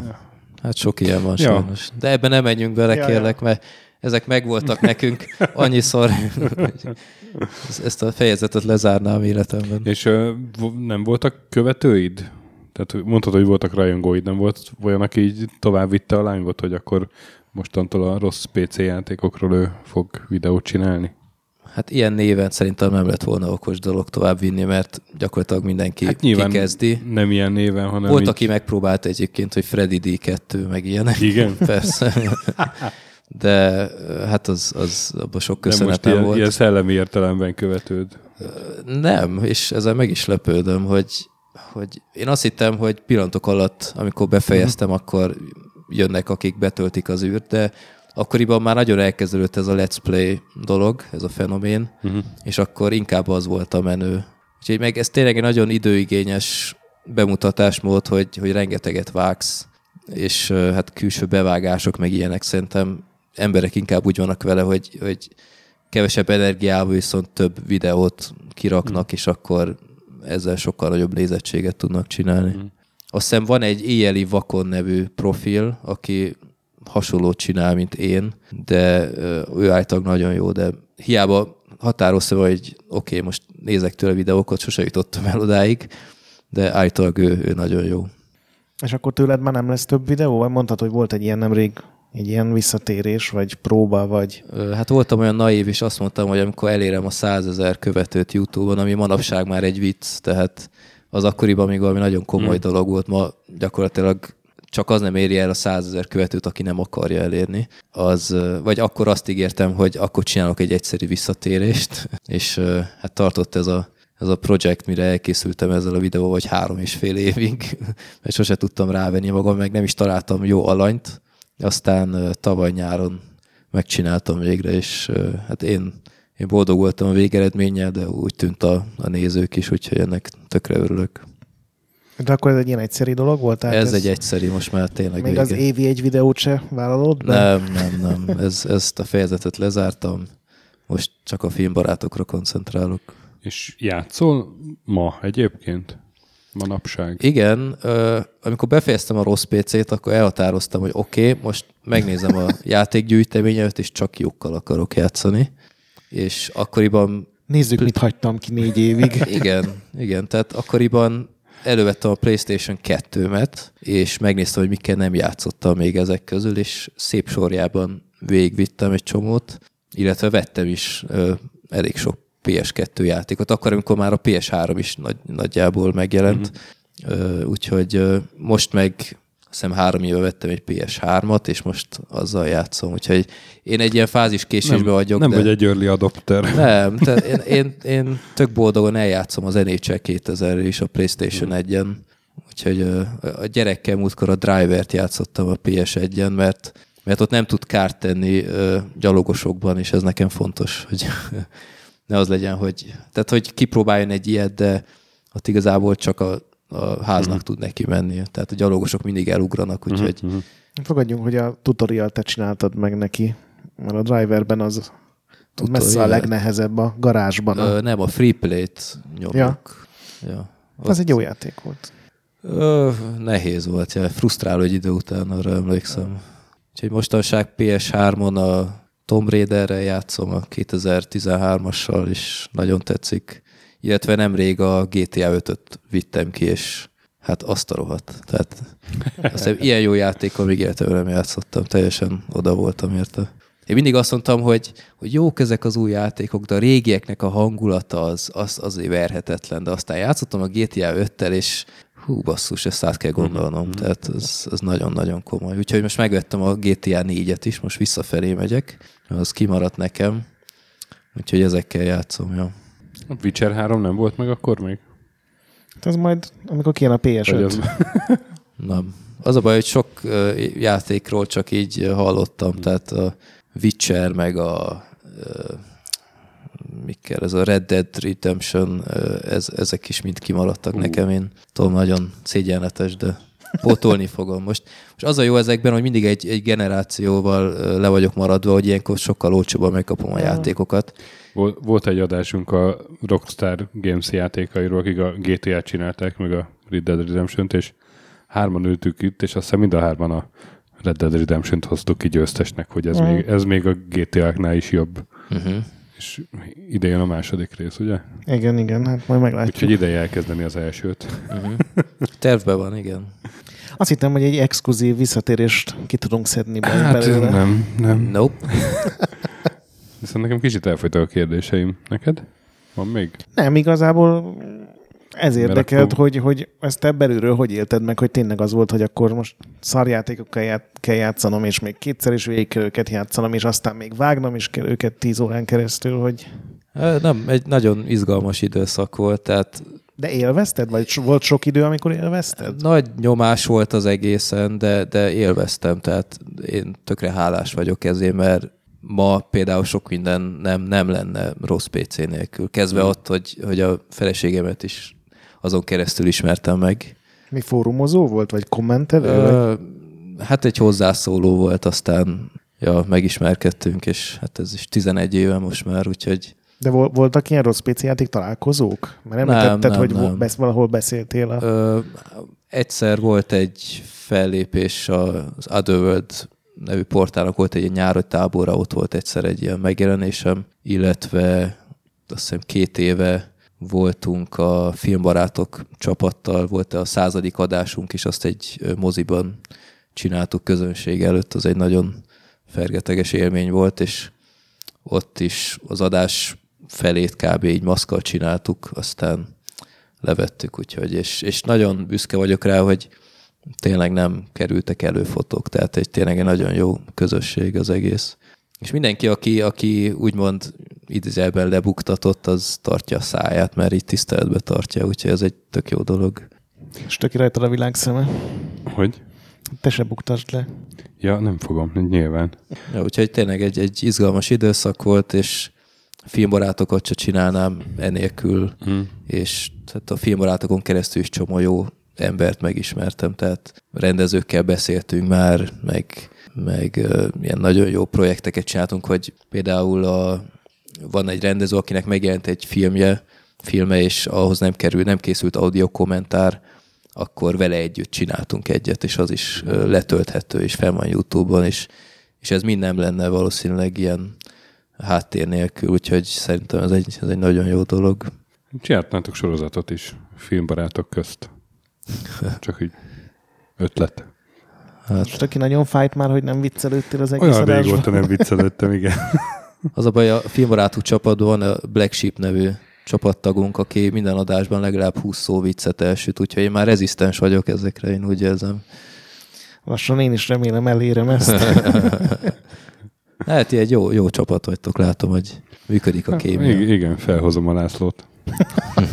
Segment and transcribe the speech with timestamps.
[0.63, 1.51] Hát sok ilyen van Ja.
[1.51, 1.89] sajnos.
[2.01, 3.65] De ebben nem menjünk bele, Ja, kérlek, mert
[4.01, 5.25] ezek megvoltak nekünk
[5.55, 6.11] annyiszor,
[6.57, 6.89] hogy
[7.85, 9.81] ezt a fejezetet lezárnám életemben.
[9.85, 10.33] és ö,
[10.79, 12.31] nem voltak követőid?
[12.73, 16.75] Tehát mondtad, hogy voltak rajongóid, nem volt olyan, aki így tovább vitte a lángot, hogy
[16.75, 17.09] akkor
[17.53, 21.11] mostantól a rossz PC játékokról ő fog videót csinálni?
[21.75, 26.21] Hát ilyen néven szerintem nem lett volna okos dolog tovább vinni, mert gyakorlatilag mindenki Hát
[26.21, 27.03] kikezdi.
[27.11, 28.29] nem ilyen néven, hanem Volt, így...
[28.29, 31.21] aki megpróbált egyébként, hogy Freddy D2, meg ilyenek.
[31.21, 31.57] Igen?
[31.67, 32.13] Persze.
[33.39, 33.89] De
[34.29, 36.37] hát az, az abban sok Nem köszönet most nem ilyen, volt.
[36.37, 38.19] ilyen szellemi értelemben követőd.
[38.85, 41.29] Nem, és ezzel meg is lepődöm, hogy,
[41.73, 45.37] hogy én azt hittem, hogy pillanatok alatt, amikor befejeztem, akkor
[45.89, 47.73] jönnek, akik betöltik az űrt, de
[48.15, 52.23] akkoriban már nagyon elkezdődött ez a let's play dolog, ez a fenomén, Uh-huh.
[52.43, 54.25] és akkor inkább az volt a menő.
[54.59, 59.67] Úgyhogy meg ez tényleg egy nagyon időigényes bemutatásmód, hogy, hogy rengeteget vágsz,
[60.13, 63.05] és hát külső bevágások, meg ilyenek szerintem
[63.35, 65.29] emberek inkább úgy vannak vele, hogy, hogy
[65.89, 69.77] kevesebb energiával viszont több videót kiraknak, és akkor
[70.25, 72.51] ezzel sokkal nagyobb nézettséget tudnak csinálni.
[72.51, 72.65] Mhm.
[73.07, 76.37] Azt hiszem van egy éjjeli vakon nevű profil, aki
[76.85, 78.33] hasonlót csinál, mint én,
[78.65, 79.11] de
[79.57, 84.83] ő általában nagyon jó, de hiába határoztam, hogy oké, okay, most nézek tőle videókat, sose
[84.83, 85.89] jutottam el odáig,
[86.49, 88.07] de állítólag ő, ő nagyon jó.
[88.83, 90.39] És akkor tőled már nem lesz több videó?
[90.39, 91.73] Vagy mondtad, hogy volt egy ilyen nemrég,
[92.13, 94.45] egy ilyen visszatérés, vagy próba, vagy...
[94.73, 98.79] Hát voltam olyan naív, és azt mondtam, hogy amikor elérem a 100 ezer követőt YouTube-on,
[98.79, 100.71] ami manapság már egy vicc, tehát
[101.11, 102.71] az akkoriban még valami nagyon komoly Hmm.
[102.71, 104.19] dolog volt, ma gyakorlatilag
[104.65, 107.69] csak az nem éri el a 100 ezer követőt, aki nem akarja elérni.
[107.91, 112.61] Az, vagy akkor azt ígértem, hogy akkor csinálok egy egyszerű visszatérést, és
[113.01, 113.89] hát tartott ez a,
[114.19, 117.79] ez a projekt, mire elkészültem ezzel a videóval, vagy három és fél évig,
[118.23, 121.21] mert sose tudtam rávenni magam, meg nem is találtam jó alanyt.
[121.61, 123.21] Aztán tavaly nyáron
[123.71, 125.11] megcsináltam végre, és
[125.47, 125.93] hát én,
[126.37, 130.79] én boldog voltam a végeredménnyel, de úgy tűnt a, a nézők is, úgyhogy ennek tökre
[130.79, 131.21] örülök.
[132.25, 133.59] De akkor ez egy ilyen egyszerű dolog volt?
[133.59, 135.41] Tehát ez, egy egyszerű, most már tényleg Még vége.
[135.41, 137.25] az évi egy videót se vállalod?
[137.25, 137.35] be?
[137.35, 138.39] Nem, nem, nem.
[138.39, 140.23] Ez, ezt a fejezetet lezártam.
[140.87, 143.01] Most csak a filmbarátokra koncentrálok.
[143.41, 145.99] És játszol ma egyébként?
[146.53, 147.17] Manapság?
[147.23, 147.79] Igen,
[148.43, 153.93] amikor befejeztem a rossz PC-t, akkor elhatároztam, hogy oké, okay, most megnézem a játékgyűjteményemet, és
[153.93, 155.53] csak lyukkal akarok játszani.
[156.09, 159.25] És akkoriban Nézzük, mit hagytam ki négy évig.
[159.39, 160.29] Igen, igen.
[160.29, 161.29] Tehát akkoriban
[161.65, 167.29] elővettem a PlayStation 2-met, és megnéztem, hogy mikkel nem játszottam még ezek közül, és szép
[167.29, 169.59] sorjában végigvittem egy csomót,
[169.95, 171.33] illetve vettem is ö,
[171.69, 176.51] elég sok PS2 játékot, akkor, amikor már a PS3 is nagy, nagyjából megjelent.
[176.51, 177.43] Mm-hmm.
[177.43, 178.03] Úgyhogy
[178.37, 179.19] most meg
[179.51, 182.93] azt hiszem három éve vettem egy PS3-at, és most azzal játszom.
[182.93, 183.27] Úgyhogy
[183.63, 185.21] én egy ilyen fázis késésben vagyok.
[185.21, 185.37] nem de...
[185.37, 186.55] vagy egy early adopter.
[186.55, 191.87] Nem, tehát én, én, én tök boldogan eljátszom az NHL 2000 és a PlayStation 1-en.
[192.49, 196.73] Úgyhogy ö, a gyerekkel múltkor a Driver-t játszottam a PS1-en, mert,
[197.05, 198.45] mert ott nem tud kárt tenni
[199.01, 201.07] gyalogosokban, és ez nekem fontos, hogy
[202.11, 204.85] ne az legyen, hogy, tehát, hogy kipróbáljon egy ilyet, de
[205.35, 206.39] ott igazából csak a,
[206.69, 207.45] a háznak Mhm.
[207.45, 208.23] tud neki menni.
[208.31, 210.37] Tehát a gyalogosok mindig elugranak, úgyhogy Mhm.
[210.83, 213.35] Fogadjunk, hogy a tutorial te csináltad meg neki,
[213.77, 214.91] mert a driverben az, az
[215.55, 215.85] Tutorial?
[215.85, 217.59] messze a legnehezebb a garázsban.
[217.59, 217.65] A...
[217.67, 219.35] ö, nem, a free play-t nyomok.
[219.35, 219.61] Ja.
[220.27, 220.49] Ja.
[220.77, 221.93] Az egy jó játék volt.
[222.43, 224.09] Ö, nehéz volt, ja.
[224.09, 226.21] frusztráló egy idő után, arra emlékszem.
[226.71, 228.80] Úgyhogy mostanság PS3-on a
[229.11, 233.43] Tomb Raiderrel játszom, a 2013-assal is nagyon tetszik.
[233.81, 236.89] Illetve nemrég a GTA 5-öt vittem ki, és
[237.21, 238.21] hát azt a rohadt.
[238.25, 238.57] Tehát
[239.23, 243.33] azt hiszem, ilyen jó játékkal még életemben nem játszottam, teljesen oda voltam érte.
[243.67, 247.29] Én mindig azt mondtam, hogy, hogy jók ezek az új játékok, de a régieknek a
[247.29, 251.65] hangulata az, az azért verhetetlen, de aztán játszottam a GTA 5-tel, és
[252.05, 253.71] hú, basszus, ezt át kell gondolnom, mm-hmm.
[253.71, 255.57] tehát ez, ez nagyon-nagyon komoly.
[255.57, 258.77] Úgyhogy most megvettem a GTA 4-et is, most visszafelé megyek,
[259.09, 260.27] az kimaradt nekem,
[261.17, 262.51] úgyhogy ezekkel játszom, ja.
[263.09, 264.79] A Witcher 3 nem volt meg akkor még?
[265.75, 267.29] Hát az majd, amikor kijön a PS5.
[267.31, 267.61] Vagy az...
[268.67, 268.95] Nem.
[269.23, 269.87] Az a baj, hogy sok
[270.55, 273.15] játékról csak így hallottam, tehát a
[273.63, 274.85] Witcher, meg a
[276.81, 278.83] ö, mik kell, ez a Red Dead Redemption,
[279.25, 280.81] ez, ezek is mind kimaradtak uh.
[280.81, 283.19] nekem, én tudom, nagyon szégyenletes, de
[283.61, 284.43] pótolni fogom.
[284.43, 288.67] Most, most az a jó ezekben, hogy mindig egy, egy generációval le vagyok maradva, hogy
[288.67, 290.93] ilyenkor sokkal olcsóbban megkapom a játékokat.
[291.33, 292.77] Vol- Volt egy adásunk a
[293.07, 297.73] Rockstar Games játékairól, akik a GTA-t csinálták, meg a Red Dead Redemption-t, és
[298.27, 300.29] hárman ültük itt, és azt hiszem mind a hárman a
[300.83, 303.13] Red Dead Redemption-t hoztuk ki győztesnek, hogy ez, Mhm.
[303.13, 305.05] még, ez még a GTA-knál is jobb.
[305.31, 305.55] Uh-huh.
[306.01, 306.21] És
[306.69, 307.99] ide jön a második rész, ugye?
[308.25, 309.55] Igen, igen, hát majd meglátjuk.
[309.55, 311.07] Úgyhogy ideje elkezdeni az elsőt.
[311.29, 311.53] Uh-huh.
[312.19, 313.07] Tervben van, igen.
[313.77, 317.31] Azt hittem, hogy egy exkluzív visszatérést ki tudunk szedni be Hát belőle.
[317.31, 317.99] nem, nem.
[318.01, 318.47] Nope.
[319.99, 321.77] Viszont nekem kicsit elfogytak a kérdéseim.
[321.89, 322.23] Neked?
[322.75, 323.11] Van még?
[323.35, 324.37] Nem, igazából
[325.21, 328.71] ez érdekelt, akkor- hogy, hogy ezt te belülről hogy élted meg, hogy tényleg az volt,
[328.71, 333.33] hogy akkor most szarjátékokkal ját, kell játszanom, és még kétszer is végig kell őket játszanom,
[333.33, 336.27] és aztán még vágnom is kell őket tíz órán keresztül, hogy...
[337.03, 339.63] Nem, egy nagyon izgalmas időszak volt, tehát
[339.97, 340.71] De élvezted?
[340.71, 342.63] Vagy volt sok idő, amikor élvezted?
[342.63, 348.51] Nagy nyomás volt az egészen, de, de élveztem, tehát én tökre hálás vagyok ezért, mert
[348.81, 352.51] ma például sok minden nem, nem lenne rossz PC nélkül.
[352.51, 354.97] Kezdve ott, hogy, hogy a feleségemet is
[355.41, 356.97] azon keresztül ismertem meg.
[357.31, 359.09] Mi fórumozó volt, vagy kommentelő?
[359.09, 359.55] Ö,
[360.19, 365.89] hát egy hozzászóló volt, aztán ja, megismerkedtünk, és hát ez is 11 éve most már,
[365.89, 368.95] úgyhogy De vol- voltak ilyen rossz PC játék találkozók?
[369.03, 370.19] Mert Nem, említetted, nem, hogy nem.
[370.19, 371.31] besz- valahol beszéltél.
[371.31, 371.43] A...
[371.43, 371.79] Ö,
[372.49, 379.25] egyszer volt egy fellépés az Otherworld nevű portálnak volt egy nyári tábora, ott volt egyszer
[379.25, 381.57] egy ilyen megjelenésem, illetve
[382.09, 383.33] azt hiszem két éve
[383.69, 389.41] voltunk a filmbarátok csapattal, volt a századik adásunk is, azt egy moziban
[389.93, 391.95] csináltuk közönség előtt, az egy nagyon
[392.47, 394.11] fergeteges élmény volt, és
[394.83, 396.37] ott is az adás
[396.69, 397.45] felét kb.
[397.45, 399.37] így maszkkal csináltuk, aztán
[400.01, 402.89] levettük, úgyhogy, és, és nagyon büszke vagyok rá, hogy
[403.59, 408.17] tényleg nem kerültek elő fotók, tehát egy tényleg egy nagyon jó közösség az egész.
[408.59, 410.55] És mindenki, aki, aki úgymond
[410.91, 415.83] idézelben lebuktatott, az tartja a száját, mert így tiszteletbe tartja, úgyhogy ez egy tök jó
[415.83, 416.29] dolog.
[416.87, 418.09] És töki rajtad a világ szeme.
[418.65, 419.03] Hogy?
[419.61, 420.47] Te se buktasd le.
[420.99, 422.31] Ja, nem fogom, nyilván.
[422.75, 425.51] Ja, úgyhogy tényleg egy, egy izgalmas időszak volt, és
[426.05, 428.81] filmbarátokat se csinálnám enélkül, Mm.
[429.07, 431.67] és tehát a filmbarátokon keresztül is csomó jó
[431.97, 435.87] embert megismertem, tehát rendezőkkel beszéltünk már, meg,
[436.35, 440.25] meg uh, ilyen nagyon jó projekteket csináltunk, hogy például a,
[440.91, 443.05] van egy rendező, akinek megjelent egy filmje,
[443.39, 446.41] filme, és ahhoz nem kerül, nem készült audio kommentár,
[446.93, 451.67] akkor vele együtt csináltunk egyet, és az is letölthető, és fel van YouTube-on, és,
[452.21, 454.17] és ez mind nem lenne valószínűleg ilyen
[454.79, 458.05] háttér nélkül, úgyhogy szerintem ez egy, ez egy nagyon jó dolog.
[458.61, 461.31] Csináltátok sorozatot is filmbarátok közt.
[462.39, 462.73] Csak így
[463.57, 464.05] ötlet.
[464.89, 467.63] Most töki nagyon fájt már, hogy nem viccelődtél az egész Olyan adásban.
[467.63, 468.93] régóta nem viccelődtem, igen.
[469.73, 472.49] Az a baj, a filmbarátú csapatban van a Black Sheep nevű
[472.85, 477.91] csapattagunk, aki minden adásban legalább 20 szó viccet elsüt, úgyhogy én már rezisztens vagyok ezekre,
[477.91, 478.63] én úgy érzem.
[479.65, 481.35] Lassan én is remélem elérem ezt.
[483.27, 486.51] Hát egy jó, jó csapat vagytok, látom, hogy működik a kémia.
[486.51, 488.07] Igen, igen, felhozom a Lászlót.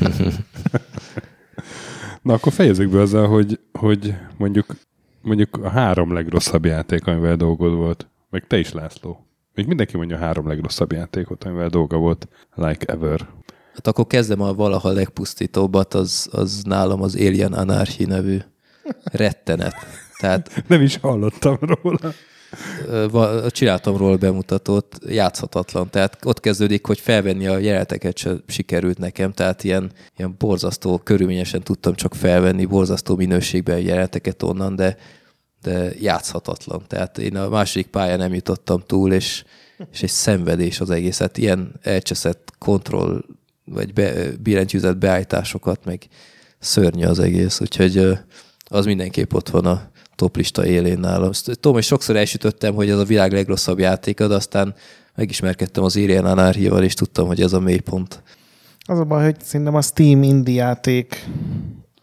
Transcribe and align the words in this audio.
Na 2.22 2.34
akkor 2.34 2.54
fejezzük 2.54 2.90
be 2.90 3.00
azzal, 3.00 3.28
hogy, 3.28 3.60
hogy 3.72 4.14
mondjuk, 4.38 4.76
mondjuk 5.22 5.60
a 5.64 5.70
három 5.70 6.14
legrosszabb 6.14 6.66
játék, 6.66 7.08
amivel 7.08 7.36
dolgod 7.36 7.74
volt. 7.74 8.08
Meg 8.30 8.48
te 8.48 8.60
is, 8.60 8.74
László. 8.74 9.27
Még 9.58 9.68
mindenki 9.68 9.98
mondja 9.98 10.16
a 10.16 10.20
három 10.20 10.48
legrosszabb 10.48 10.92
játékot, 10.92 11.44
amivel 11.44 11.70
dolga 11.70 11.98
volt. 11.98 12.28
Like 12.56 12.86
ever. 12.86 13.28
Hát 13.74 13.88
akkor 13.88 14.08
kezdem 14.08 14.42
a 14.42 14.54
valaha 14.54 14.92
legpusztítóbbat, 14.92 15.94
az, 15.94 16.30
az 16.32 16.62
nálam 16.64 17.02
az 17.02 17.16
Alien 17.16 17.54
Anarchy 17.54 18.06
nevű 18.06 18.38
rettenet. 19.04 19.76
Tehát 20.20 20.52
Nem 20.68 20.82
is 20.82 20.98
hallottam 20.98 21.58
róla. 21.60 22.14
csináltam 23.50 23.98
róla 23.98 24.18
bemutatót, 24.18 24.98
játszhatatlan. 25.08 25.90
Tehát 25.90 26.18
ott 26.26 26.40
kezdődik, 26.40 26.86
hogy 26.86 27.00
felvenni 27.00 27.48
a 27.48 27.58
jeleneteket 27.58 28.18
se 28.18 28.36
sikerült 28.48 28.98
nekem, 28.98 29.32
tehát 29.32 29.64
ilyen, 29.64 29.92
ilyen 30.18 30.36
borzasztó, 30.38 30.98
körülményesen 30.98 31.62
tudtam 31.62 31.94
csak 31.94 32.16
felvenni, 32.16 32.66
borzasztó 32.66 33.16
minőségben 33.16 33.80
jeleneteket 33.80 34.44
onnan, 34.44 34.76
de, 34.76 34.98
de 35.62 35.92
játszhatatlan. 36.00 36.84
Tehát 36.88 37.18
én 37.18 37.36
a 37.36 37.50
második 37.50 37.88
pályán 37.88 38.18
nem 38.18 38.34
jutottam 38.34 38.84
túl, 38.86 39.14
és, 39.14 39.44
és 39.92 40.04
egy 40.04 40.10
szenvedés 40.10 40.80
az 40.80 40.90
egész. 40.90 41.20
Hát 41.20 41.38
ilyen 41.38 41.72
elcseszett 41.82 42.54
kontroll, 42.58 43.24
vagy 43.66 43.94
be, 43.94 44.32
billentyűzet 44.40 44.98
beállításokat, 44.98 45.86
meg 45.86 46.08
szörnyű 46.60 47.06
az 47.06 47.20
egész, 47.20 47.60
úgyhogy 47.62 48.18
az 48.66 48.86
mindenképp 48.86 49.34
ott 49.34 49.50
van 49.50 49.66
a 49.66 49.90
toplista 50.16 50.66
élén 50.66 51.00
nálam. 51.00 51.32
Tudom, 51.32 51.74
hogy 51.74 51.84
sokszor 51.84 52.16
elsütöttem, 52.16 52.74
hogy 52.74 52.90
ez 52.90 53.00
a 53.00 53.04
világ 53.04 53.32
legrosszabb 53.32 53.80
játéka, 53.80 54.28
de 54.28 54.36
aztán 54.36 54.76
megismerkedtem 55.16 55.84
az 55.84 55.96
Alien 55.96 56.26
Anarchival, 56.26 56.84
és 56.84 56.94
tudtam, 56.94 57.28
hogy 57.28 57.42
ez 57.42 57.54
a 57.54 57.60
mélypont. 57.60 58.24
Az 58.86 59.00
a 59.00 59.04
baj, 59.04 59.24
hogy 59.24 59.42
szerintem 59.44 59.76
a 59.76 59.82
Steam 59.82 60.24
indie 60.24 60.64
játék 60.64 61.28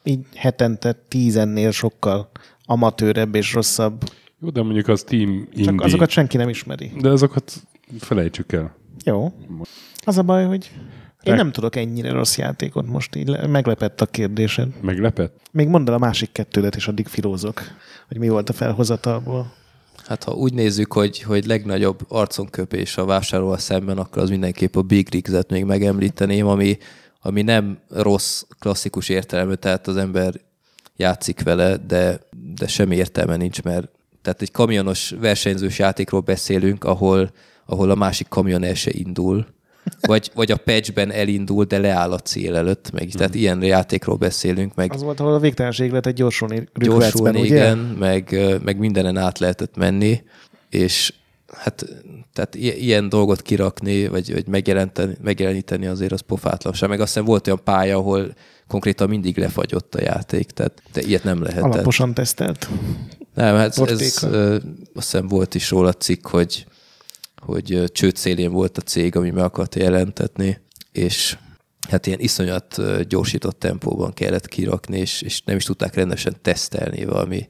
így 0.04 0.26
hetente 0.34 0.92
tízennél 1.08 1.70
sokkal 1.70 2.30
amatőrebb 2.64 3.34
és 3.34 3.52
rosszabb. 3.54 4.02
Jó, 4.40 4.50
de 4.50 4.62
mondjuk 4.62 4.88
az 4.88 5.02
Team 5.02 5.30
Indie. 5.30 5.64
Csak 5.64 5.80
azokat 5.80 6.10
senki 6.10 6.36
nem 6.36 6.48
ismeri. 6.48 6.92
De 7.00 7.08
azokat 7.08 7.52
felejtsük 7.98 8.52
el. 8.52 8.76
Jó. 9.04 9.32
Az 10.04 10.18
a 10.18 10.22
baj, 10.22 10.44
hogy 10.44 10.70
én 11.22 11.34
nem 11.34 11.52
tudok 11.52 11.76
ennyire 11.76 12.12
rossz 12.12 12.38
játékot 12.38 12.86
most, 12.86 13.16
így 13.16 13.28
le- 13.28 13.46
meglepett 13.46 14.00
a 14.00 14.06
kérdésed. 14.06 14.68
Meglepett? 14.80 15.40
Még 15.50 15.68
mondd 15.68 15.88
el 15.88 15.94
a 15.94 15.98
másik 15.98 16.32
kettődet, 16.32 16.76
és 16.76 16.88
addig 16.88 17.06
filózok, 17.06 17.62
hogy 18.08 18.18
mi 18.18 18.28
volt 18.28 18.48
a 18.48 18.52
felhozatalból. 18.52 19.52
Hát 20.06 20.24
ha 20.24 20.32
úgy 20.32 20.54
nézzük, 20.54 20.92
hogy, 20.92 21.22
hogy 21.22 21.46
legnagyobb 21.46 22.00
arconköpés 22.08 22.96
a 22.96 23.04
vásárolóval 23.04 23.58
szemben, 23.58 23.98
akkor 23.98 24.22
az 24.22 24.30
mindenképp 24.30 24.76
a 24.76 24.82
Big 24.82 25.08
Rigs-et 25.10 25.50
még 25.50 25.64
megemlíteném, 25.64 26.46
ami, 26.46 26.78
ami 27.20 27.42
nem 27.42 27.78
rossz 27.90 28.42
klasszikus 28.58 29.08
értelemű, 29.08 29.54
tehát 29.54 29.86
az 29.86 29.96
ember 29.96 30.34
játszik 30.96 31.42
vele, 31.42 31.76
de, 31.76 32.20
de 32.58 32.66
semmi 32.66 32.96
értelme 32.96 33.36
nincs, 33.36 33.62
mert 33.62 33.88
tehát 34.22 34.42
egy 34.42 34.50
kamionos 34.50 35.14
versenyzős 35.20 35.78
játékról 35.78 36.20
beszélünk, 36.20 36.84
ahol, 36.84 37.30
ahol 37.66 37.90
a 37.90 37.94
másik 37.94 38.28
kamion 38.28 38.62
el 38.62 38.74
se 38.74 38.90
indul, 38.92 39.46
vagy, 40.00 40.30
vagy 40.34 40.50
a 40.50 40.56
patchben 40.56 41.12
elindul, 41.12 41.64
de 41.64 41.78
leáll 41.78 42.12
a 42.12 42.18
cél 42.18 42.56
előtt, 42.56 42.90
meg, 42.92 43.08
tehát 43.08 43.34
ilyen 43.34 43.62
játékról 43.62 44.16
beszélünk, 44.16 44.74
meg 44.74 44.92
Az 44.92 45.02
volt, 45.02 45.20
ahol 45.20 45.34
a 45.34 45.38
végtelenség 45.38 45.90
lett 45.92 46.06
egy 46.06 46.14
gyorsulni 46.14 46.68
gyorsulni, 46.74 47.40
ugye? 47.40 47.54
igen, 47.54 47.78
meg, 47.78 48.38
meg 48.64 48.78
mindenen 48.78 49.16
át 49.16 49.38
lehetett 49.38 49.76
menni, 49.76 50.22
és 50.68 51.12
hát 51.46 51.86
tehát 52.34 52.54
ilyen 52.54 53.08
dolgot 53.08 53.42
kirakni, 53.42 54.08
vagy, 54.08 54.32
vagy 54.32 54.46
megjelenteni, 54.46 55.16
megjeleníteni 55.22 55.86
azért 55.86 56.12
az 56.12 56.20
pofátlanság. 56.20 56.88
Meg 56.88 57.00
aztán 57.00 57.24
volt 57.24 57.46
olyan 57.46 57.60
pálya, 57.64 57.96
ahol 57.96 58.34
konkrétan 58.68 59.08
mindig 59.08 59.38
lefagyott 59.38 59.94
a 59.94 60.02
játék, 60.02 60.50
tehát 60.50 60.82
de 60.92 61.02
ilyet 61.02 61.24
nem 61.24 61.42
lehetett. 61.42 61.62
Alaposan 61.62 62.14
tesztelt. 62.14 62.68
Nem, 63.34 63.56
hát 63.56 63.78
ez, 63.78 64.22
ö, 64.22 64.54
azt 64.94 65.10
hiszem 65.10 65.28
volt 65.28 65.54
is 65.54 65.70
róla 65.70 65.92
cikk, 65.92 66.26
hogy, 66.26 66.66
hogy 67.36 67.84
csőd 67.92 68.16
szélén 68.16 68.52
volt 68.52 68.78
a 68.78 68.80
cég, 68.80 69.16
ami 69.16 69.30
meg 69.30 69.44
akarta 69.44 69.78
jelentetni, 69.78 70.60
és 70.92 71.38
hát 71.88 72.06
ilyen 72.06 72.20
iszonyat 72.20 72.80
gyorsított 73.08 73.58
tempóban 73.58 74.12
kellett 74.12 74.48
kirakni, 74.48 74.98
és, 74.98 75.22
és 75.22 75.42
nem 75.42 75.56
is 75.56 75.64
tudták 75.64 75.94
rendesen 75.94 76.36
tesztelni 76.42 77.04
valami, 77.04 77.46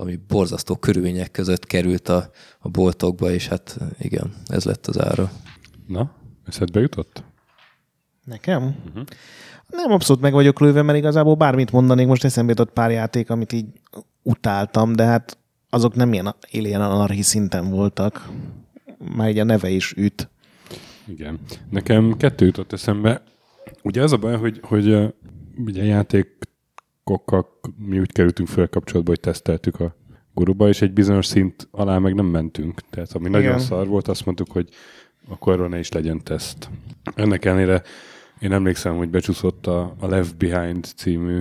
ami 0.00 0.18
borzasztó 0.28 0.76
körülmények 0.76 1.30
között 1.30 1.66
került 1.66 2.08
a, 2.08 2.30
a 2.58 2.68
boltokba, 2.68 3.30
és 3.30 3.48
hát 3.48 3.78
igen, 3.98 4.34
ez 4.46 4.64
lett 4.64 4.86
az 4.86 5.00
ára. 5.00 5.30
Na, 5.86 6.10
eszedbe 6.46 6.80
jutott? 6.80 7.22
Nekem? 8.24 8.76
Uh-huh. 8.86 9.04
Nem, 9.68 9.92
abszolút 9.92 10.22
meg 10.22 10.32
vagyok 10.32 10.60
lőve, 10.60 10.82
mert 10.82 10.98
igazából 10.98 11.34
bármit 11.34 11.72
mondanék, 11.72 12.06
most 12.06 12.24
eszembe 12.24 12.50
jutott 12.50 12.72
pár 12.72 12.90
játék, 12.90 13.30
amit 13.30 13.52
így 13.52 13.66
utáltam, 14.22 14.92
de 14.92 15.04
hát 15.04 15.38
azok 15.70 15.94
nem 15.94 16.12
ilyen 16.12 16.34
Alien 16.52 16.80
Anarchy 16.80 17.22
szinten 17.22 17.70
voltak. 17.70 18.28
Már 19.16 19.28
így 19.28 19.38
a 19.38 19.44
neve 19.44 19.68
is 19.68 19.92
üt. 19.96 20.28
Igen. 21.06 21.38
Nekem 21.70 22.16
kettő 22.16 22.44
jutott 22.44 22.72
eszembe. 22.72 23.22
Ugye 23.82 24.02
az 24.02 24.12
a 24.12 24.16
baj, 24.16 24.36
hogy, 24.36 24.60
hogy 24.62 25.14
ugye 25.56 25.84
játékokkal 27.10 27.46
mi 27.76 27.98
úgy 27.98 28.12
kerültünk 28.12 28.48
fel 28.48 28.68
kapcsolatba, 28.68 29.10
hogy 29.10 29.20
teszteltük 29.20 29.80
a 29.80 29.96
guruba, 30.34 30.68
és 30.68 30.82
egy 30.82 30.92
bizonyos 30.92 31.26
szint 31.26 31.68
alá 31.70 31.98
meg 31.98 32.14
nem 32.14 32.26
mentünk. 32.26 32.80
Tehát 32.90 33.12
ami 33.12 33.28
nagyon 33.28 33.46
Igen. 33.46 33.58
szar 33.58 33.86
volt, 33.86 34.08
azt 34.08 34.24
mondtuk, 34.24 34.50
hogy 34.50 34.68
akkor 35.28 35.52
arról 35.52 35.68
ne 35.68 35.78
is 35.78 35.92
legyen 35.92 36.22
teszt. 36.22 36.70
Ennek 37.14 37.44
ellenére 37.44 37.82
én 38.40 38.52
emlékszem, 38.52 38.96
hogy 38.96 39.08
becsúszott 39.08 39.66
a, 39.66 39.94
a 40.00 40.06
Left 40.06 40.36
Behind 40.36 40.84
című 40.96 41.38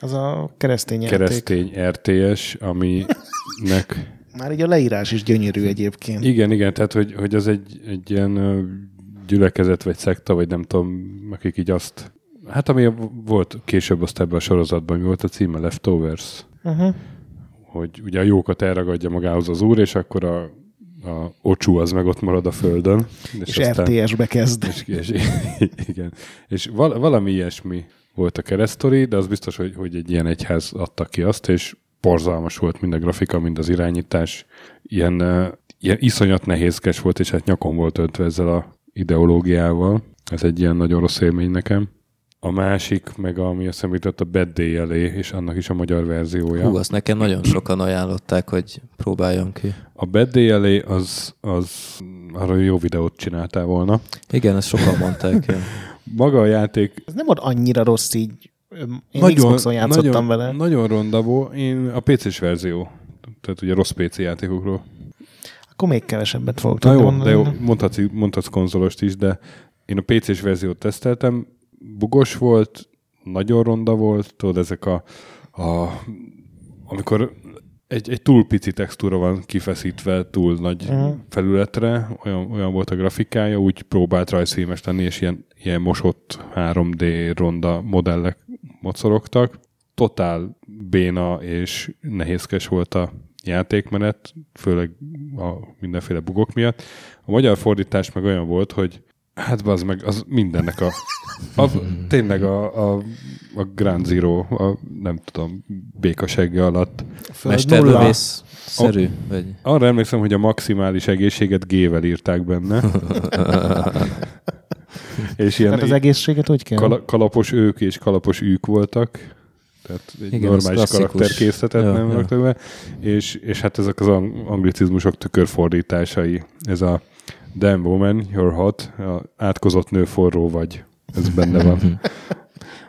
Az 0.00 0.12
a 0.12 0.54
keresztény 0.56 1.02
játék. 1.02 1.18
keresztény 1.18 1.72
RTS, 1.88 2.54
aminek 2.54 3.94
Már 4.38 4.52
így 4.52 4.62
a 4.62 4.66
leírás 4.66 5.12
is 5.12 5.22
gyönyörű 5.22 5.66
egyébként. 5.66 6.24
Igen, 6.24 6.50
igen, 6.50 6.74
tehát 6.74 6.92
hogy, 6.92 7.14
hogy 7.14 7.34
az 7.34 7.46
egy, 7.46 7.80
egy 7.86 8.10
ilyen 8.10 8.38
gyülekezet, 9.26 9.82
vagy 9.82 9.96
szekta, 9.96 10.34
vagy 10.34 10.48
nem 10.48 10.62
tudom, 10.62 11.10
akik 11.30 11.56
így 11.56 11.70
azt... 11.70 12.12
Hát 12.50 12.68
ami 12.68 12.92
volt 13.24 13.58
később 13.64 14.02
azt 14.02 14.20
ebben 14.20 14.36
a 14.36 14.40
sorozatban, 14.40 14.98
mi 14.98 15.04
volt 15.04 15.22
a 15.22 15.28
címe? 15.28 15.58
Leftovers. 15.58 16.44
Uh-huh. 16.62 16.94
Hogy 17.62 18.00
ugye 18.04 18.18
a 18.20 18.22
jókat 18.22 18.62
elragadja 18.62 19.08
magához 19.10 19.48
az 19.48 19.60
úr, 19.60 19.78
és 19.78 19.94
akkor 19.94 20.24
a, 20.24 20.42
a 21.10 21.32
ocsú 21.42 21.78
az 21.78 21.92
meg 21.92 22.06
ott 22.06 22.20
marad 22.20 22.46
a 22.46 22.50
földön. 22.50 23.06
És, 23.44 23.56
és 23.56 23.68
RTS-be 23.68 24.26
kezd. 24.26 24.64
és, 24.64 24.84
és, 24.86 25.12
igen. 25.88 26.12
És 26.48 26.66
val, 26.66 26.98
valami 26.98 27.30
ilyesmi 27.30 27.84
volt 28.14 28.38
a 28.38 28.42
keresztori, 28.42 29.04
de 29.04 29.16
az 29.16 29.26
biztos, 29.26 29.56
hogy, 29.56 29.74
hogy 29.76 29.96
egy 29.96 30.10
ilyen 30.10 30.26
egyház 30.26 30.72
adta 30.72 31.04
ki 31.04 31.22
azt, 31.22 31.48
és 31.48 31.76
borzalmas 32.00 32.56
volt 32.56 32.80
mind 32.80 32.92
a 32.92 32.98
grafika, 32.98 33.38
mind 33.38 33.58
az 33.58 33.68
irányítás. 33.68 34.46
Ilyen, 34.82 35.20
uh, 35.20 35.46
ilyen 35.78 35.96
iszonyat 36.00 36.46
nehézkes 36.46 37.00
volt, 37.00 37.18
és 37.18 37.30
hát 37.30 37.44
nyakon 37.44 37.76
volt 37.76 37.98
öntve 37.98 38.24
ezzel 38.24 38.48
a 38.48 38.76
ideológiával. 38.92 40.02
Ez 40.30 40.42
egy 40.42 40.60
ilyen 40.60 40.76
nagyon 40.76 41.00
rossz 41.00 41.20
élmény 41.20 41.50
nekem. 41.50 41.88
A 42.42 42.50
másik, 42.50 43.16
meg 43.16 43.38
ami 43.38 43.66
eszembe 43.66 43.94
jutott, 43.94 44.20
a 44.20 44.24
Bad 44.24 44.48
Day 44.48 44.76
elé, 44.76 45.12
és 45.16 45.32
annak 45.32 45.56
is 45.56 45.70
a 45.70 45.74
magyar 45.74 46.06
verziója. 46.06 46.68
Hú, 46.68 46.76
azt 46.76 46.90
nekem 46.90 47.18
nagyon 47.18 47.42
sokan 47.42 47.80
ajánlották, 47.80 48.48
hogy 48.48 48.80
próbáljon 48.96 49.52
ki. 49.52 49.74
A 49.92 50.06
Bad 50.06 50.28
Day 50.28 50.48
elé 50.48 50.80
az, 50.80 51.34
az 51.40 51.70
arra 52.32 52.56
jó 52.56 52.78
videót 52.78 53.16
csináltál 53.16 53.64
volna. 53.64 54.00
Igen, 54.30 54.56
ezt 54.56 54.68
sokan 54.68 54.98
mondták. 54.98 55.52
Maga 56.16 56.40
a 56.40 56.46
játék 56.46 57.02
Ez 57.06 57.14
nem 57.14 57.26
volt 57.26 57.38
annyira 57.38 57.84
rossz 57.84 58.14
így. 58.14 58.50
Én 58.78 59.00
nagyon, 59.20 59.36
Xboxon 59.36 59.72
játszottam 59.72 60.04
nagyon, 60.10 60.26
vele. 60.26 60.52
Nagyon 60.52 60.86
ronda 60.86 61.22
volt. 61.22 61.54
Én 61.54 61.88
a 61.88 62.00
PC-s 62.00 62.38
verzió. 62.38 62.90
Tehát 63.40 63.62
ugye 63.62 63.74
rossz 63.74 63.90
PC 63.90 64.18
játékokról. 64.18 64.84
Akkor 65.70 65.88
még 65.88 66.04
kevesebbet 66.04 66.60
fogok 66.60 66.82
Na 66.82 66.92
jó, 66.92 67.00
mondani. 67.00 67.30
de 67.30 67.36
jó, 67.36 67.44
mondhatsz, 67.60 67.98
mondhatsz 68.12 68.48
konzolost 68.48 69.02
is, 69.02 69.16
de 69.16 69.38
én 69.84 69.98
a 69.98 70.02
PC-s 70.06 70.40
verziót 70.40 70.78
teszteltem, 70.78 71.46
bugos 71.80 72.36
volt, 72.36 72.88
nagyon 73.24 73.62
ronda 73.62 73.94
volt, 73.94 74.34
tudod, 74.36 74.56
ezek 74.56 74.84
a, 74.84 75.02
a 75.52 75.88
amikor 76.84 77.32
egy, 77.86 78.10
egy 78.10 78.22
túl 78.22 78.46
pici 78.46 78.72
textúra 78.72 79.16
van 79.16 79.42
kifeszítve 79.46 80.30
túl 80.30 80.58
nagy 80.60 80.82
uh-huh. 80.82 81.14
felületre, 81.28 82.08
olyan, 82.24 82.50
olyan 82.50 82.72
volt 82.72 82.90
a 82.90 82.96
grafikája, 82.96 83.58
úgy 83.58 83.82
próbált 83.82 84.30
rajzfilmes 84.30 84.84
lenni, 84.84 85.02
és 85.02 85.20
ilyen, 85.20 85.46
ilyen 85.62 85.80
mosott 85.80 86.44
3D 86.54 87.32
ronda 87.36 87.80
modellek 87.82 88.38
mocorogtak. 88.80 89.58
Totál 89.94 90.56
béna 90.90 91.42
és 91.42 91.94
nehézkes 92.00 92.66
volt 92.66 92.94
a 92.94 93.12
játékmenet, 93.44 94.34
főleg 94.52 94.90
a 95.36 95.52
mindenféle 95.80 96.20
bugok 96.20 96.52
miatt. 96.52 96.82
A 97.24 97.30
magyar 97.30 97.56
fordítás 97.56 98.12
meg 98.12 98.24
olyan 98.24 98.46
volt, 98.46 98.72
hogy 98.72 99.02
hát 99.40 99.66
az 99.66 99.82
meg 99.82 100.04
az 100.04 100.24
mindennek 100.26 100.80
a, 100.80 100.92
a 101.62 101.70
tényleg 102.08 102.42
a, 102.42 102.92
a, 102.92 103.02
a 103.54 103.64
Ground 103.74 104.06
Zero, 104.06 104.38
a 104.38 104.78
nem 105.02 105.20
tudom, 105.24 105.64
békasegge 106.00 106.64
alatt. 106.64 107.04
Mesterlövész 107.44 108.42
szerű, 108.66 109.08
vagy 109.28 109.44
Arra 109.62 109.86
emlékszem, 109.86 110.18
hogy 110.18 110.32
a 110.32 110.38
maximális 110.38 111.08
egészséget 111.08 111.66
G-vel 111.66 112.04
írták 112.04 112.44
benne. 112.44 112.80
és 115.36 115.58
ilyen 115.58 115.70
Tehát 115.70 115.86
az 115.86 115.92
egészséget 115.92 116.46
hogy 116.46 116.62
kell? 116.62 116.78
kala, 116.78 117.04
kalapos 117.04 117.52
ők 117.52 117.80
és 117.80 117.98
kalapos 117.98 118.40
ők 118.40 118.66
voltak. 118.66 119.18
Tehát 119.82 120.02
egy 120.20 120.32
Igen, 120.32 120.50
normális 120.50 120.90
karakterkészletet 120.90 121.82
Ja, 121.82 121.92
nem 121.92 122.08
ja. 122.08 122.14
raktak 122.14 122.42
be. 122.42 122.56
És, 123.00 123.34
és 123.34 123.60
hát 123.60 123.78
ezek 123.78 124.00
az 124.00 124.08
ang- 124.08 124.48
anglicizmusok 124.48 125.18
tükörfordításai. 125.18 126.42
Ez 126.62 126.80
a 126.82 127.00
damn 127.54 127.86
woman, 127.86 128.26
you're 128.32 128.52
hot, 128.54 128.80
a 128.98 129.22
átkozott 129.36 129.90
nő 129.90 130.04
forró 130.04 130.50
vagy. 130.50 130.84
Ez 131.14 131.28
benne 131.28 131.62
van. 131.62 131.80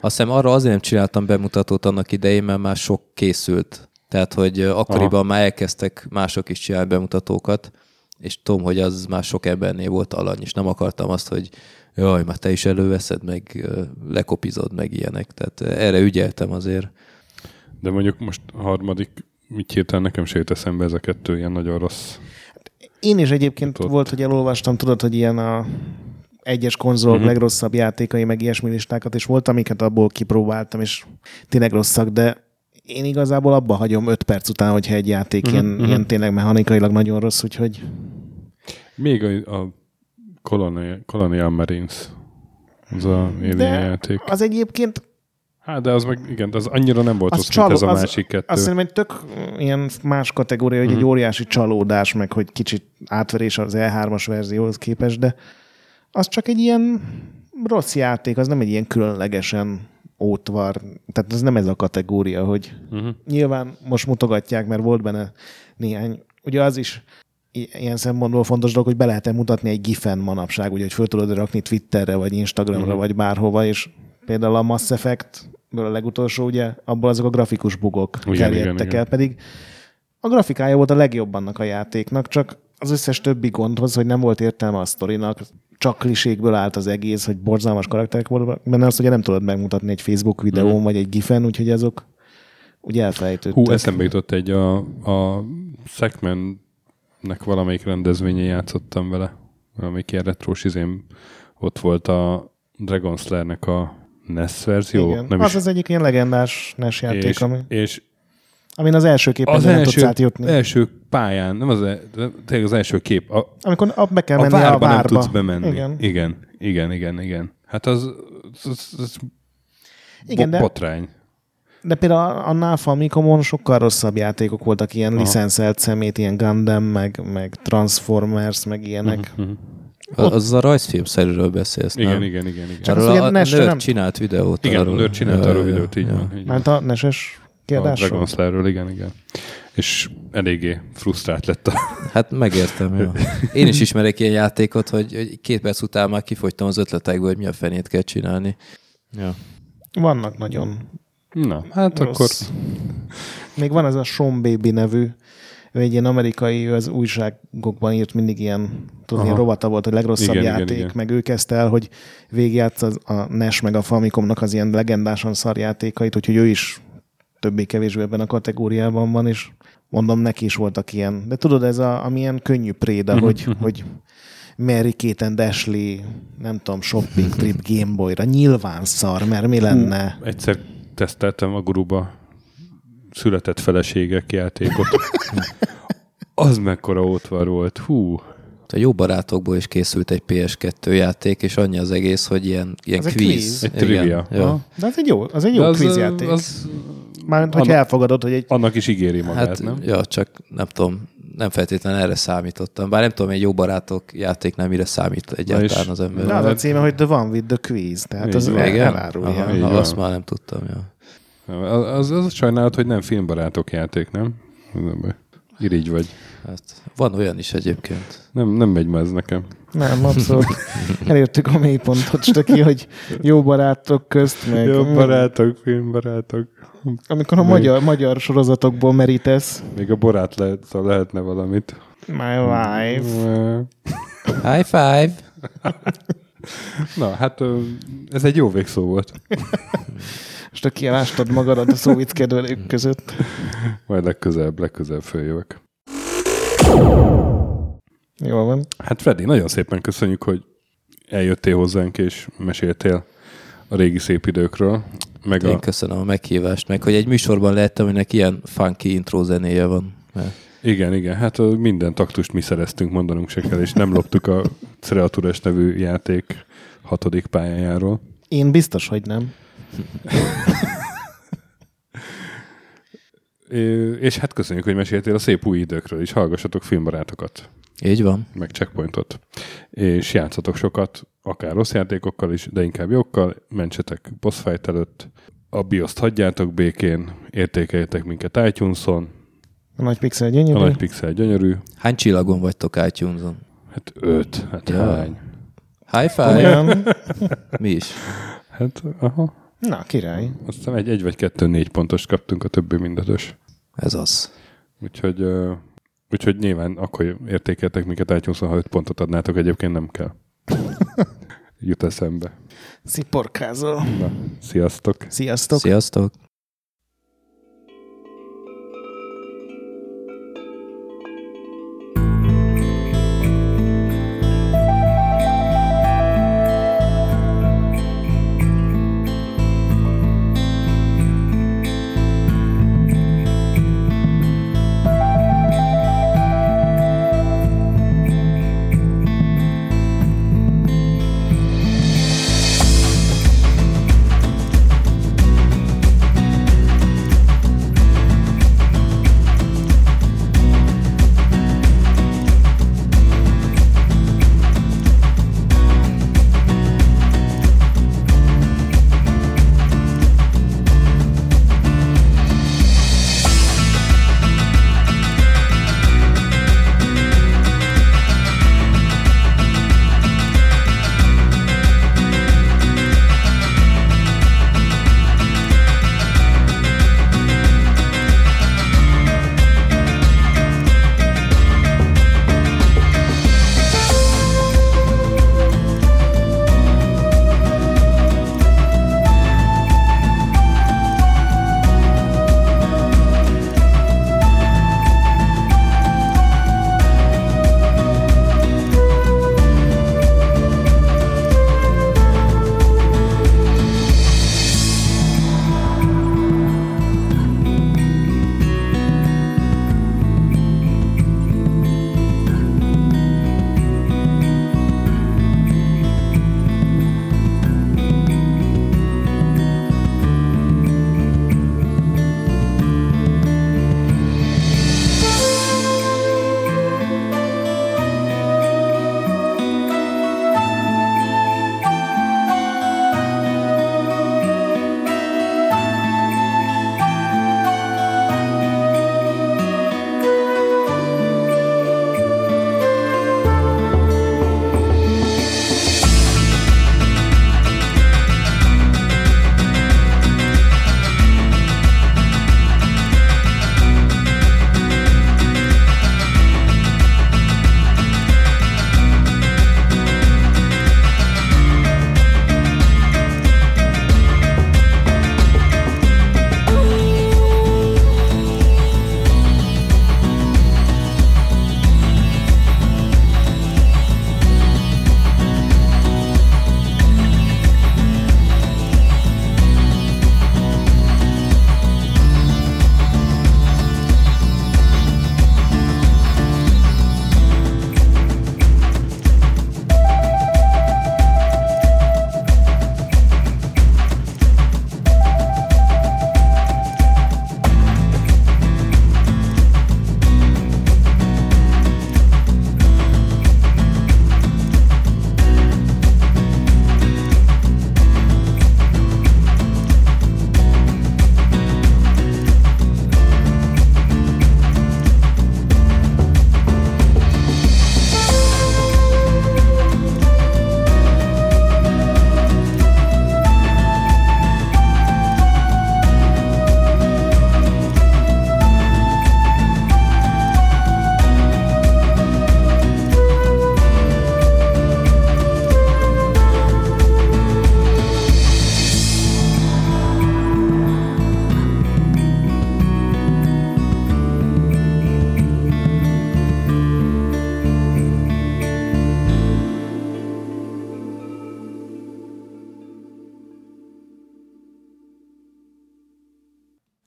Azt 0.01 0.17
hiszem 0.17 0.31
arra 0.31 0.51
azért 0.51 0.71
nem 0.71 0.79
csináltam 0.79 1.25
bemutatót 1.25 1.85
annak 1.85 2.11
idején, 2.11 2.43
mert 2.43 2.59
már 2.59 2.75
sok 2.75 3.01
készült. 3.13 3.89
Tehát, 4.07 4.33
hogy 4.33 4.61
akkoriban 4.61 5.25
már 5.25 5.41
elkezdtek 5.41 6.07
mások 6.09 6.49
is 6.49 6.59
csinálni 6.59 6.87
bemutatókat, 6.87 7.71
és 8.19 8.41
tudom, 8.43 8.63
hogy 8.63 8.79
az 8.79 9.05
már 9.05 9.23
sok 9.23 9.45
embernél 9.45 9.89
volt 9.89 10.13
alany, 10.13 10.41
és 10.41 10.53
nem 10.53 10.67
akartam 10.67 11.09
azt, 11.09 11.27
hogy 11.27 11.49
jaj, 11.95 12.23
már 12.23 12.37
te 12.37 12.51
is 12.51 12.65
előveszed, 12.65 13.23
meg 13.23 13.69
lekopizod, 14.09 14.73
meg 14.73 14.93
ilyenek. 14.93 15.31
Tehát 15.31 15.61
erre 15.77 15.99
ügyeltem 15.99 16.51
azért. 16.51 16.87
De 17.79 17.89
mondjuk 17.89 18.19
most 18.19 18.41
a 18.53 18.61
harmadik, 18.61 19.09
mit 19.47 19.71
hirtelen 19.71 20.03
nekem 20.03 20.23
jut 20.27 20.51
eszembe 20.51 20.83
ez 20.83 20.93
a 20.93 20.99
kettő 20.99 21.37
ilyen 21.37 21.51
nagyon 21.51 21.79
rossz. 21.79 22.17
Én 23.01 23.19
is 23.19 23.31
egyébként 23.31 23.73
Tudod. 23.73 23.91
volt, 23.91 24.09
hogy 24.09 24.21
elolvastam, 24.21 24.77
tudod, 24.77 25.01
hogy 25.01 25.15
ilyen 25.15 25.37
a 25.37 25.65
egyes 26.41 26.77
konzolok 26.77 27.15
Mhm. 27.15 27.23
uh-huh. 27.23 27.33
legrosszabb 27.33 27.73
játékai, 27.73 28.23
meg 28.23 28.41
ilyesmi 28.41 28.69
listákat, 28.69 29.15
és 29.15 29.25
volt, 29.25 29.47
amiket 29.47 29.81
abból 29.81 30.07
kipróbáltam, 30.07 30.81
és 30.81 31.05
tényleg 31.49 31.71
rosszak, 31.71 32.07
de 32.09 32.43
én 32.85 33.05
igazából 33.05 33.53
abba 33.53 33.73
hagyom 33.75 34.07
öt 34.07 34.23
perc 34.23 34.49
után, 34.49 34.71
hogyha 34.71 34.93
egy 34.95 35.07
játék 35.07 35.45
Mhm, 35.45 35.53
uh-huh. 35.55 35.67
ilyen, 35.69 35.79
mhm. 35.79 35.89
ilyen 35.89 36.07
tényleg 36.07 36.33
mechanikailag 36.33 36.91
nagyon 36.91 37.19
rossz, 37.19 37.43
úgyhogy 37.43 37.83
Még 38.95 39.23
a, 39.23 39.55
a 39.61 39.69
Colonial, 40.41 40.99
Colonial 41.05 41.49
Marines, 41.49 42.09
az 42.95 43.05
a 43.05 43.31
játék. 43.57 44.19
az 44.25 44.41
egyébként 44.41 45.01
Hát, 45.61 45.81
de 45.81 45.91
az 45.91 46.03
meg, 46.03 46.19
igen, 46.29 46.49
az 46.53 46.67
annyira 46.67 47.01
nem 47.01 47.17
volt 47.17 47.31
Az 47.31 47.37
rossz, 47.37 47.47
csaló- 47.47 47.71
ez 47.73 47.81
a 47.81 47.89
az- 47.89 47.99
másik 47.99 48.27
kettő. 48.27 48.45
azt 48.47 48.61
szerintem 48.61 48.87
egy 48.87 48.93
tök 48.93 49.19
ilyen 49.57 49.89
más 50.03 50.31
kategória, 50.31 50.79
hogy 50.79 50.87
Mhm. 50.89 50.97
egy 50.97 51.03
óriási 51.03 51.45
csalódás, 51.45 52.13
meg 52.13 52.31
hogy 52.33 52.51
kicsit 52.51 52.83
átverés 53.05 53.57
az 53.57 53.73
E3-as 53.75 54.25
verzióhoz 54.27 54.77
képest, 54.77 55.19
de 55.19 55.35
az 56.11 56.27
csak 56.27 56.47
egy 56.47 56.59
ilyen 56.59 57.01
rossz 57.63 57.95
játék, 57.95 58.37
az 58.37 58.47
nem 58.47 58.59
egy 58.59 58.69
ilyen 58.69 58.87
különlegesen 58.87 59.79
ótvar, 60.19 60.75
tehát 61.11 61.33
ez 61.33 61.41
nem 61.41 61.57
ez 61.57 61.67
a 61.67 61.75
kategória, 61.75 62.43
hogy 62.45 62.73
Uh-huh. 62.91 63.09
nyilván 63.27 63.77
most 63.87 64.07
mutogatják, 64.07 64.67
mert 64.67 64.81
volt 64.81 65.01
benne 65.01 65.31
néhány, 65.77 66.19
ugye 66.43 66.63
az 66.63 66.77
is 66.77 67.03
ilyen 67.51 67.97
szempontból 67.97 68.43
fontos 68.43 68.71
dolog, 68.71 68.87
hogy 68.87 68.97
be 68.97 69.05
lehet 69.05 69.33
mutatni 69.33 69.69
egy 69.69 69.81
gifen 69.81 70.17
manapság, 70.17 70.71
ugye, 70.71 70.83
hogy 70.83 70.93
föl 70.93 71.07
tudod 71.07 71.33
rakni 71.35 71.61
Twitterre, 71.61 72.15
vagy 72.15 72.33
Instagramra, 72.33 72.87
Mhm. 72.87 72.97
vagy 72.97 73.15
bárhova, 73.15 73.65
és 73.65 73.89
például 74.25 74.55
a 74.55 74.61
Mass 74.61 74.91
Effect 74.91 75.49
a 75.75 75.81
legutolsó, 75.81 76.45
ugye, 76.45 76.73
abból 76.85 77.09
azok 77.09 77.25
a 77.25 77.29
grafikus 77.29 77.75
bugok 77.75 78.17
Igen, 78.25 78.35
terjedtek 78.37 78.73
igen, 78.73 78.85
igen. 78.85 78.99
el, 78.99 79.05
pedig 79.05 79.35
a 80.19 80.27
grafikája 80.27 80.75
volt 80.75 80.91
a 80.91 80.95
legjobb 80.95 81.33
annak 81.33 81.59
a 81.59 81.63
játéknak, 81.63 82.27
csak 82.27 82.57
az 82.77 82.91
összes 82.91 83.21
többi 83.21 83.49
gondhoz, 83.49 83.93
hogy 83.95 84.05
nem 84.05 84.19
volt 84.19 84.41
értelme 84.41 84.77
a 84.77 84.85
sztorinak, 84.85 85.39
csak 85.77 85.97
klisékből 85.97 86.53
állt 86.53 86.75
az 86.75 86.87
egész, 86.87 87.25
hogy 87.25 87.37
borzalmas 87.37 87.87
karakterek 87.87 88.27
voltak 88.27 88.61
benne, 88.63 88.85
azt 88.85 88.99
ugye 88.99 89.09
nem 89.09 89.21
tudod 89.21 89.43
megmutatni 89.43 89.91
egy 89.91 90.01
Facebook 90.01 90.41
videón, 90.41 90.73
Mhm. 90.75 90.83
vagy 90.83 90.95
egy 90.95 91.09
gifen, 91.09 91.45
úgyhogy 91.45 91.69
azok 91.69 92.05
ugye 92.81 93.03
elfelejtődtek. 93.03 93.53
Hú, 93.65 93.71
eszembe 93.71 94.03
jutott 94.03 94.31
egy 94.31 94.49
a, 94.49 94.75
a 95.05 95.43
Sackman-nek 95.85 97.43
valamelyik 97.43 97.83
rendezvényen 97.83 98.45
játszottam 98.45 99.09
vele. 99.09 99.35
Valamelyik 99.77 100.11
ilyen 100.11 100.23
retrós 100.23 100.63
izém. 100.63 101.05
Ott 101.59 101.79
volt 101.79 102.07
a 102.07 102.51
Dragon 102.77 103.17
Slayer-nek 103.17 103.67
a 103.67 103.95
NES 104.33 104.63
verzió. 104.65 105.09
Igen. 105.11 105.25
Nem 105.29 105.39
az 105.39 105.49
is. 105.49 105.55
az 105.55 105.67
egyik 105.67 105.89
ilyen 105.89 106.01
legendás 106.01 106.73
NES 106.77 107.01
játék, 107.01 107.23
és, 107.23 107.41
ami, 107.41 107.57
és 107.67 108.01
amin 108.75 108.93
az 108.93 109.03
első 109.03 109.31
képen 109.31 109.53
az 109.53 109.63
nem 109.63 109.83
tudsz 109.83 109.95
első, 109.95 110.07
átjutni. 110.07 110.47
első 110.47 110.89
pályán, 111.09 111.55
nem 111.55 111.69
az, 111.69 111.81
e- 111.81 112.01
tényleg 112.45 112.65
az 112.65 112.73
első 112.73 112.99
kép, 112.99 113.31
a, 113.31 113.55
Amikor 113.61 113.91
ab 113.95 114.13
be 114.13 114.21
kell 114.21 114.37
a 114.37 114.41
menni 114.41 114.51
várba, 114.53 114.75
a 114.75 114.79
várba. 114.79 114.93
nem 114.93 115.03
tudsz 115.21 115.27
bemenni. 115.33 115.67
Igen. 115.67 115.95
igen, 115.99 116.35
igen, 116.57 116.91
igen. 116.91 117.21
igen. 117.21 117.51
Hát 117.65 117.85
az, 117.85 118.09
az, 118.63 118.89
az, 118.97 119.15
Igen, 120.27 120.49
bo- 120.49 120.51
de- 120.51 120.59
botrány. 120.59 121.09
De 121.83 121.95
például 121.95 122.41
annál 122.41 122.77
Famicomon 122.77 123.41
sokkal 123.41 123.77
rosszabb 123.77 124.17
játékok 124.17 124.63
voltak, 124.63 124.93
ilyen 124.93 125.11
Aha. 125.13 125.21
licenszelt 125.21 125.79
szemét, 125.79 126.17
ilyen 126.17 126.37
Gundam, 126.37 126.83
meg, 126.83 127.19
meg 127.33 127.55
Transformers, 127.63 128.65
meg 128.65 128.87
ilyenek. 128.87 129.31
Mhm. 129.35 129.49
Az, 130.15 130.33
az 130.33 130.53
a 130.53 130.59
rajzfilmszerűről 130.59 131.49
beszélsz, 131.49 131.95
Igen, 131.95 132.11
nem? 132.11 132.21
igen, 132.21 132.47
igen, 132.47 132.69
igen. 132.69 132.81
Csak 132.81 132.97
Arról 132.97 133.09
a, 133.21 133.23
a 133.23 133.29
nerd 133.29 133.57
nem- 133.57 133.77
csinált 133.77 134.17
videót. 134.17 134.65
Igen, 134.65 134.79
arról. 134.79 134.93
a 134.93 134.97
nerd 134.97 135.11
csinált 135.11 135.43
Ja, 135.43 135.49
arról 135.49 135.63
videót, 135.63 135.95
így 135.95 136.07
ja. 136.07 136.13
van. 136.13 136.37
Így. 136.37 136.45
Mert 136.45 136.67
a 136.67 136.79
NES-es 136.79 137.39
A 137.43 137.49
kiadásról. 137.65 138.07
Dragon 138.09 138.25
Slayer-ről, 138.27 138.67
igen, 138.67 138.89
igen. 138.89 139.11
És 139.73 140.09
eléggé 140.31 140.79
frusztrált 140.93 141.45
lett 141.45 141.67
a... 141.67 141.73
Hát 142.13 142.31
megértem, 142.31 142.95
jó. 142.97 143.11
Én 143.53 143.67
is 143.67 143.79
ismerek 143.79 144.19
ilyen 144.19 144.31
játékot, 144.33 144.89
hogy, 144.89 145.13
hogy 145.13 145.39
két 145.41 145.61
perc 145.61 145.81
után 145.81 146.09
már 146.09 146.23
kifogytam 146.23 146.67
az 146.67 146.77
ötletekből, 146.77 147.27
hogy 147.27 147.37
mi 147.37 147.45
a 147.45 147.53
fenét 147.53 147.87
kell 147.87 148.01
csinálni. 148.01 148.55
Ja. 149.17 149.35
Vannak 149.93 150.37
nagyon 150.37 150.77
Na, 151.31 151.65
hát 151.71 151.99
rossz. 151.99 152.13
akkor 152.15 152.27
Még 153.55 153.71
van 153.71 153.85
ez 153.85 153.95
a 153.95 154.03
Sean 154.03 154.41
Baby 154.41 154.71
nevű, 154.71 155.07
ő 155.71 155.79
egy 155.79 155.91
ilyen 155.91 156.05
amerikai, 156.05 156.67
ő 156.67 156.73
az 156.73 156.87
újságokban 156.87 157.93
írt 157.93 158.13
mindig 158.13 158.39
ilyen, 158.39 158.85
tudod, 159.05 159.23
ilyen 159.23 159.35
rovata 159.35 159.69
volt, 159.69 159.83
hogy 159.83 159.93
legrosszabb 159.93 160.35
Igen, 160.35 160.43
játék, 160.45 160.69
igen, 160.69 160.77
igen. 160.77 160.91
meg 160.93 161.09
ő 161.09 161.21
kezdte 161.21 161.55
el, 161.55 161.69
hogy 161.69 161.89
végigjátsz 162.29 162.81
az, 162.81 162.99
a 163.05 163.33
NES 163.33 163.61
meg 163.61 163.75
a 163.75 163.81
Famicomnak 163.81 164.41
az 164.41 164.53
ilyen 164.53 164.69
legendásan 164.69 165.33
szar 165.33 165.57
játékait, 165.57 166.15
úgyhogy 166.15 166.35
ő 166.35 166.47
is 166.47 166.81
többé-kevésbé 167.39 168.01
ebben 168.01 168.19
a 168.19 168.25
kategóriában 168.25 169.11
van, 169.11 169.27
és 169.27 169.49
mondom, 169.89 170.19
neki 170.19 170.45
is 170.45 170.55
voltak 170.55 170.93
ilyen. 170.93 171.23
De 171.27 171.35
tudod, 171.35 171.63
ez 171.63 171.77
a, 171.77 172.05
amilyen 172.05 172.39
könnyű 172.43 172.71
préda, 172.71 173.19
hogy, 173.19 173.43
hogy 173.61 173.83
Mary 174.57 174.93
Kate 174.97 175.25
and 175.25 175.39
Ashley, 175.39 175.99
nem 176.41 176.57
tudom, 176.63 176.81
shopping 176.81 177.29
trip 177.29 177.67
Gameboy-ra, 177.69 178.23
nyilván 178.23 178.85
szar, 178.85 179.23
mert 179.23 179.47
mi 179.47 179.59
lenne? 179.59 180.17
Egyszer 180.23 180.57
teszteltem 180.95 181.55
a 181.55 181.61
guruba 181.61 182.11
született 183.11 183.59
feleségek 183.59 184.31
játékot. 184.31 184.87
Az 186.35 186.57
mekkora 186.57 187.01
ótvar 187.05 187.47
volt. 187.47 187.77
Hú. 187.77 188.19
A 188.73 188.77
jó 188.77 188.91
barátokból 188.93 189.55
is 189.55 189.67
készült 189.67 190.11
egy 190.11 190.23
PS2 190.27 190.95
játék, 190.95 191.41
és 191.41 191.57
annyi 191.57 191.79
az 191.79 191.91
egész, 191.91 192.25
hogy 192.25 192.45
ilyen, 192.45 192.75
ilyen 192.83 192.99
Ez 192.99 193.05
egy 193.05 193.15
quiz. 193.15 193.27
quiz. 193.29 193.63
Egy 193.63 193.71
trivia. 193.71 194.27
Ja. 194.31 194.59
De 194.75 194.85
az 194.85 194.93
egy 194.97 195.07
jó, 195.07 195.25
az 195.33 195.45
egy 195.45 195.55
jó 195.55 195.63
az, 195.63 195.77
quizjáték. 195.77 196.27
Az, 196.29 196.39
az, 196.39 196.69
Mármint, 197.25 197.53
hogy 197.53 197.61
annak- 197.61 197.75
elfogadod, 197.75 198.23
hogy 198.23 198.33
egy 198.33 198.45
annak 198.47 198.75
is 198.75 198.87
ígéri 198.87 199.21
magát, 199.21 199.47
Hát, 199.47 199.61
nem? 199.63 199.77
ja, 199.81 200.05
csak 200.05 200.27
nem 200.47 200.65
tudom, 200.65 201.01
nem 201.37 201.49
feltétlenül 201.49 201.99
erre 201.99 202.15
számítottam. 202.15 202.89
Bár 202.89 203.01
nem 203.01 203.09
tudom, 203.09 203.31
egy 203.31 203.41
jó 203.41 203.53
barátok 203.53 204.03
játék 204.13 204.55
nem 204.55 204.69
mire 204.69 204.85
számít 204.85 205.31
egyáltalán 205.31 205.87
az 205.87 205.99
ember. 205.99 206.25
De 206.25 206.33
az 206.33 206.45
a 206.45 206.53
címe, 206.53 206.79
hogy 206.79 206.95
The 206.95 207.05
One 207.05 207.29
with 207.29 207.45
the 207.45 207.57
Quiz, 207.67 208.03
tehát 208.07 208.27
Így 208.27 208.35
az 208.35 208.49
van. 208.49 208.57
elárulja. 208.59 209.29
Aha, 209.29 209.53
Így 209.53 209.59
na, 209.61 209.67
van. 209.67 209.77
azt 209.77 209.95
már 209.95 210.09
nem 210.11 210.23
tudtam, 210.23 210.59
ja. 210.67 210.90
Az, 211.51 212.11
az, 212.11 212.25
az 212.25 212.33
sajnálat, 212.33 212.75
hogy 212.75 212.85
nem 212.85 213.01
filmbarátok 213.01 213.71
játék, 213.71 214.11
nem? 214.11 214.33
Irigy 215.59 215.89
vagy. 215.89 216.05
Hát, 216.47 216.61
van 216.95 217.13
olyan 217.13 217.37
is 217.37 217.53
egyébként. 217.53 218.29
Nem, 218.31 218.49
nem 218.49 218.69
megy 218.69 218.87
már 218.87 219.01
ez 219.01 219.11
nekem. 219.11 219.43
Nem, 219.71 220.05
abszolút. 220.05 220.45
Elértük 221.07 221.47
a 221.47 221.57
mélypontot, 221.59 222.23
Stöki, 222.23 222.59
hogy 222.69 222.87
jó 223.21 223.43
barátok 223.43 224.07
közt, 224.07 224.51
meg 224.51 224.65
Jó 224.67 224.83
barátok, 224.83 225.57
filmbarátok. 225.63 226.47
amikor 227.07 227.37
a 227.37 227.41
Még- 227.41 227.49
magyar, 227.51 227.81
magyar 227.83 228.19
sorozatokból 228.19 228.93
merítesz. 228.93 229.63
Még 229.77 229.91
a 229.91 229.95
borát 229.95 230.35
lehet, 230.35 230.63
szóval 230.65 230.87
lehetne 230.91 231.19
valamit. 231.19 231.75
My 232.07 232.37
wife. 232.37 233.63
High 234.43 234.63
five! 234.65 235.11
Na, 236.95 237.09
hát 237.13 237.41
ez 238.11 238.23
egy 238.23 238.35
jó 238.35 238.49
végszó 238.51 238.85
volt. 238.85 239.11
Stöki, 240.53 240.87
elástad 240.87 241.31
magadat 241.31 241.71
a 241.71 241.75
szóvic 241.75 242.11
kedvelők 242.11 242.67
között. 242.67 243.13
Majd 243.87 244.03
legközelebb, 244.03 244.59
legközelebb 244.59 245.03
följövök. 245.03 245.59
Jól 248.17 248.45
van. 248.45 248.65
Hát 248.77 249.01
Freddy, 249.01 249.25
nagyon 249.25 249.47
szépen 249.47 249.81
köszönjük, 249.81 250.23
hogy 250.23 250.43
eljöttél 251.09 251.55
hozzánk 251.55 251.97
és 251.97 252.27
meséltél 252.37 253.05
a 253.67 253.75
régi 253.75 253.99
szép 253.99 254.25
időkről. 254.25 254.83
Meg 255.25 255.43
Én 255.43 255.55
a, 255.55 255.59
köszönöm 255.59 255.97
a 255.97 256.03
meghívást, 256.03 256.67
meg 256.67 256.83
hogy 256.83 256.93
egy 256.93 257.07
műsorban 257.07 257.53
lehettem, 257.53 257.85
aminek 257.85 258.13
ilyen 258.13 258.41
funky 258.43 258.93
intro 258.93 259.23
zenéje 259.23 259.65
van. 259.65 259.93
Mert 260.13 260.33
igen, 260.61 260.93
igen, 260.93 261.15
hát 261.15 261.37
minden 261.37 261.93
taktust 261.95 262.33
mi 262.33 262.41
szereztünk, 262.41 262.91
mondanunk 262.91 263.29
se 263.29 263.41
kell, 263.41 263.61
és 263.61 263.73
nem 263.73 263.93
loptuk 263.93 264.27
a 264.27 264.41
Creatures 264.79 265.39
nevű 265.39 265.77
játék 265.77 266.45
hatodik 266.81 267.25
pályájáról. 267.25 268.01
Én 268.27 268.51
biztos, 268.51 268.87
hogy 268.87 269.05
nem. 269.05 269.33
És 273.99 274.17
hát 274.17 274.33
köszönjük, 274.33 274.65
hogy 274.65 274.75
meséltél 274.75 275.15
a 275.15 275.19
szép 275.19 275.45
új 275.45 275.59
időkről 275.59 276.01
is. 276.01 276.11
Hallgassatok 276.11 276.63
filmbarátokat, 276.63 277.49
így 277.83 278.03
van. 278.03 278.27
meg 278.33 278.49
checkpointot. 278.49 279.19
És 279.69 280.13
játszatok 280.13 280.55
sokat, 280.55 281.07
akár 281.21 281.53
rossz 281.53 281.73
játékokkal 281.73 282.33
is, 282.33 282.47
de 282.51 282.63
inkább 282.63 282.91
jókkal. 282.91 283.35
Mentsetek 283.49 284.11
boss 284.19 284.39
fight 284.41 284.67
előtt. 284.67 285.07
A 285.49 285.61
bioszt 285.61 285.99
hagyjátok 285.99 286.53
békén, 286.53 287.11
értékeljetek 287.29 288.03
minket 288.03 288.39
iTunes-on. 288.47 289.07
A 289.77 289.81
nagy 289.81 289.97
pixel 289.99 290.27
A 290.27 290.31
gyönyörű. 290.31 290.59
nagy 290.59 290.77
pixel 290.77 291.11
gyönyörű. 291.13 291.55
Hány 291.75 291.95
csillagon 291.95 292.39
vagytok 292.39 292.75
iTunes-on? 292.87 293.37
Hát 293.73 293.91
öt. 293.95 294.45
Hát 294.51 294.69
Ja. 294.69 294.95
hány? 294.95 295.17
High 295.91 296.09
five! 296.11 296.75
Mi 297.59 297.69
is? 297.69 297.91
Hát, 298.49 298.83
aha. 298.99 299.33
Na, 299.61 299.83
király. 299.83 300.31
Azt 300.45 300.57
hiszem 300.57 300.73
egy, 300.73 300.89
egy 300.89 301.03
vagy 301.03 301.15
kettő 301.15 301.47
négy 301.47 301.69
pontos 301.69 302.05
kaptunk, 302.05 302.43
a 302.43 302.47
többi 302.47 302.77
mindötös. 302.77 303.35
Ez 303.75 303.93
az. 303.93 304.31
Úgyhogy, 304.79 305.25
úgyhogy 306.11 306.37
nyilván 306.37 306.77
akkor 306.77 307.17
értékeltek 307.27 307.85
minket 307.85 308.11
iTunes-on, 308.11 308.49
ha 308.49 308.55
öt 308.55 308.67
pontot 308.67 308.99
adnátok, 308.99 309.37
egyébként 309.37 309.73
nem 309.73 309.87
kell. 309.87 310.11
Jut 311.59 311.83
eszembe. 311.83 312.37
Sziporkázol. 312.83 313.83
Na, 313.83 314.11
sziasztok! 314.39 314.95
Sziasztok. 315.07 315.59
Sziasztok! 315.59 316.11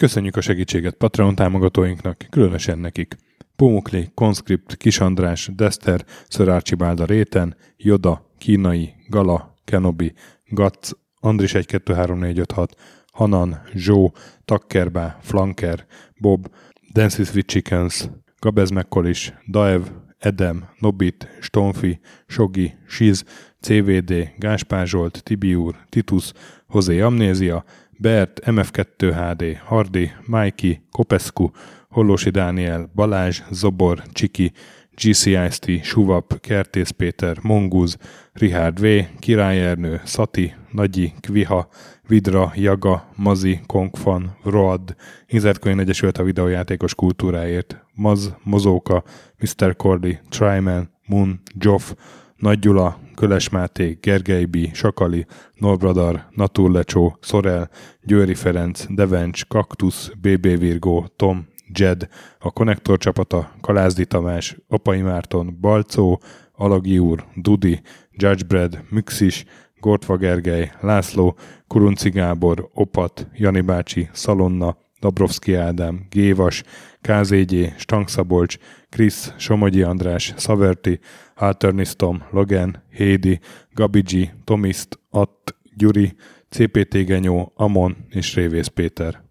Köszönjük 0.04 0.36
a 0.36 0.40
segítséget 0.40 0.94
Patreon 0.94 1.34
támogatóinknak, 1.34 2.26
különösen 2.30 2.78
nekik. 2.78 3.16
Pumukli, 3.56 4.10
Conscript, 4.14 4.76
Kis 4.76 5.00
András, 5.00 5.50
Dester, 5.56 6.04
Ször 6.28 6.48
Archibald 6.48 7.06
Réten, 7.06 7.56
Joda, 7.76 8.30
Kínai, 8.38 8.94
Gala, 9.08 9.54
Kenobi, 9.64 10.12
Gatz, 10.44 10.96
Andris 11.20 11.50
123456, 11.54 12.76
Hanan, 13.12 13.62
Zsó, 13.74 14.12
Takkerbá, 14.44 15.18
Flanker, 15.22 15.86
Bob, 16.20 16.50
Dances 16.92 17.34
with 17.34 17.46
Chickens, 17.46 18.10
Gabez 18.38 18.70
Mekkolis, 18.70 19.34
Daev, 19.50 19.82
Edem, 20.18 20.68
Nobit, 20.78 21.28
Stonfi, 21.40 22.00
Sogi, 22.26 22.74
Siz, 22.86 23.24
CVD, 23.60 24.32
Gáspár 24.38 24.86
Zsolt, 24.86 25.22
Titus, 25.88 26.32
Hozé 26.66 27.00
Amnézia, 27.00 27.64
Bert, 27.98 28.40
MF2HD, 28.44 29.56
Hardi, 29.64 30.12
Mikey, 30.26 30.80
Kopescu, 30.90 31.50
Hollósi 31.88 32.30
Dániel, 32.30 32.90
Balázs, 32.94 33.42
Zobor, 33.50 34.02
Csiki, 34.12 34.52
GCIST, 34.94 35.82
Suvap, 35.82 36.40
Kertész 36.40 36.90
Péter, 36.90 37.36
Monguz, 37.42 37.96
Richard 38.32 38.80
V, 38.80 38.86
Király 39.18 39.66
Ernő, 39.66 40.00
Szati, 40.04 40.54
Nagyi, 40.72 41.12
Kviha, 41.20 41.68
Vidra, 42.06 42.52
Jaga, 42.54 43.08
Mazi, 43.16 43.60
Kongfan, 43.66 44.36
Road, 44.42 44.96
Inzertkönyv 45.26 45.78
Egyesült 45.78 46.18
a 46.18 46.22
videójátékos 46.22 46.94
kultúráért, 46.94 47.84
Maz, 47.94 48.34
Mozóka, 48.42 49.02
Mr. 49.38 49.76
Cordy, 49.76 50.18
Tryman, 50.28 50.90
Moon, 51.06 51.40
Joff, 51.58 51.92
Nagy 52.36 52.58
Gyula, 52.58 52.98
Köles 53.14 53.48
Máté, 53.48 53.98
Gergely 54.00 54.44
B., 54.44 54.56
Sakali, 54.72 55.26
Norbradar, 55.54 56.26
Naturlecsó, 56.30 57.18
Szorel, 57.20 57.70
Győri 58.02 58.34
Ferenc, 58.34 58.84
Devencs, 58.88 59.46
Kaktusz, 59.46 60.10
BB 60.20 60.58
Virgó, 60.58 61.06
Tom, 61.16 61.46
Jed, 61.74 62.08
a 62.38 62.50
Konnektor 62.50 62.98
csapata, 62.98 63.50
Kalázdi 63.60 64.06
Tamás, 64.06 64.56
Apai 64.68 65.00
Márton, 65.00 65.56
Balcó, 65.60 66.20
Alagi 66.52 66.98
úr, 66.98 67.24
Dudi, 67.34 67.80
Judgebred, 68.10 68.84
Müxis, 68.90 69.44
Gortva 69.80 70.16
Gergely, 70.16 70.72
László, 70.80 71.36
Kurunci 71.66 72.10
Gábor, 72.10 72.70
Opat, 72.74 73.28
Jani 73.34 73.60
bácsi, 73.60 74.08
Szalonna, 74.12 74.76
Dabrowski 75.00 75.54
Ádám, 75.54 76.06
Gévas, 76.10 76.62
KZG, 77.00 77.74
Stangszabolcs, 77.76 78.56
Krisz, 78.88 79.32
Somogyi 79.36 79.82
András, 79.82 80.34
Szaverti, 80.36 81.00
Alternisztom, 81.34 82.22
Logan, 82.30 82.82
Hédi, 82.90 83.40
Gabigi, 83.72 84.30
Tomiszt, 84.44 84.98
Att, 85.10 85.54
Gyuri, 85.76 86.16
CPT 86.48 86.94
Genyó, 87.06 87.52
Amon 87.56 87.96
és 88.10 88.34
Révész 88.34 88.66
Péter. 88.66 89.23